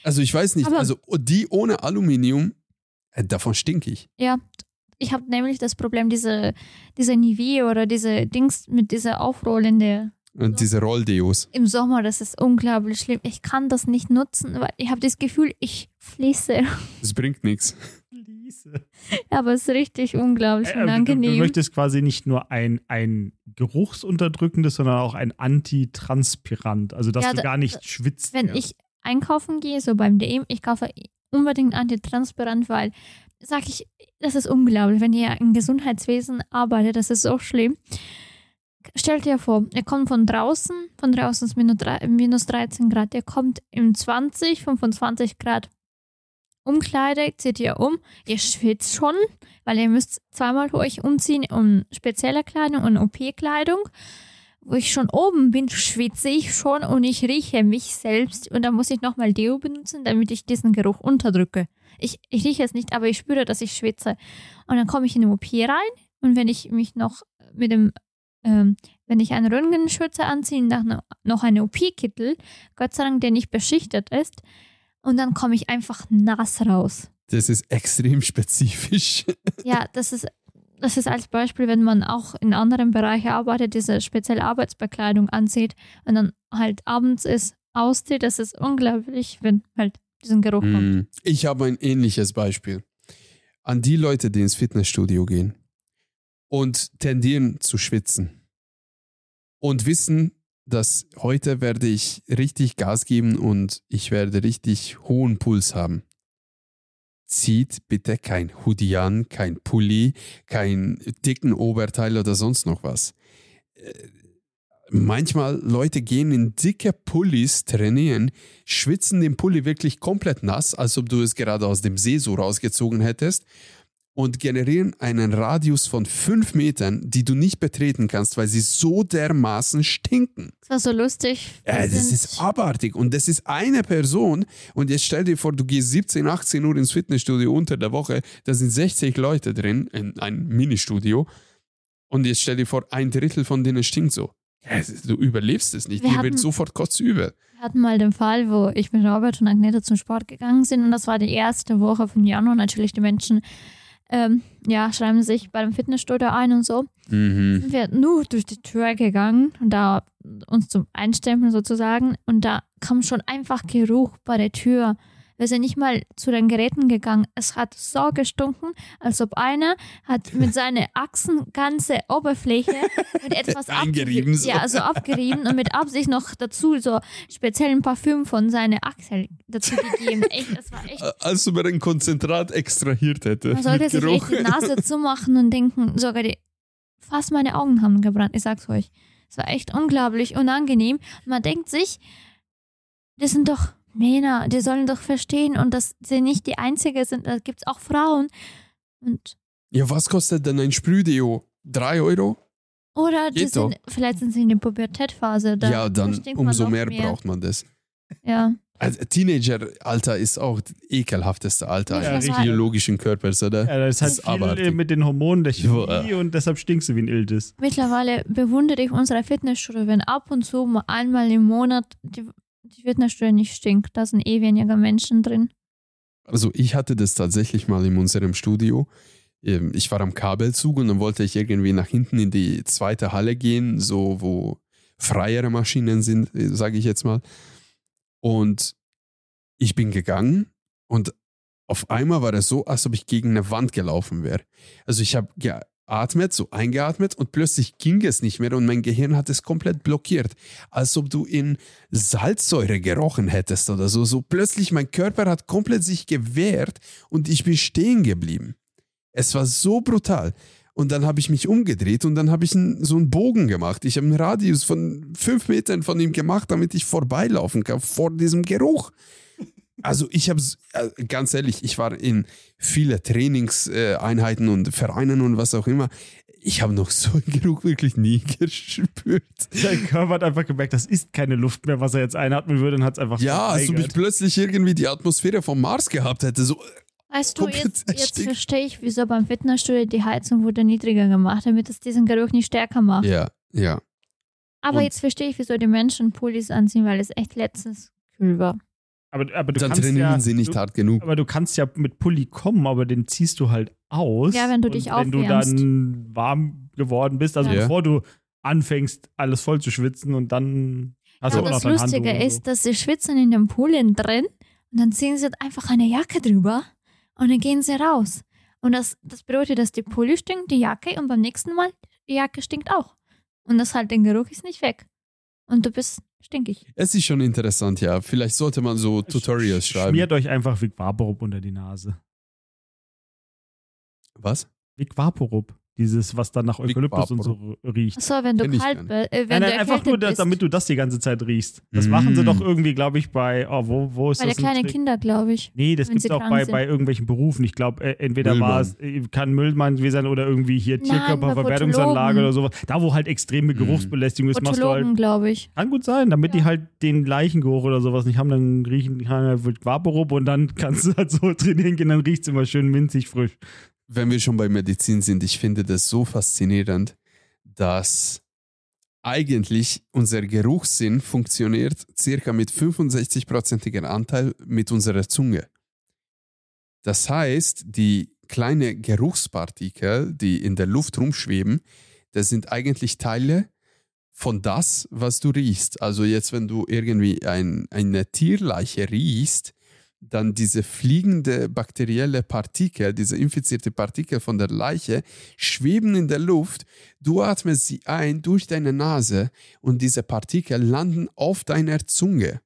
[0.05, 2.55] Also ich weiß nicht, Aber- also die ohne Aluminium,
[3.13, 4.09] äh, davon stink ich.
[4.19, 4.39] Ja,
[4.99, 6.55] ich habe nämlich das Problem, diese,
[6.97, 11.49] diese Nivea oder diese Dings mit dieser aufrollende Und diese Rolldeos.
[11.53, 13.21] im Sommer, das ist unglaublich schlimm.
[13.23, 16.63] Ich kann das nicht nutzen, weil ich habe das Gefühl, ich fließe.
[17.03, 17.77] Das bringt nichts.
[18.11, 18.85] Liese.
[19.31, 21.39] Aber es ist richtig unglaublich Äh, du, du unangenehm.
[21.39, 26.95] möchtest quasi nicht nur ein, ein geruchsunterdrückendes, sondern auch ein Antitranspirant.
[26.95, 28.33] Also, dass Ja, du da- gar nicht schwitzt.
[28.33, 28.59] Wenn erst.
[28.59, 30.89] ich einkaufen gehe, so beim DM, ich kaufe
[31.31, 32.93] unbedingt Antitranspirant, weil,
[33.41, 33.87] sag ich,
[34.21, 37.77] das ist unglaublich, wenn ihr im Gesundheitswesen arbeitet, das ist so schlimm.
[38.97, 41.77] Stellt dir vor, ihr kommt von draußen, von draußen ist minus
[42.07, 45.69] minus 13 Grad, ihr kommt im 20, 25 Grad
[46.65, 49.15] Umkleide, zieht ihr um, ihr schwitzt schon,
[49.65, 53.81] weil ihr müsst zweimal euch umziehen, um spezielle Kleidung und OP-Kleidung.
[54.65, 58.75] Wo ich schon oben bin, schwitze ich schon und ich rieche mich selbst und dann
[58.75, 61.67] muss ich nochmal Deo benutzen, damit ich diesen Geruch unterdrücke.
[61.99, 64.17] Ich, ich rieche es nicht, aber ich spüre, dass ich schwitze.
[64.69, 67.23] Und dann komme ich in den OP rein und wenn ich mich noch
[67.55, 67.93] mit dem,
[68.45, 68.77] ähm,
[69.07, 72.37] wenn ich einen Röntgenschützer anziehe, dann noch- einen OP-Kittel,
[72.77, 74.43] Gott sei Dank, der nicht beschichtet ist,
[75.03, 77.11] und dann komme ich einfach nass raus.
[77.29, 79.25] Das ist extrem spezifisch.
[79.65, 80.27] Ja, das ist,
[80.81, 85.75] das ist als Beispiel, wenn man auch in anderen Bereichen arbeitet, diese spezielle Arbeitsbekleidung anzieht
[86.05, 90.95] und dann halt abends ist, auszieht, das ist unglaublich, wenn halt diesen Geruch kommt.
[90.95, 91.01] Mm.
[91.23, 92.83] Ich habe ein ähnliches Beispiel.
[93.63, 95.55] An die Leute, die ins Fitnessstudio gehen
[96.53, 98.43] und tendieren zu schwitzen
[99.59, 100.33] und wissen,
[100.67, 106.03] dass heute werde ich richtig Gas geben und ich werde richtig hohen Puls haben.
[107.27, 110.13] Zieht bitte kein Hoodie an, kein Pulli,
[110.47, 113.15] kein dicken Oberteil oder sonst noch was.
[113.73, 113.93] Äh,
[114.95, 118.31] Manchmal Leute gehen in dicke Pullis trainieren,
[118.67, 122.35] schwitzen den Pulli wirklich komplett nass, als ob du es gerade aus dem See so
[122.35, 123.47] rausgezogen hättest
[124.15, 129.03] und generieren einen Radius von fünf Metern, die du nicht betreten kannst, weil sie so
[129.05, 130.51] dermaßen stinken.
[130.61, 131.49] Das war so lustig.
[131.67, 132.95] Ja, das ist abartig.
[132.95, 134.45] Und das ist eine Person.
[134.75, 138.21] Und jetzt stell dir vor, du gehst 17, 18 Uhr ins Fitnessstudio unter der Woche.
[138.45, 141.27] Da sind 60 Leute drin, in einem Ministudio.
[142.09, 144.33] Und jetzt stell dir vor, ein Drittel von denen stinkt so.
[144.65, 146.03] Ja, du überlebst es nicht.
[146.03, 147.33] Wir Dir hatten- wird sofort kotzübel.
[147.55, 150.85] Wir hatten mal den Fall, wo ich mit Robert und Agneta zum Sport gegangen sind
[150.85, 152.55] und das war die erste Woche von Januar.
[152.57, 153.41] Natürlich die Menschen
[154.13, 156.85] ähm, ja, schreiben sich bei dem Fitnessstudio ein und so.
[157.09, 157.63] Mhm.
[157.63, 160.05] Sind wir nur durch die Tür gegangen und da
[160.47, 164.97] uns zum Einstempeln sozusagen und da kam schon einfach Geruch bei der Tür.
[165.39, 167.27] Wir sind nicht mal zu den Geräten gegangen.
[167.35, 172.75] Es hat so gestunken, als ob einer hat mit seinen Achsen ganze Oberfläche
[173.23, 174.49] mit etwas Eingerieben so.
[174.49, 179.75] Ja, also abgerieben und mit Absicht noch dazu so speziellen Parfüm von seiner Achsel dazu
[179.77, 180.23] gegeben.
[180.31, 181.03] Echt, das war echt.
[181.21, 183.55] Als ob er ein Konzentrat extrahiert hätte.
[183.55, 186.39] Man sollte sich echt die Nase zumachen und denken, sogar die,
[186.99, 188.91] fast meine Augen haben gebrannt, ich sag's euch.
[189.29, 190.99] Es war echt unglaublich unangenehm.
[191.25, 191.99] Man denkt sich,
[193.17, 197.27] das sind doch Männer, die sollen doch verstehen und dass sie nicht die Einzige sind,
[197.27, 198.29] da gibt's auch Frauen.
[199.05, 199.37] Und,
[199.71, 201.45] Ja, was kostet denn ein Sprühdeo?
[201.65, 202.39] Drei Euro?
[202.95, 205.57] oder sind, vielleicht sind sie in der Pubertätphase.
[205.57, 207.65] Da ja, dann umso noch mehr, braucht man das.
[208.23, 208.53] Ja.
[208.79, 213.65] Also, Teenager-Alter ist auch das ekelhafteste Alter Ja, eines biologischen Körpers, oder?
[213.67, 214.75] Ja, das ist halt Das ist viel abartig.
[214.75, 216.17] mit den Hormonen der Chemie Ja.
[216.19, 217.55] und deshalb stinkst du wie ein Iltis.
[217.61, 222.29] Mittlerweile bewundere ich unsere Fitnessstudio, wenn ab und zu mal einmal im Monat die,
[222.77, 223.97] die Fitnessstudio nicht stinkt.
[223.97, 225.51] Da sind eh weniger Menschen drin.
[226.25, 228.87] Also ich hatte das tatsächlich mal in unserem Studio.
[229.43, 233.13] Ähm, Ich war am Kabelzug und dann wollte ich irgendwie nach hinten in die zweite
[233.13, 234.59] Halle gehen, so wo
[234.99, 237.21] freiere Maschinen sind, sage ich jetzt mal.
[238.21, 238.77] Und
[239.59, 240.47] ich bin gegangen
[240.89, 241.15] und
[241.67, 244.43] auf einmal war es so, als ob ich gegen eine Wand gelaufen wäre.
[244.87, 245.29] Also ich habe
[245.93, 249.83] geatmet, so eingeatmet und plötzlich ging es nicht mehr und mein Gehirn hat es komplett
[249.83, 250.33] blockiert.
[250.71, 251.59] Als ob du in
[251.91, 254.05] Salzsäure gerochen hättest oder so.
[254.07, 256.79] So plötzlich mein Körper hat komplett sich gewehrt
[257.11, 258.55] und ich bin stehen geblieben.
[259.13, 260.33] Es war so brutal.
[260.75, 263.85] Und dann habe ich mich umgedreht und dann habe ich so einen Bogen gemacht.
[263.85, 268.11] Ich habe einen Radius von fünf Metern von ihm gemacht, damit ich vorbeilaufen kann vor
[268.11, 268.91] diesem Geruch.
[269.83, 270.41] Also ich habe,
[270.73, 272.27] äh, ganz ehrlich, ich war in
[272.59, 275.89] viele Trainingseinheiten und Vereinen und was auch immer.
[276.45, 279.23] Ich habe noch so einen Geruch wirklich nie gespürt.
[279.63, 282.77] Dein Körper hat einfach gemerkt, das ist keine Luft mehr, was er jetzt einatmen würde
[282.77, 286.23] und hat es einfach Ja, als ob ich plötzlich irgendwie die Atmosphäre vom Mars gehabt
[286.23, 286.45] hätte.
[286.45, 286.61] So,
[287.11, 291.69] Weißt du, jetzt, jetzt verstehe ich, wieso beim Fitnessstudio die Heizung wurde niedriger gemacht, damit
[291.69, 293.05] es diesen Geruch nicht stärker macht.
[293.05, 293.81] ja, ja.
[294.65, 298.39] Aber Und- jetzt verstehe ich, wieso die Menschen Pullis anziehen, weil es echt letztens kühl
[298.39, 298.57] war.
[299.13, 301.03] Aber, aber du Dann kannst trainieren ja, sie nicht du, hart genug.
[301.03, 304.35] Aber du kannst ja mit Pulli kommen, aber den ziehst du halt aus.
[304.35, 305.53] Ja, wenn du dich Wenn du aufwärmst.
[305.61, 307.61] dann warm geworden bist, also Ja.
[307.61, 308.01] bevor du
[308.43, 312.27] anfängst, alles voll zu schwitzen und dann hast du Aber auch noch das Lustige Handtuch
[312.27, 314.25] ist, dass sie schwitzen in dem Pool innen drin
[314.73, 316.65] und dann ziehen sie einfach eine Jacke drüber
[317.17, 318.23] und dann gehen sie raus.
[318.63, 321.71] Und das, das bedeutet, dass die Pulli stinkt, die Jacke und beim nächsten Mal
[322.09, 322.97] die Jacke stinkt auch.
[323.45, 324.87] Und das halt, der Geruch ist nicht weg.
[325.47, 326.67] Und du bist stinkig.
[326.75, 328.01] Es ist schon interessant, ja.
[328.01, 329.03] Vielleicht sollte man so.
[329.03, 329.91] Tutorials schreiben.
[329.91, 332.01] Schmiert euch einfach Vic Vaporub unter die Nase.
[334.15, 334.49] Was?
[334.77, 335.55] Vic Vaporub.
[335.79, 337.97] Dieses, was dann nach Eukalyptus und so riecht.
[337.97, 340.67] Achso, wenn du kalt bist, äh, wenn Nein, nein, einfach nur, das, damit du das
[340.67, 341.63] die ganze Zeit riechst.
[341.73, 341.91] Das Mm.
[341.91, 344.39] machen sie doch irgendwie, glaube ich, bei, oh, wo, wo ist Bei der das?
[344.39, 344.73] ein kleinen Trick?
[344.73, 345.51] Kinder, glaube ich.
[345.55, 346.53] Nee, das gibt es auch bei, sind.
[346.53, 347.43] bei irgendwelchen Berufen.
[347.45, 348.51] Ich glaube, äh, entweder Müllmann.
[348.51, 352.51] war es, äh, kann Müllmann gewesen sein oder irgendwie hier bei Tierkörperverwertungsanlage oder sowas.
[352.67, 353.59] Da, wo halt extreme Mhm.
[353.59, 354.97] Geruchsbelästigung ist, machst du halt.
[354.97, 355.51] Glaube ich.
[355.55, 356.45] Kann gut sein, damit die Ja.
[356.45, 360.55] halt den Leichengeruch oder sowas nicht haben, dann riechen die halt mit Vaporub und dann
[360.55, 363.37] kannst du halt so trainieren gehen, dann riecht es immer schön minzig frisch.
[363.95, 366.97] Wenn wir schon bei Medizin sind, ich finde das so faszinierend,
[367.45, 368.23] dass
[369.03, 375.47] eigentlich unser Geruchssinn funktioniert circa mit 65-prozentiger Anteil mit unserer Zunge.
[376.83, 381.61] Das heißt, die kleinen Geruchspartikel, die in der Luft rumschweben,
[382.13, 383.51] das sind eigentlich Teile
[384.11, 385.83] von das, was du riechst.
[385.83, 389.53] Also jetzt, wenn du irgendwie ein, eine Tierleiche riechst,
[390.03, 395.03] dann diese fliegende bakterielle Partikel, diese infizierte Partikel von der Leiche,
[395.37, 396.67] schweben in der Luft.
[397.01, 399.31] Du atmest sie ein durch deine Nase
[399.61, 402.41] und diese Partikel landen auf deiner Zunge.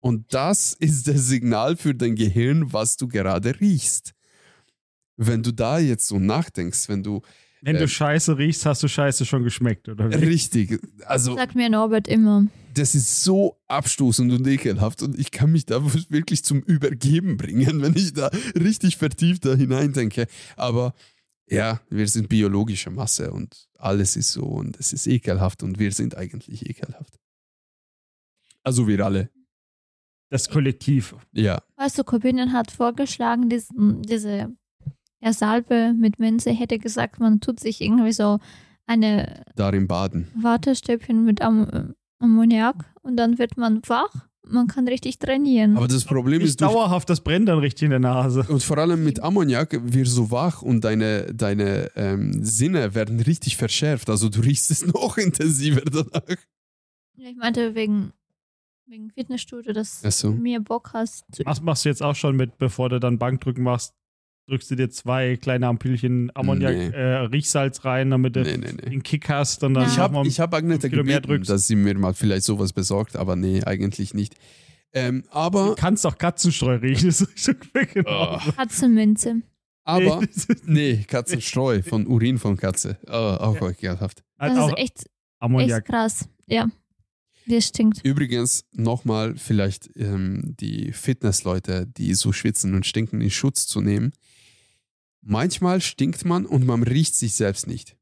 [0.00, 4.14] Und das ist das Signal für dein Gehirn, was du gerade riechst.
[5.16, 7.22] Wenn du da jetzt so nachdenkst, wenn du
[7.64, 7.88] Wenn du Ähm.
[7.88, 10.14] Scheiße riechst, hast du Scheiße schon geschmeckt, oder wie?
[10.16, 12.46] richtig, also Sagt mir Norbert immer.
[12.74, 15.80] das ist so abstoßend und ekelhaft und ich kann mich da
[16.10, 20.26] wirklich zum Übergeben bringen, wenn ich da richtig vertieft da hineindenke.
[20.56, 20.92] Aber
[21.48, 25.92] ja, wir sind biologische Masse und alles ist so und es ist ekelhaft und wir
[25.92, 27.18] sind eigentlich ekelhaft.
[28.62, 29.30] Also wir alle,
[30.30, 31.14] Das Kollektiv.
[31.32, 31.62] ja.
[31.76, 34.54] Weißt du, Corbinian hat vorgeschlagen, diesen, diese
[35.24, 38.38] ja, Salbe mit Minze, hätte gesagt, man tut sich irgendwie so
[38.86, 40.28] eine Darin baden.
[40.36, 44.12] Wattestäbchen mit Am Ammoniak und dann wird man wach.
[44.46, 45.78] Man kann richtig trainieren.
[45.78, 48.44] Aber das Problem ist, durch, dauerhaft, das brennt dann richtig in der Nase.
[48.48, 53.20] und vor allem mit Ammoniak wirst du so wach und deine, deine ähm, Sinne werden
[53.20, 54.10] richtig verschärft.
[54.10, 56.36] Also du riechst es noch intensiver danach.
[57.16, 58.12] ich meinte wegen
[58.86, 60.32] wegen Fitnessstudio, dass so.
[60.32, 61.24] du mehr Bock hast.
[61.46, 63.94] Machst, machst du jetzt auch schon mit, bevor du dann Bankdrücken machst,
[64.48, 66.88] drückst du dir zwei kleine Ampüllchen Ammoniak, Nee.
[66.88, 68.90] äh, Riechsalz rein, damit du Nee, nee, nee.
[68.90, 69.88] den Kick hast und dann.
[69.88, 71.50] Ich habe ich hab Agneta gebeten, drückst.
[71.50, 74.34] dass sie mir mal vielleicht sowas besorgt, aber nee, eigentlich nicht.
[74.92, 77.56] Ähm, aber, Du kannst auch Katzenstreu riechen, das ist schon
[77.92, 78.36] genau.
[78.46, 78.52] Oh.
[78.52, 79.42] Katzenminze.
[79.84, 80.20] aber,
[80.66, 82.98] Nee, Katzenstreu von Urin von Katze.
[83.08, 83.70] Oh, auch Ja.
[83.70, 84.22] ekelhaft.
[84.38, 85.06] Das auch ist echt,
[85.40, 86.28] echt krass.
[86.46, 86.68] Ja.
[87.46, 88.00] Wie es stinkt.
[88.04, 94.12] Übrigens nochmal vielleicht ähm, die Fitnessleute, die so schwitzen und stinken, in Schutz zu nehmen.
[95.26, 97.96] Manchmal stinkt man und man riecht sich selbst nicht.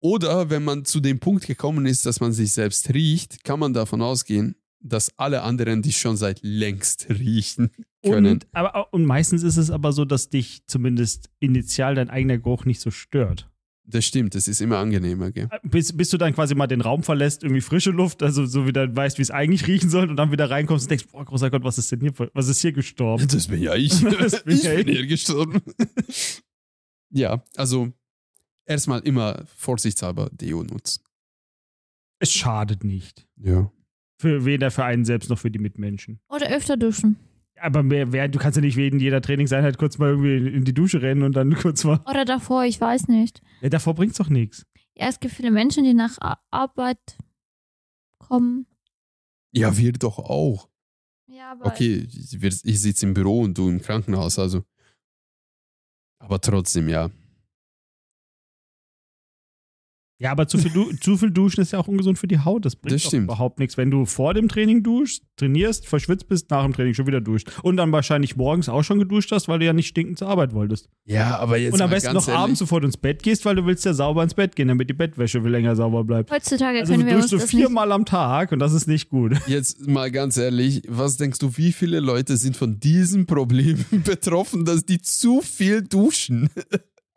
[0.00, 3.72] Oder wenn man zu dem Punkt gekommen ist, dass man sich selbst riecht, kann man
[3.72, 7.70] davon ausgehen, dass alle anderen dich schon seit längst riechen
[8.04, 8.34] können.
[8.34, 12.64] Und, aber, und meistens ist es aber so, dass dich zumindest initial dein eigener Geruch
[12.64, 13.47] nicht so stört.
[13.90, 15.48] Das stimmt, das ist immer angenehmer, gell?
[15.62, 18.72] Bis, bis du dann quasi mal den Raum verlässt, irgendwie frische Luft, also so wie
[18.72, 21.50] du weißt, wie es eigentlich riechen soll, und dann wieder reinkommst und denkst, boah, großer
[21.50, 23.26] Gott, was ist denn hier, was ist hier gestorben?
[23.26, 23.98] Das bin ja ich.
[24.18, 24.96] Das bin ich ja bin ich.
[24.98, 25.62] hier gestorben.
[27.10, 27.90] ja, also
[28.66, 31.02] erstmal immer vorsichtshalber Deo nutzen.
[32.18, 33.26] Es schadet nicht.
[33.36, 33.72] Ja.
[34.20, 36.20] Für weder für einen selbst noch für die Mitmenschen.
[36.28, 37.16] Oder öfter duschen.
[37.60, 40.74] Aber mehr, wer, du kannst ja nicht wegen jeder Trainingseinheit kurz mal irgendwie in die
[40.74, 42.00] Dusche rennen und dann kurz mal.
[42.08, 43.40] Oder davor, ich weiß nicht.
[43.60, 44.66] Ja, davor bringt's doch nichts.
[44.94, 47.16] Ja, es gibt viele Menschen, die nach Ar- Arbeit
[48.18, 48.66] kommen.
[49.52, 50.68] Ja, wir doch auch.
[51.26, 54.64] Ja, aber Okay, ich, ich sitze im Büro und du im Krankenhaus, also.
[56.18, 57.10] Aber trotzdem, ja.
[60.20, 62.64] Ja, aber zu viel, du zu viel Duschen ist ja auch ungesund für die Haut.
[62.64, 63.76] Das bringt Das überhaupt nichts.
[63.76, 67.48] Wenn du vor dem Training duschst, trainierst, verschwitzt bist, nach dem Training schon wieder duscht.
[67.62, 70.54] Und dann wahrscheinlich morgens auch schon geduscht hast, weil du ja nicht stinkend zur Arbeit
[70.54, 70.88] wolltest.
[71.04, 73.54] Ja, aber jetzt und am besten ganz noch abends, bevor du ins Bett gehst, weil
[73.54, 76.32] du willst ja sauber ins Bett gehen, damit die Bettwäsche viel länger sauber bleibt.
[76.32, 77.62] heutzutage Also können du wir uns duschst du das nicht.
[77.64, 79.36] viermal am Tag und das ist nicht gut.
[79.46, 84.64] Jetzt mal ganz ehrlich, was denkst du, wie viele Leute sind von diesem Problem betroffen,
[84.64, 86.50] dass die zu viel duschen?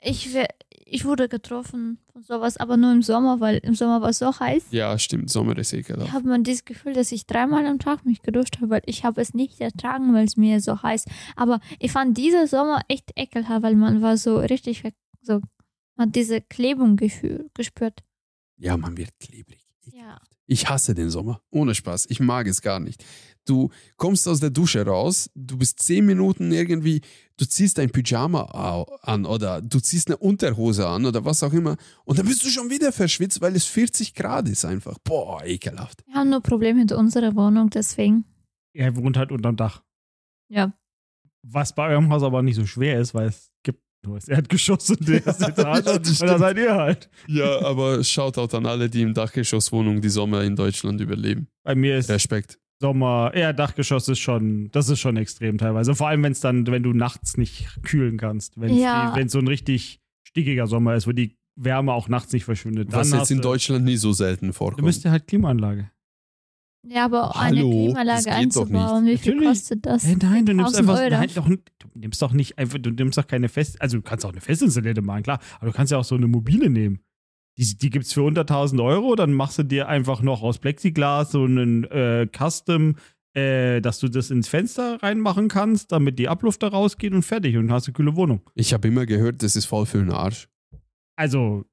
[0.04, 0.48] Ich, wär-
[0.92, 4.40] ich wurde getroffen von sowas, aber nur im Sommer, weil im Sommer war es so
[4.40, 4.66] heiß.
[4.72, 6.08] Ja, stimmt, Sommer ist ekelhaft.
[6.08, 9.06] Ich habe man dieses Gefühl, dass ich dreimal am Tag mich geduscht habe, weil ich
[9.06, 11.06] habe es nicht ertragen, weil es mir so heiß.
[11.36, 15.42] Aber ich fand dieser Sommer echt ekelhaft, weil man war so richtig weg, so
[15.96, 18.04] man hat diese Klebung gespürt.
[18.58, 19.66] Ja, man wird klebrig.
[19.94, 20.20] Ja.
[20.52, 21.42] Ich hasse den Sommer.
[21.50, 22.08] Ohne Spaß.
[22.10, 23.06] Ich mag es gar nicht.
[23.46, 27.00] Du kommst aus der Dusche raus, du bist zehn Minuten irgendwie,
[27.38, 28.42] du ziehst dein Pyjama
[29.02, 32.50] an oder du ziehst eine Unterhose an oder was auch immer und dann bist du
[32.50, 34.98] schon wieder verschwitzt, weil es 40 Grad ist einfach.
[35.06, 36.04] Boah, ekelhaft.
[36.06, 38.26] Wir haben nur Probleme mit unserer Wohnung, deswegen.
[38.74, 39.82] Er wohnt halt unterm Dach.
[40.50, 40.74] Ja.
[41.44, 43.51] Was bei eurem Haus aber nicht so schwer ist, weil es
[44.06, 45.86] nur das Erdgeschoss und die erste Etage.
[45.86, 47.10] Ja, und das da seid ihr halt.
[47.28, 51.48] Ja, aber Shoutout an alle, die im Dachgeschosswohnung die Sommer in Deutschland überleben.
[51.64, 52.58] Bei mir ist Respekt.
[52.82, 55.94] Sommer, eher Dachgeschoss ist schon, das ist schon extrem teilweise.
[55.94, 58.60] Vor allem, wenn es dann, wenn du nachts nicht kühlen kannst.
[58.60, 59.16] Wenn es Ja.
[59.28, 62.92] so ein richtig stickiger Sommer ist, wo die Wärme auch nachts nicht verschwindet.
[62.92, 64.86] Dann Was jetzt in du- Deutschland nie so selten Du vorkommt.
[64.86, 65.92] bist ja halt Klimaanlage.
[66.88, 69.50] Ja, aber eine Hallo, das Klimaanlage einzubauen, wie viel Natürlich.
[69.50, 70.04] kostet das?
[70.04, 71.10] Hey, nein, du nimmst 1000 einfach, Euro.
[71.12, 74.26] nein, doch, du nimmst doch nicht einfach, du nimmst doch keine fest, also du kannst
[74.26, 77.02] auch eine festinstallierte machen, klar, aber du kannst ja auch so eine mobile nehmen.
[77.58, 80.58] Die, die gibt es für unter 1000 Euro, dann machst du dir einfach noch aus
[80.58, 82.96] Plexiglas so einen äh, Custom,
[83.34, 87.58] äh, dass du das ins Fenster reinmachen kannst, damit die Abluft da rausgeht und fertig
[87.58, 88.42] und hast eine kühle Wohnung.
[88.56, 90.50] Ich habe immer gehört, das ist voll für den Arsch.
[91.16, 91.66] Also,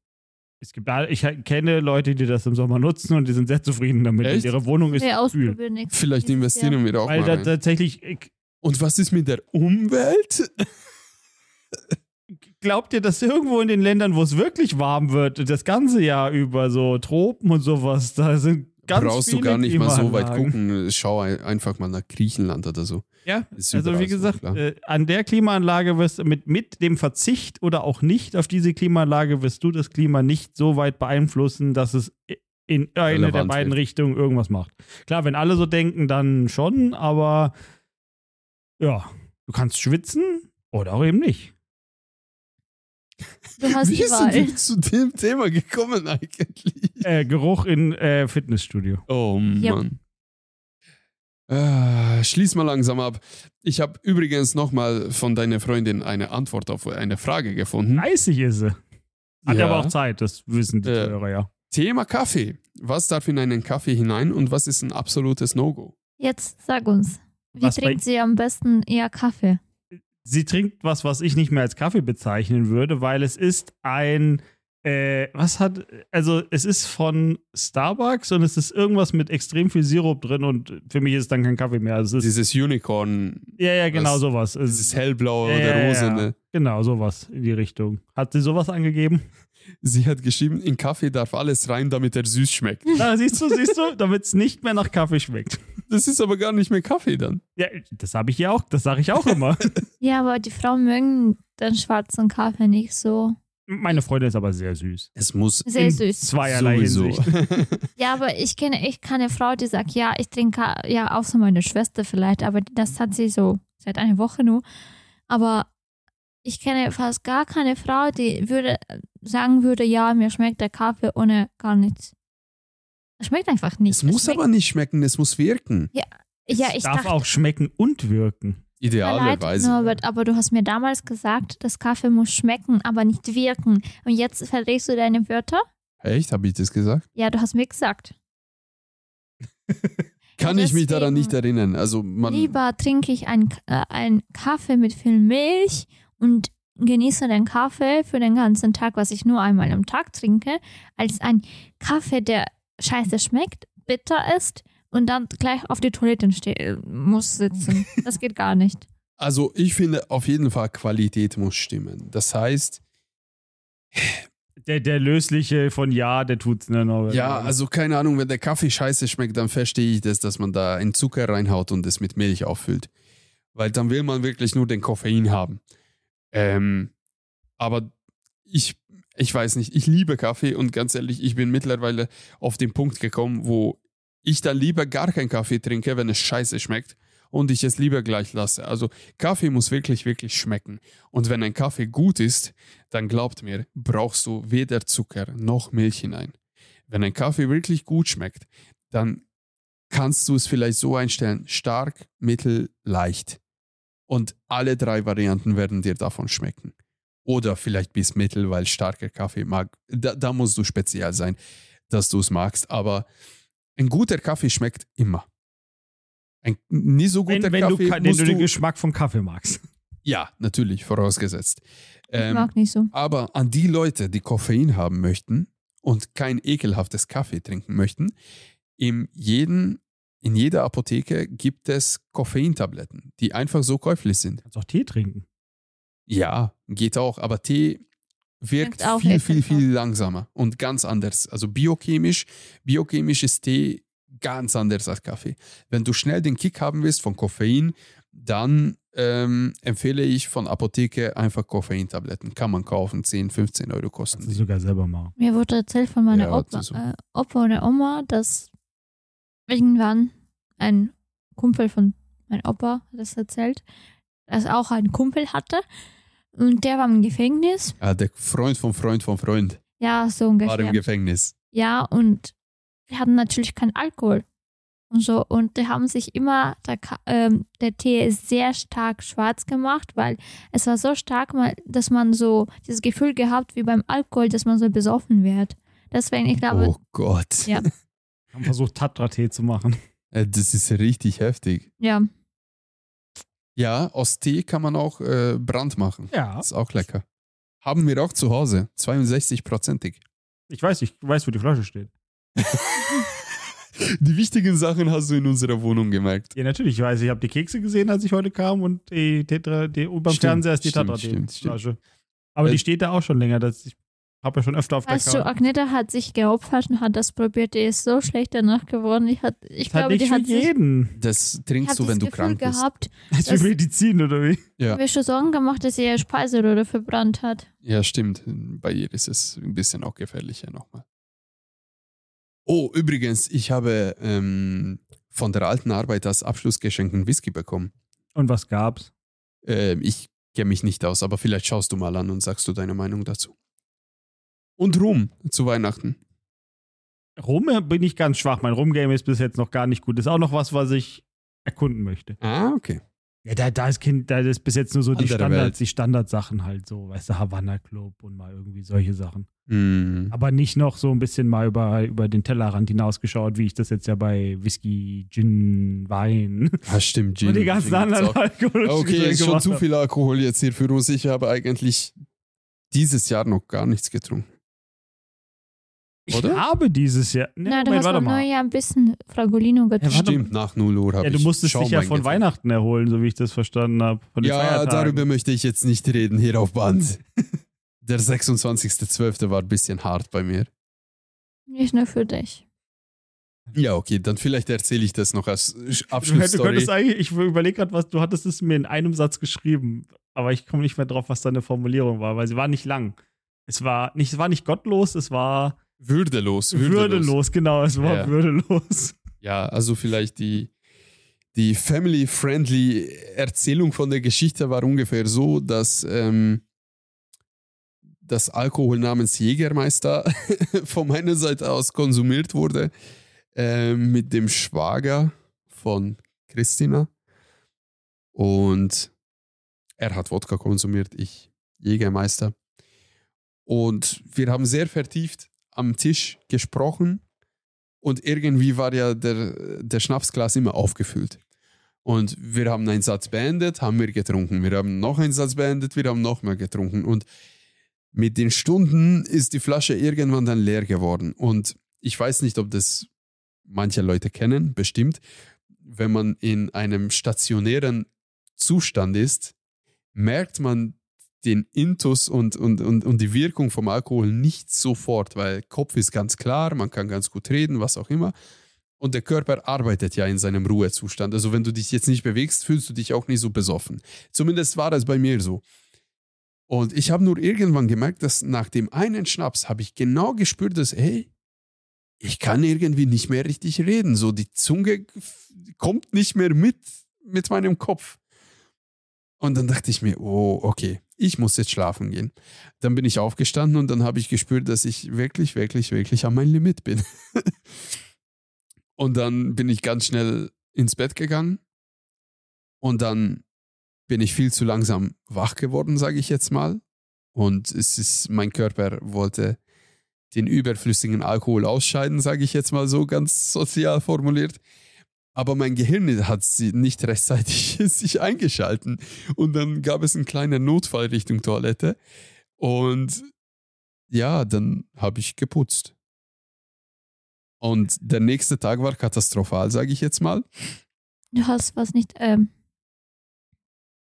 [0.60, 3.62] es gibt, da- ich kenne Leute, die das im Sommer nutzen und die sind sehr
[3.62, 4.26] zufrieden damit.
[4.26, 4.36] Echt?
[4.38, 5.86] Und ihre Wohnung ist Wir kühl.
[5.90, 7.44] Vielleicht investieren wir da auch Weil mal da rein.
[7.44, 8.30] tatsächlich, ich-
[8.60, 10.50] Und was ist mit der Umwelt?
[12.60, 16.32] Glaubt ihr, dass irgendwo in den Ländern, wo es wirklich warm wird, das ganze Jahr
[16.32, 20.34] über so Tropen und sowas, da sind ganz Brauchst du gar nicht mal so weit
[20.34, 20.88] gucken.
[20.90, 23.04] Schau ein- einfach mal nach Griechenland oder so.
[23.24, 24.56] Ja, also wie so, gesagt, klar.
[24.56, 28.74] äh, an der Klimaanlage wirst du mit, mit dem Verzicht oder auch nicht auf diese
[28.74, 32.12] Klimaanlage wirst du das Klima nicht so weit beeinflussen, dass es
[32.66, 33.78] in eine der beiden wird.
[33.80, 34.72] Richtungen irgendwas macht.
[35.06, 37.52] Klar, wenn alle so denken, dann schon, aber
[38.80, 39.04] ja,
[39.46, 40.22] du kannst schwitzen
[40.70, 41.54] oder auch eben nicht.
[43.60, 44.34] Du hast Wie sind Wahl.
[44.34, 46.74] wir zu dem Thema gekommen eigentlich?
[47.04, 48.98] Äh, Geruch in äh, Fitnessstudio.
[49.08, 49.74] Oh Yep.
[49.74, 49.98] Mann.
[51.50, 53.20] Äh, schließ mal langsam ab.
[53.62, 57.96] Ich habe übrigens nochmal von deiner Freundin eine Antwort auf eine Frage gefunden.
[57.96, 58.70] 30 ist sie.
[59.46, 59.66] Hat Ja.
[59.66, 61.50] aber auch Zeit, das wissen die Äh, Zuhörer ja.
[61.70, 62.58] Thema Kaffee.
[62.80, 65.96] Was darf in einen Kaffee hinein und was ist ein absolutes No-Go?
[66.18, 67.18] Jetzt sag uns,
[67.54, 69.58] wie Was trinkt sie am besten eher Kaffee?
[70.30, 74.42] Sie trinkt was, was ich nicht mehr als Kaffee bezeichnen würde, weil es ist ein
[74.84, 79.82] Äh, was hat, also es ist von Starbucks und es ist irgendwas mit extrem viel
[79.82, 81.96] Sirup drin und für mich ist es dann kein Kaffee mehr.
[81.96, 84.56] Also es ist, Dieses Unicorn, ja, ja, genau was- sowas.
[84.56, 86.06] Es dieses ist, hellblaue Ja, oder ja, rosa.
[86.06, 86.14] ja.
[86.14, 86.34] Ne?
[86.52, 87.98] genau, sowas in die Richtung.
[88.14, 89.20] Hat sie sowas angegeben?
[89.82, 92.84] Sie hat geschrieben, in Kaffee darf alles rein, damit er süß schmeckt.
[92.98, 95.58] Na, siehst du, siehst du, damit es nicht mehr nach Kaffee schmeckt.
[95.90, 97.40] Das ist aber gar nicht mehr Kaffee dann.
[97.56, 99.56] Ja, das habe ich ja auch, das sage ich auch immer.
[100.00, 103.34] Ja, aber die Frauen mögen den schwarzen Kaffee nicht so.
[103.66, 105.10] Meine Freundin ist aber sehr süß.
[105.14, 106.20] Es muss Sehr In süß.
[106.20, 107.22] Zweierlei sowieso.
[107.22, 107.66] Hinsicht.
[107.96, 111.62] Ja, aber ich kenne echt keine Frau, die sagt, ja, ich trinke, ja, außer meine
[111.62, 114.62] Schwester vielleicht, aber das hat sie so seit einer Woche nur.
[115.26, 115.66] Aber
[116.48, 118.76] ich kenne fast gar keine Frau, die würde
[119.20, 122.14] sagen würde, ja, mir schmeckt der Kaffee ohne gar nichts.
[123.20, 123.96] Es schmeckt einfach nicht.
[123.96, 125.90] es muss schmeckt, aber nicht schmecken, es muss wirken.
[125.92, 126.04] Ja,
[126.46, 128.64] Es ich darf dachte, auch schmecken und wirken.
[128.80, 129.68] Idealerweise.
[129.68, 133.82] Norbert, aber du hast mir damals gesagt, das Kaffee muss schmecken, aber nicht wirken.
[134.04, 135.60] Und jetzt verdrehst du deine Wörter?
[136.02, 136.30] Echt?
[136.30, 137.08] Habe ich das gesagt?
[137.14, 138.14] Ja, du hast mir gesagt.
[140.38, 141.74] Kann Ja, ich mich daran deswegen- nicht erinnern.
[141.76, 145.86] Also man, Lieber trinke ich einen äh, einen Kaffee mit viel Milch
[146.18, 150.58] und genieße den Kaffee für den ganzen Tag, was ich nur einmal am Tag trinke,
[150.96, 151.42] als ein
[151.80, 152.46] Kaffee, der
[152.80, 157.84] scheiße schmeckt, bitter ist und dann gleich auf die Toilette ste- muss sitzen.
[158.04, 158.86] Das geht gar nicht.
[159.16, 162.08] also ich finde auf jeden Fall Qualität muss stimmen.
[162.10, 162.80] Das heißt,
[164.66, 167.14] Der, der lösliche von Ja, der tut's, ne, Norbert?
[167.14, 170.52] ja, also keine Ahnung, wenn der Kaffee scheiße schmeckt, dann verstehe ich das, dass man
[170.52, 172.90] da einen Zucker reinhaut und es mit Milch auffüllt.
[173.54, 175.60] Weil dann will man wirklich nur den Koffein haben.
[176.32, 176.90] Ähm,
[177.56, 177.90] aber
[178.44, 178.76] ich,
[179.16, 182.08] ich weiß nicht, ich liebe Kaffee und ganz ehrlich, ich bin mittlerweile
[182.40, 183.80] auf den Punkt gekommen, wo
[184.22, 186.96] ich dann lieber gar keinen Kaffee trinke, wenn es scheiße schmeckt
[187.30, 188.66] und ich es lieber gleich lasse.
[188.66, 190.80] Also Kaffee muss wirklich, wirklich schmecken.
[191.10, 192.54] Und wenn ein Kaffee gut ist,
[192.90, 196.32] dann glaubt mir, brauchst du weder Zucker noch Milch hinein.
[196.86, 198.46] Wenn ein Kaffee wirklich gut schmeckt,
[198.90, 199.22] dann
[199.90, 203.40] kannst du es vielleicht so einstellen, stark, mittel, leicht.
[204.08, 206.72] Und alle drei Varianten werden dir davon schmecken.
[207.24, 209.76] Oder vielleicht bis mittel, weil starker Kaffee mag.
[209.88, 211.36] Da, da musst du speziell sein,
[211.90, 212.70] dass du es magst.
[212.70, 213.06] Aber
[213.76, 215.26] ein guter Kaffee schmeckt immer.
[216.42, 218.78] Ein nie so guter Wenn, wenn du, Kaffee ka- wenn musst du den du, Geschmack
[218.78, 219.60] von Kaffee magst.
[220.02, 221.60] Ja, natürlich, vorausgesetzt.
[221.62, 221.66] Ich
[222.12, 222.86] Ähm, mag nicht so.
[222.92, 225.48] aber an die Leute, die Koffein haben möchten
[225.82, 228.12] und kein ekelhaftes Kaffee trinken möchten,
[228.78, 229.80] in, jeden,
[230.20, 234.42] in jeder Apotheke gibt es Koffeintabletten, die einfach so käuflich sind.
[234.42, 235.24] Kannst auch Tee trinken.
[236.06, 237.80] Ja, geht auch, aber Tee
[238.40, 241.26] wirkt viel, viel, viel langsamer und ganz anders.
[241.28, 242.24] Also biochemisch,
[242.64, 243.84] biochemisch ist Tee
[244.20, 245.36] ganz anders als Kaffee.
[245.68, 247.72] Wenn du schnell den Kick haben willst von Koffein,
[248.10, 252.34] dann ähm, empfehle ich von Apotheke einfach Koffeintabletten.
[252.34, 255.12] Kann man kaufen, 10, 15 Euro kosten Kannst du sogar selber machen.
[255.16, 256.74] Mir wurde erzählt von meiner Ja, Opa, so.
[256.74, 258.50] äh, Opa oder Oma, dass
[259.48, 260.10] irgendwann
[260.58, 260.92] ein
[261.34, 261.94] Kumpel von
[262.28, 263.64] meinem Opa hat das erzählt,
[264.26, 265.60] dass er auch einen Kumpel hatte
[266.32, 267.74] und der war im Gefängnis.
[267.80, 270.72] Ja, der Freund vom Freund vom Freund Ja, so war im ungefähr.
[270.72, 271.34] Gefängnis.
[271.50, 272.34] Ja, und
[272.90, 274.24] die hatten natürlich keinen Alkohol
[274.90, 275.24] und so.
[275.26, 280.16] Und die haben sich immer, der, ähm, der Tee ist sehr stark schwarz gemacht, weil
[280.52, 281.32] es war so stark,
[281.66, 285.56] dass man so dieses Gefühl gehabt wie beim Alkohol, dass man so besoffen wird.
[285.92, 287.46] Deswegen, ich glaube, oh Gott.
[287.46, 287.62] Ja.
[288.32, 289.76] Haben versucht, Tatra-Tee zu machen.
[290.10, 291.70] Äh, Das ist richtig heftig.
[291.78, 292.00] ja,
[293.56, 296.08] Ja, aus Tee kann man auch äh, Brand machen.
[296.14, 296.38] Ja.
[296.38, 297.04] Ist auch lecker.
[297.60, 298.68] Haben wir auch zu Hause.
[298.78, 299.96] 62-prozentig.
[300.48, 301.88] Ich weiß, ich weiß, wo die Flasche steht.
[304.00, 306.34] Die wichtigen Sachen hast du in unserer Wohnung gemerkt.
[306.34, 306.74] Ja, natürlich.
[306.78, 309.86] Ich weiß, ich habe die Kekse gesehen, als ich heute kam und die Tetra, die,
[309.86, 311.76] und beim Stimmt, Fernseher ist die Tatra-Tee-Flasche.
[312.34, 313.38] Aber Äh, die steht da auch schon länger.
[313.38, 313.76] Das, ich
[314.22, 315.24] habe ja schon öfter auf der weißt du.
[315.24, 317.54] Agneta hat sich geopfert und hat das probiert.
[317.54, 319.06] Die ist so schlecht danach geworden.
[319.06, 321.00] Ich, hat, ich Das hat glaube, nicht die für hat sich jeden.
[321.00, 322.52] Das ich trinkst hab du, wenn das du Gefühl krank bist.
[322.52, 324.38] gehabt, Das ist Das- wie Medizin, oder wie?
[324.58, 324.76] Ja.
[324.76, 327.46] mir schon Sorgen gemacht, dass sie ihre Speiseröhre verbrannt hat.
[327.60, 328.22] Ja, stimmt.
[328.26, 330.84] Bei ihr ist es ein bisschen auch gefährlicher nochmal.
[332.44, 334.80] Oh, übrigens, ich habe ähm,
[335.10, 337.72] von der alten Arbeit als Abschlussgeschenk einen Whisky bekommen.
[338.14, 338.92] Und was gab's?
[339.46, 342.52] Ähm, ich kenne mich nicht aus, aber vielleicht schaust du mal an und sagst du
[342.52, 343.36] deine Meinung dazu.
[344.58, 345.96] Und Rum zu Weihnachten.
[347.24, 348.42] Rum bin ich ganz schwach.
[348.42, 349.98] Mein Rum-Game ist bis jetzt noch gar nicht gut.
[349.98, 351.04] Ist auch noch was, was ich
[351.44, 352.16] erkunden möchte.
[352.20, 352.80] Ah, okay.
[353.24, 356.44] Ja, da, da ist Kind, da ist bis jetzt nur so die Standards, die Standardsachen
[356.44, 359.26] halt so, weißt du, Havanna Club und mal irgendwie solche Sachen.
[359.48, 360.08] Hm.
[360.10, 363.70] Aber nicht noch so ein bisschen mal über, über den Tellerrand hinausgeschaut, wie ich das
[363.70, 367.28] jetzt ja bei Whisky, Gin, Wein Ah, stimmt, Gin.
[367.28, 370.88] und die ganzen anderen alkoholischen Okay, ist schon zu viel Alkohol jetzt hier für uns.
[370.88, 371.94] Ich habe eigentlich
[372.72, 374.37] dieses Jahr noch gar nichts getrunken.
[376.08, 376.36] Ich Oder?
[376.36, 377.28] habe dieses Jahr.
[377.36, 378.22] Ne, Na, du Moment, hast warte mal.
[378.22, 379.94] Neujahr ein bisschen Fragolino Ja, getrunken.
[379.96, 382.02] warte Stimmt, nach 0 Uhr habe Ja, ich du musstest dich ja von.
[382.02, 384.00] Weihnachten erholen, so wie ich das verstanden habe.
[384.22, 384.70] Ja, Feiertagen.
[384.70, 386.98] darüber möchte ich jetzt nicht reden hier auf Band.
[387.82, 389.28] Der 26.12.
[389.30, 390.46] war ein bisschen hart bei mir.
[391.46, 392.46] Nicht nur für dich.
[393.54, 395.54] Ja, okay, dann vielleicht erzähle ich das noch als
[395.90, 396.48] Abschlussstory.
[396.48, 400.32] könntest eigentlich, ich überlege gerade, was du hattest es mir in einem Satz geschrieben, aber
[400.32, 402.94] ich komme nicht mehr drauf, was deine Formulierung war, weil sie war nicht lang.
[403.46, 407.32] Es war nicht, es war nicht gottlos, es war Würdelos, würdelos, würdelos.
[407.32, 408.06] genau, es war Ja.
[408.08, 408.94] würdelos.
[409.20, 410.50] Ja, also vielleicht die,
[411.36, 416.42] die family-friendly Erzählung von der Geschichte war ungefähr so, dass ähm,
[418.00, 420.04] das Alkohol namens Jägermeister
[420.64, 422.70] von meiner Seite aus konsumiert wurde
[423.36, 425.12] ähm, mit dem Schwager
[425.48, 425.96] von
[426.28, 426.88] Christina.
[428.12, 428.90] Und
[429.76, 432.32] er hat Wodka konsumiert, ich Jägermeister.
[433.44, 435.27] Und wir haben sehr vertieft
[435.58, 437.00] am Tisch gesprochen
[437.80, 441.18] und irgendwie war ja der, der Schnapsglas immer aufgefüllt.
[441.82, 444.42] Und wir haben einen Satz beendet, haben wir getrunken.
[444.42, 446.84] Wir haben noch einen Satz beendet, wir haben noch mehr getrunken.
[446.84, 447.04] Und
[447.92, 451.12] mit den Stunden ist die Flasche irgendwann dann leer geworden.
[451.12, 452.86] Und ich weiß nicht, ob das
[453.44, 455.00] manche Leute kennen, bestimmt.
[455.60, 457.86] Wenn man in einem stationären
[458.36, 459.34] Zustand ist,
[459.92, 460.74] merkt man
[461.24, 465.90] den Intus und, und, und, und die Wirkung vom Alkohol nicht sofort, weil Kopf ist
[465.90, 468.12] ganz klar, man kann ganz gut reden, was auch immer.
[468.78, 471.12] Und der Körper arbeitet ja in seinem Ruhezustand.
[471.12, 473.82] Also wenn du dich jetzt nicht bewegst, fühlst du dich auch nicht so besoffen.
[474.12, 475.42] Zumindest war das bei mir so.
[476.46, 480.56] Und ich habe nur irgendwann gemerkt, dass nach dem einen Schnaps habe ich genau gespürt,
[480.56, 481.10] dass, hey,
[481.98, 483.96] ich kann irgendwie nicht mehr richtig reden.
[483.96, 484.86] So die Zunge
[485.58, 486.56] kommt nicht mehr mit
[487.08, 487.98] mit meinem Kopf.
[489.18, 492.12] Und dann dachte ich mir, oh, okay, ich muss jetzt schlafen gehen.
[492.60, 496.14] Dann bin ich aufgestanden und dann habe ich gespürt, dass ich wirklich, wirklich, wirklich an
[496.14, 496.82] mein Limit bin.
[498.76, 501.38] und dann bin ich ganz schnell ins Bett gegangen
[502.60, 503.22] und dann
[503.86, 506.60] bin ich viel zu langsam wach geworden, sage ich jetzt mal.
[507.12, 509.38] Und es ist, mein Körper wollte
[510.14, 514.36] den überflüssigen Alkohol ausscheiden, sage ich jetzt mal so ganz sozial formuliert.
[515.18, 518.78] Aber mein Gehirn hat sie nicht rechtzeitig sich eingeschalten.
[519.16, 521.76] Und dann gab es einen kleinen Notfall Richtung Toilette.
[522.36, 523.02] Und
[523.88, 525.74] ja, dann habe ich geputzt.
[527.40, 530.22] Und der nächste Tag war katastrophal, sage ich jetzt mal.
[531.10, 531.94] Du hast was nicht.
[531.96, 532.28] Ähm,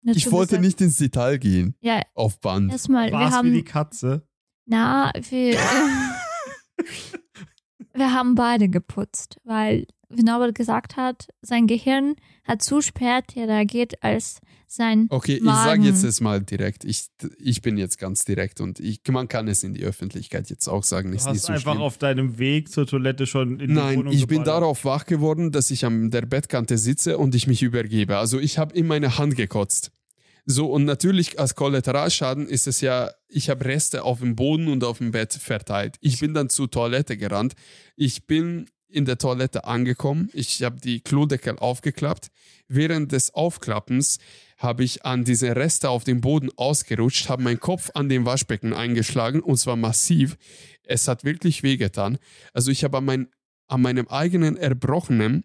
[0.03, 0.67] dazu Ich wollte gesagt.
[0.67, 2.71] nicht ins Detail gehen Ja, auf Band.
[2.71, 3.65] erstmal, wir es wie die haben.
[3.65, 4.29] Katze?
[4.67, 5.59] Na, wir.
[7.95, 12.15] wir haben beide geputzt, weil, wie Norbert gesagt hat, sein Gehirn
[12.45, 15.07] hat zu spät reagiert als sein.
[15.11, 15.65] Okay, ich Magen.
[15.83, 16.85] sage jetzt es mal direkt.
[16.85, 17.07] Ich,
[17.39, 20.83] ich bin jetzt ganz direkt und ich, man kann es in die Öffentlichkeit jetzt auch
[20.83, 21.11] sagen.
[21.11, 21.83] Du Ist hast nicht so einfach schlimm.
[21.83, 24.63] auf deinem Weg zur Toilette schon in die Nein, Wohnung ich bin geballert.
[24.63, 28.17] darauf wach geworden, dass ich an der Bettkante sitze und ich mich übergebe.
[28.19, 29.91] Also ich habe in meine Hand gekotzt.
[30.47, 34.85] So, und natürlich als Kollateralschaden ist es ja, ich habe Reste auf dem Boden und
[34.85, 35.97] auf dem Bett verteilt.
[36.01, 37.55] Ich bin dann zur Toilette gerannt.
[37.97, 40.31] Ich bin in der Toilette angekommen.
[40.33, 42.29] Ich habe die Klodeckel aufgeklappt.
[42.69, 44.19] Während des Aufklappens
[44.57, 48.73] habe ich an diese Reste auf dem Boden ausgerutscht, habe meinen Kopf an dem Waschbecken
[48.73, 50.37] eingeschlagen und zwar massiv.
[50.85, 52.19] Es hat wirklich wehgetan.
[52.53, 53.29] Also ich habe an, mein,
[53.67, 55.45] an meinem eigenen Erbrochenen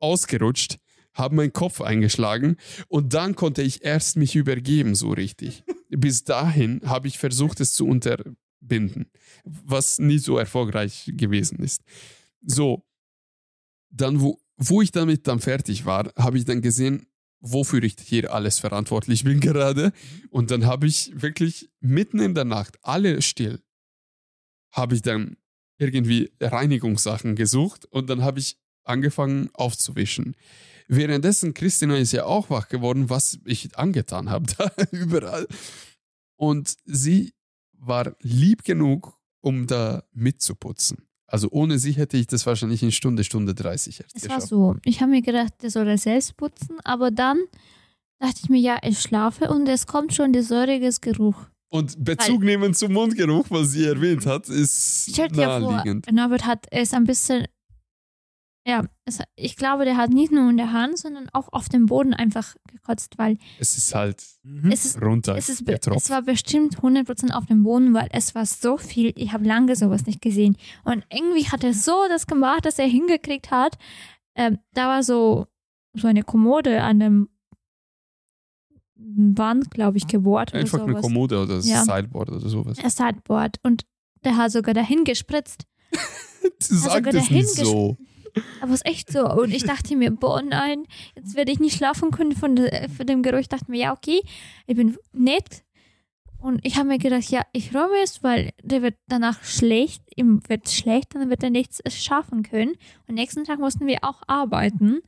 [0.00, 0.78] ausgerutscht,
[1.12, 2.56] habe meinen Kopf eingeschlagen
[2.88, 5.64] und dann konnte ich erst mich übergeben, so richtig.
[5.90, 9.10] Bis dahin habe ich versucht, es zu unterbinden,
[9.44, 11.82] was nie so erfolgreich gewesen ist.
[12.46, 12.84] So,
[13.90, 17.06] dann, wo, wo ich damit dann fertig war, habe ich dann gesehen,
[17.40, 19.92] wofür ich hier alles verantwortlich bin gerade.
[20.30, 23.62] Und dann habe ich wirklich mitten in der Nacht, alle still,
[24.72, 25.36] habe ich dann
[25.78, 30.36] irgendwie Reinigungssachen gesucht und dann habe ich angefangen aufzuwischen.
[30.88, 35.46] Währenddessen, Christina ist ja auch wach geworden, was ich angetan habe, da überall.
[36.36, 37.32] Und sie
[37.72, 41.08] war lieb genug, um da mitzuputzen.
[41.26, 44.76] Also ohne sie hätte ich das wahrscheinlich in Stunde, Stunde 30 erst Es war so.
[44.84, 47.38] Ich habe mir gedacht, der soll das selbst putzen, aber dann
[48.18, 51.36] dachte ich mir, ja, ich schlafe und es kommt schon der säuriges Geruch.
[51.70, 56.12] Und Bezug nehmen zum Mundgeruch, was sie erwähnt hat, ist Stell dir vor, naheliegend.
[56.12, 57.46] Norbert hat es ein bisschen,
[58.66, 61.86] ja, es, ich glaube, der hat nicht nur in der Hand, sondern auch auf dem
[61.86, 64.70] Boden einfach gekotzt, weil Es ist halt Mhm.
[64.72, 68.44] es ist runter Es, ist, es war bestimmt 100% auf dem Boden, weil es war
[68.46, 69.12] so viel.
[69.16, 70.56] Ich habe lange sowas nicht gesehen.
[70.84, 73.76] Und irgendwie hat er so das gemacht, dass er hingekriegt hat.
[74.34, 75.46] Ähm, da war so,
[75.94, 77.28] so eine Kommode an dem
[78.96, 81.02] Wand, glaube ich, gebohrt oder Einfach eine sowas.
[81.02, 81.84] Kommode oder Ja.
[81.84, 82.78] Sideboard oder sowas.
[82.78, 83.58] Ein Sideboard.
[83.62, 83.84] Und
[84.24, 85.66] der hat sogar dahin gespritzt.
[86.68, 87.96] Du sagst es nicht so.
[88.60, 89.30] Aber es ist echt so.
[89.30, 90.84] Und ich dachte mir, boah, nein,
[91.14, 93.38] jetzt werde ich nicht schlafen können von, de, von dem Geruch.
[93.38, 94.20] Ich dachte mir, ja, okay,
[94.66, 95.64] ich bin nett.
[96.38, 100.42] Und ich habe mir gedacht, ja, ich räume es, weil der wird danach schlecht, ihm
[100.46, 102.74] wird schlecht, dann wird er nichts schaffen können.
[103.06, 105.00] Und nächsten Tag mussten wir auch arbeiten.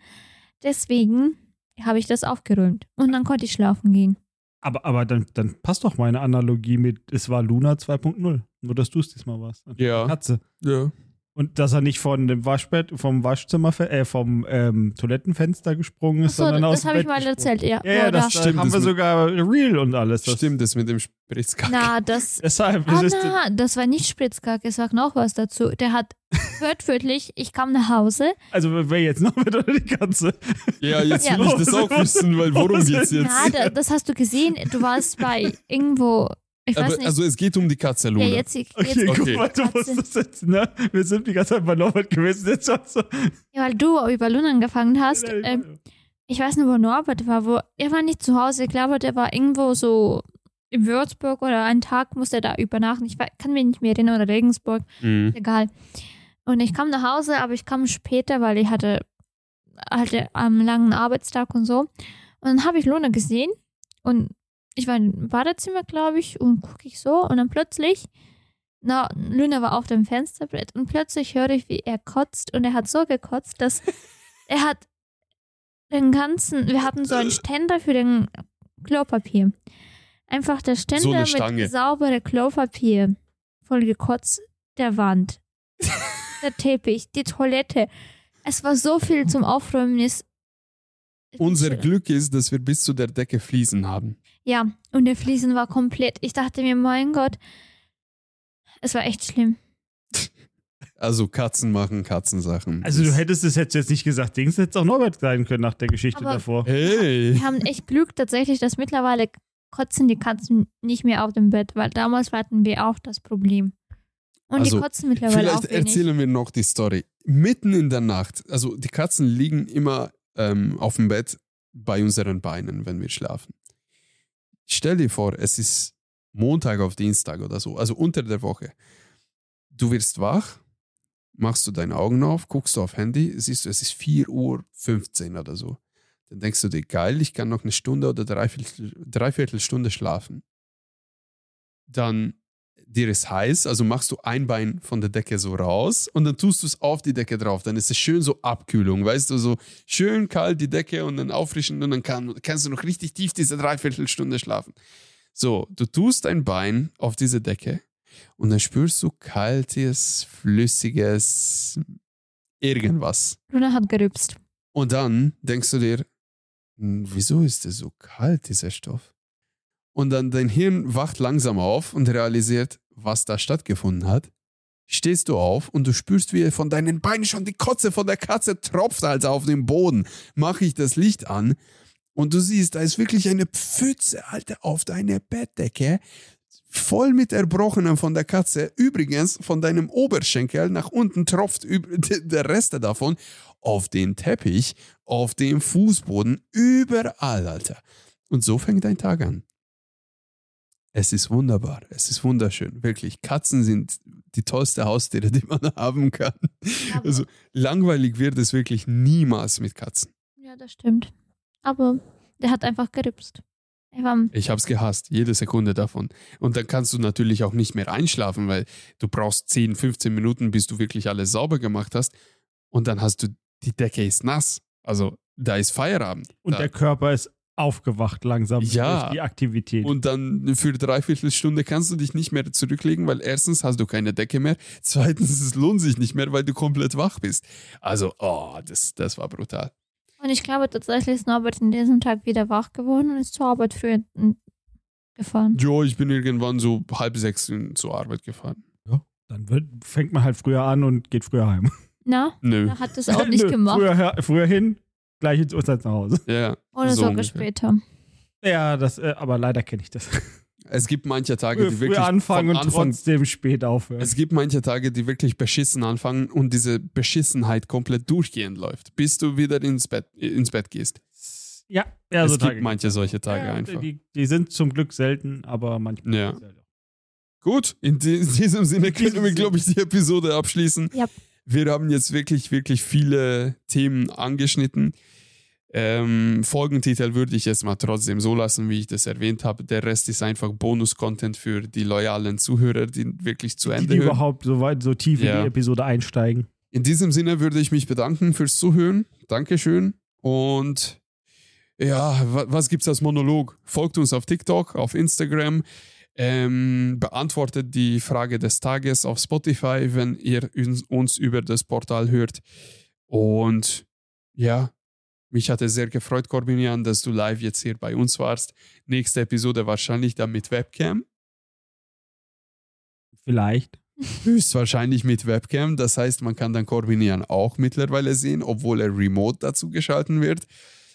[0.63, 1.37] Deswegen
[1.83, 2.87] habe ich das aufgeräumt.
[2.97, 4.17] Und dann konnte ich schlafen gehen.
[4.63, 8.41] Aber, aber dann, dann passt doch meine Analogie mit, es war Luna 2.0.
[8.63, 9.65] Nur, dass du es diesmal warst.
[9.77, 10.07] Ja.
[10.07, 10.41] Katze.
[10.63, 10.91] Ja.
[11.39, 16.33] Und dass er nicht von dem Waschbett, vom Waschzimmer, äh, vom ähm, Toilettenfenster gesprungen ist,
[16.41, 17.37] Achso, sondern aus das dem habe ich Bett mal gesprungen.
[17.59, 17.81] erzählt, ja.
[17.85, 20.23] Ja, ja, das, da- Stimmt, da haben das wir mit- sogar Real und alles.
[20.23, 21.69] Das, Stimmt, das mit dem Spritzkack.
[21.71, 22.39] Na, das.
[22.43, 25.69] Deshalb Ah, es ist na, das war nicht Spritzkacke, ich sag noch was dazu.
[25.79, 26.13] Der hat
[26.61, 28.33] wörtwörtlich, ich kam nach Hause.
[28.51, 30.33] Also wer jetzt noch mit oder die Katze?
[30.81, 31.39] Ja, jetzt Ja.
[31.39, 33.31] will ich das auch wissen, weil worum geht's ist- jetzt?
[33.31, 34.55] Na, da, das hast du gesehen.
[34.73, 36.29] Du warst bei irgendwo,
[36.67, 37.07] ich weiß Aber, nicht.
[37.07, 38.25] also es geht um die Katze Luna.
[38.27, 39.15] ja, jetzt, jetzt Okay, Okay.
[39.17, 39.75] guck mal, du Katze.
[39.75, 40.69] wusstest jetzt, ne?
[40.93, 42.49] Wir sind die ganze Zeit bei Norbert gewesen.
[42.49, 43.01] Jetzt schon so.
[43.53, 45.25] ja, weil du über Luna angefangen hast.
[45.29, 45.79] Ähm,
[46.27, 47.45] ich weiß nicht, wo Norbert war.
[47.45, 48.65] Wo, er war nicht zu Hause.
[48.65, 50.23] Ich glaube, der war irgendwo so
[50.71, 53.07] in Würzburg oder einen Tag musste er da übernachten.
[53.07, 54.21] Ich wei- kann mich nicht mehr erinnern.
[54.21, 54.83] Oder Regensburg.
[55.01, 55.33] Mhm.
[55.37, 55.69] Egal.
[56.45, 59.01] Und ich kam nach Hause, aber ich kam später, weil ich hatte,
[59.91, 61.81] hatte einen langen Arbeitstag und so.
[61.81, 61.89] Und
[62.43, 63.51] dann habe ich Luna gesehen
[64.03, 64.31] und
[64.77, 68.05] ich war im Badezimmer, glaube ich, und gucke ich so und dann plötzlich,
[68.83, 72.75] na, Luna war auf dem Fensterbrett und plötzlich höre ich, wie er kotzt und er
[72.75, 73.83] hat so gekotzt, dass
[74.49, 74.87] er hat
[75.91, 78.29] den ganzen, wir hatten so einen Ständer für den
[78.85, 79.53] Klopapier.
[80.27, 81.63] Einfach der Ständer Stange.
[81.63, 83.17] mit sauberem Klopapier
[83.63, 84.43] voll gekotzt,
[84.77, 85.41] der Wand,
[86.43, 87.89] der Teppich, die Toilette.
[88.45, 89.99] Es war so viel zum Aufräumen.
[89.99, 90.27] Ist
[91.39, 94.19] Unser Glück ist, dass wir bis zu der Decke Fliesen haben.
[94.47, 96.19] Ja, und der Fliesen war komplett.
[96.21, 97.37] Ich dachte mir, mein Gott,
[98.81, 99.57] es war echt schlimm.
[100.99, 102.83] Also Katzen machen Katzensachen.
[102.85, 105.63] Also du hättest es jetzt jetzt nicht gesagt, Dings hätte es auch Norbert sein können
[105.63, 106.65] nach der Geschichte Aber- davor.
[106.65, 107.35] Hey.
[107.35, 109.29] Wir haben echt Glück tatsächlich, dass mittlerweile
[109.71, 113.73] kotzen die Katzen nicht mehr auf dem Bett, weil damals hatten wir auch das Problem.
[114.49, 117.05] Und Also, die kotzen mittlerweile auch Vielleicht erzählen wir noch die Story.
[117.25, 121.37] Mitten in der Nacht, also die Katzen liegen immer ähm, auf dem Bett
[121.75, 123.53] bei unseren Beinen, wenn wir schlafen.
[124.67, 125.95] Stell dir vor, es ist
[126.33, 128.73] Montag auf Dienstag oder so, also unter der Woche.
[129.71, 130.59] Du wirst wach,
[131.33, 135.41] machst du deine Augen auf, guckst du auf Handy, siehst du, es ist 4.15 Uhr
[135.41, 135.79] oder so.
[136.29, 140.43] Dann denkst du dir, geil, ich kann noch eine Stunde oder dreiviertel, dreiviertel Stunde schlafen.
[141.87, 142.35] Dann
[142.87, 146.37] dir ist heiß, also machst du ein Bein von der Decke so raus und dann
[146.37, 147.63] tust du es auf die Decke drauf.
[147.63, 151.31] Dann ist es schön so Abkühlung, weißt du, so schön kalt die Decke und dann
[151.31, 154.73] auffrischen und dann kann, kannst du noch richtig tief diese Dreiviertelstunde schlafen.
[155.33, 157.83] So, du tust ein Bein auf diese Decke
[158.37, 161.79] und dann spürst du kaltes, flüssiges
[162.61, 163.39] irgendwas.
[163.51, 164.37] Luna hat gerübst.
[164.73, 166.07] Und dann denkst du dir,
[166.79, 169.16] "Hm, wieso ist der so kalt, dieser Stoff?
[169.97, 174.31] Und dann dein Hirn wacht langsam auf und realisiert, was da stattgefunden hat.
[174.87, 178.19] Stehst du auf und du spürst, wie von deinen Beinen schon die Kotze von der
[178.19, 180.07] Katze tropft, also auf dem Boden.
[180.35, 181.55] Mache ich das Licht an
[182.13, 185.99] und du siehst, da ist wirklich eine Pfütze, Alter, auf deiner Bettdecke.
[186.69, 188.73] Voll mit Erbrochenem von der Katze.
[188.77, 193.17] Übrigens, von deinem Oberschenkel nach unten tropft der Rest davon
[193.63, 194.75] auf den Teppich,
[195.07, 197.79] auf dem Fußboden, überall, Alter.
[198.29, 199.43] Und so fängt dein Tag an.
[200.99, 203.21] Es ist wunderbar, es ist wunderschön, wirklich.
[203.21, 203.99] Katzen sind
[204.35, 206.33] die tollste Haustiere, die man haben kann.
[206.95, 210.11] Aber, Also langweilig wird es wirklich niemals mit Katzen.
[210.39, 211.13] ja, das stimmt.
[211.61, 211.99] Aber
[212.41, 213.43] der hat einfach gerübst.
[213.91, 216.09] Er war, Ich habe es gehasst, jede Sekunde davon.
[216.41, 218.65] Und dann kannst du natürlich auch nicht mehr einschlafen, weil
[218.99, 222.15] du brauchst 10, 15 Minuten, bis du wirklich alles sauber gemacht hast.
[222.71, 223.29] Und dann hast du,
[223.65, 224.63] die Decke ist nass.
[224.83, 226.29] Also da ist Feierabend.
[226.41, 229.01] Und da, der Körper ist aufgewacht langsam Ja.
[229.01, 229.85] durch die Aktivität.
[229.87, 233.87] Und dann für dreiviertel Stunde kannst du dich nicht mehr zurücklegen, weil erstens hast du
[233.87, 237.45] keine Decke mehr, zweitens es lohnt sich nicht mehr, weil du komplett wach bist.
[237.81, 239.73] Also, oh, das, das war brutal.
[240.23, 243.47] und ich glaube tatsächlich ist Norbert in diesem Tag wieder wach geworden und ist zur
[243.47, 244.33] Arbeit früher mm,
[245.15, 245.57] gefahren.
[245.59, 248.63] Jo, ich bin irgendwann so halb sechs in- zur Arbeit gefahren.
[249.29, 251.69] Dann wird, fängt man halt früher an und geht früher heim.
[252.05, 252.71] Na, Nö.
[252.71, 253.79] hat das auch nicht Nö, gemacht.
[253.81, 254.77] Früher, her- früher hin,
[255.21, 256.21] gleich ins Uhrzeit nach Hause.
[256.27, 257.25] Ja, Oder so sogar ungefähr.
[257.25, 257.75] später.
[258.45, 260.09] Ja, das, äh, aber leider kenne ich das.
[260.69, 264.01] Es gibt manche Tage, die wirklich früher anfangen vom und Anfang, trotzdem spät aufhören.
[264.01, 269.17] Es gibt manche Tage, die wirklich beschissen anfangen und diese Beschissenheit komplett durchgehend läuft, bis
[269.19, 271.01] du wieder ins Bett, ins Bett gehst.
[271.69, 272.63] ja, ja, es so gibt Tage.
[272.63, 273.81] manche solche Tage ja, einfach.
[273.81, 276.15] Die, die sind zum Glück selten, aber manchmal.
[276.17, 276.31] Ja.
[276.35, 276.41] auch.
[277.43, 280.91] Gut, in, di- in diesem Sinne können diesem wir, glaube ich, die Episode abschließen.
[280.95, 281.07] Ja.
[281.45, 284.95] Wir haben jetzt wirklich, wirklich viele Themen angeschnitten.
[285.73, 289.65] Ähm, Folgentitel würde ich jetzt mal trotzdem so lassen, wie ich das erwähnt habe.
[289.65, 293.99] Der Rest ist einfach Bonus-Content für die loyalen Zuhörer, die wirklich zu Die, Ende die
[293.99, 294.07] hören.
[294.09, 295.43] überhaupt so weit, so tief in Ja.
[295.43, 296.47] die Episode einsteigen.
[296.71, 299.07] In diesem Sinne würde ich mich bedanken fürs Zuhören.
[299.29, 299.95] Dankeschön.
[300.23, 301.01] Und
[301.79, 303.59] ja, wa- was gibt's als Monolog?
[303.65, 305.63] Folgt uns auf TikTok, auf Instagram.
[306.19, 310.49] Ähm, beantwortet die Frage des Tages auf Spotify, wenn ihr
[310.89, 312.39] uns über das Portal hört.
[313.07, 313.85] Und
[314.35, 314.71] ja,
[315.31, 318.55] mich hat es sehr gefreut, Corbinian, dass du live jetzt hier bei uns warst.
[318.87, 321.05] Nächste Episode wahrscheinlich dann mit Webcam.
[323.25, 323.79] Vielleicht.
[324.25, 325.77] Höchstwahrscheinlich mit Webcam.
[325.77, 330.47] Das heißt, man kann dann Corbinian auch mittlerweile sehen, obwohl er remote dazu geschalten wird.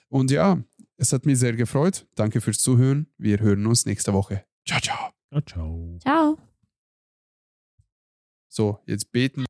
[0.08, 0.64] Und ja,
[0.98, 2.06] es hat mich sehr gefreut.
[2.16, 3.08] Danke fürs Zuhören.
[3.18, 4.46] Wir hören uns nächste Woche.
[4.68, 5.12] Ciao, ciao.
[5.30, 6.00] Ciao, ciao.
[6.02, 6.38] Ciao.
[8.48, 9.46] So, jetzt beten.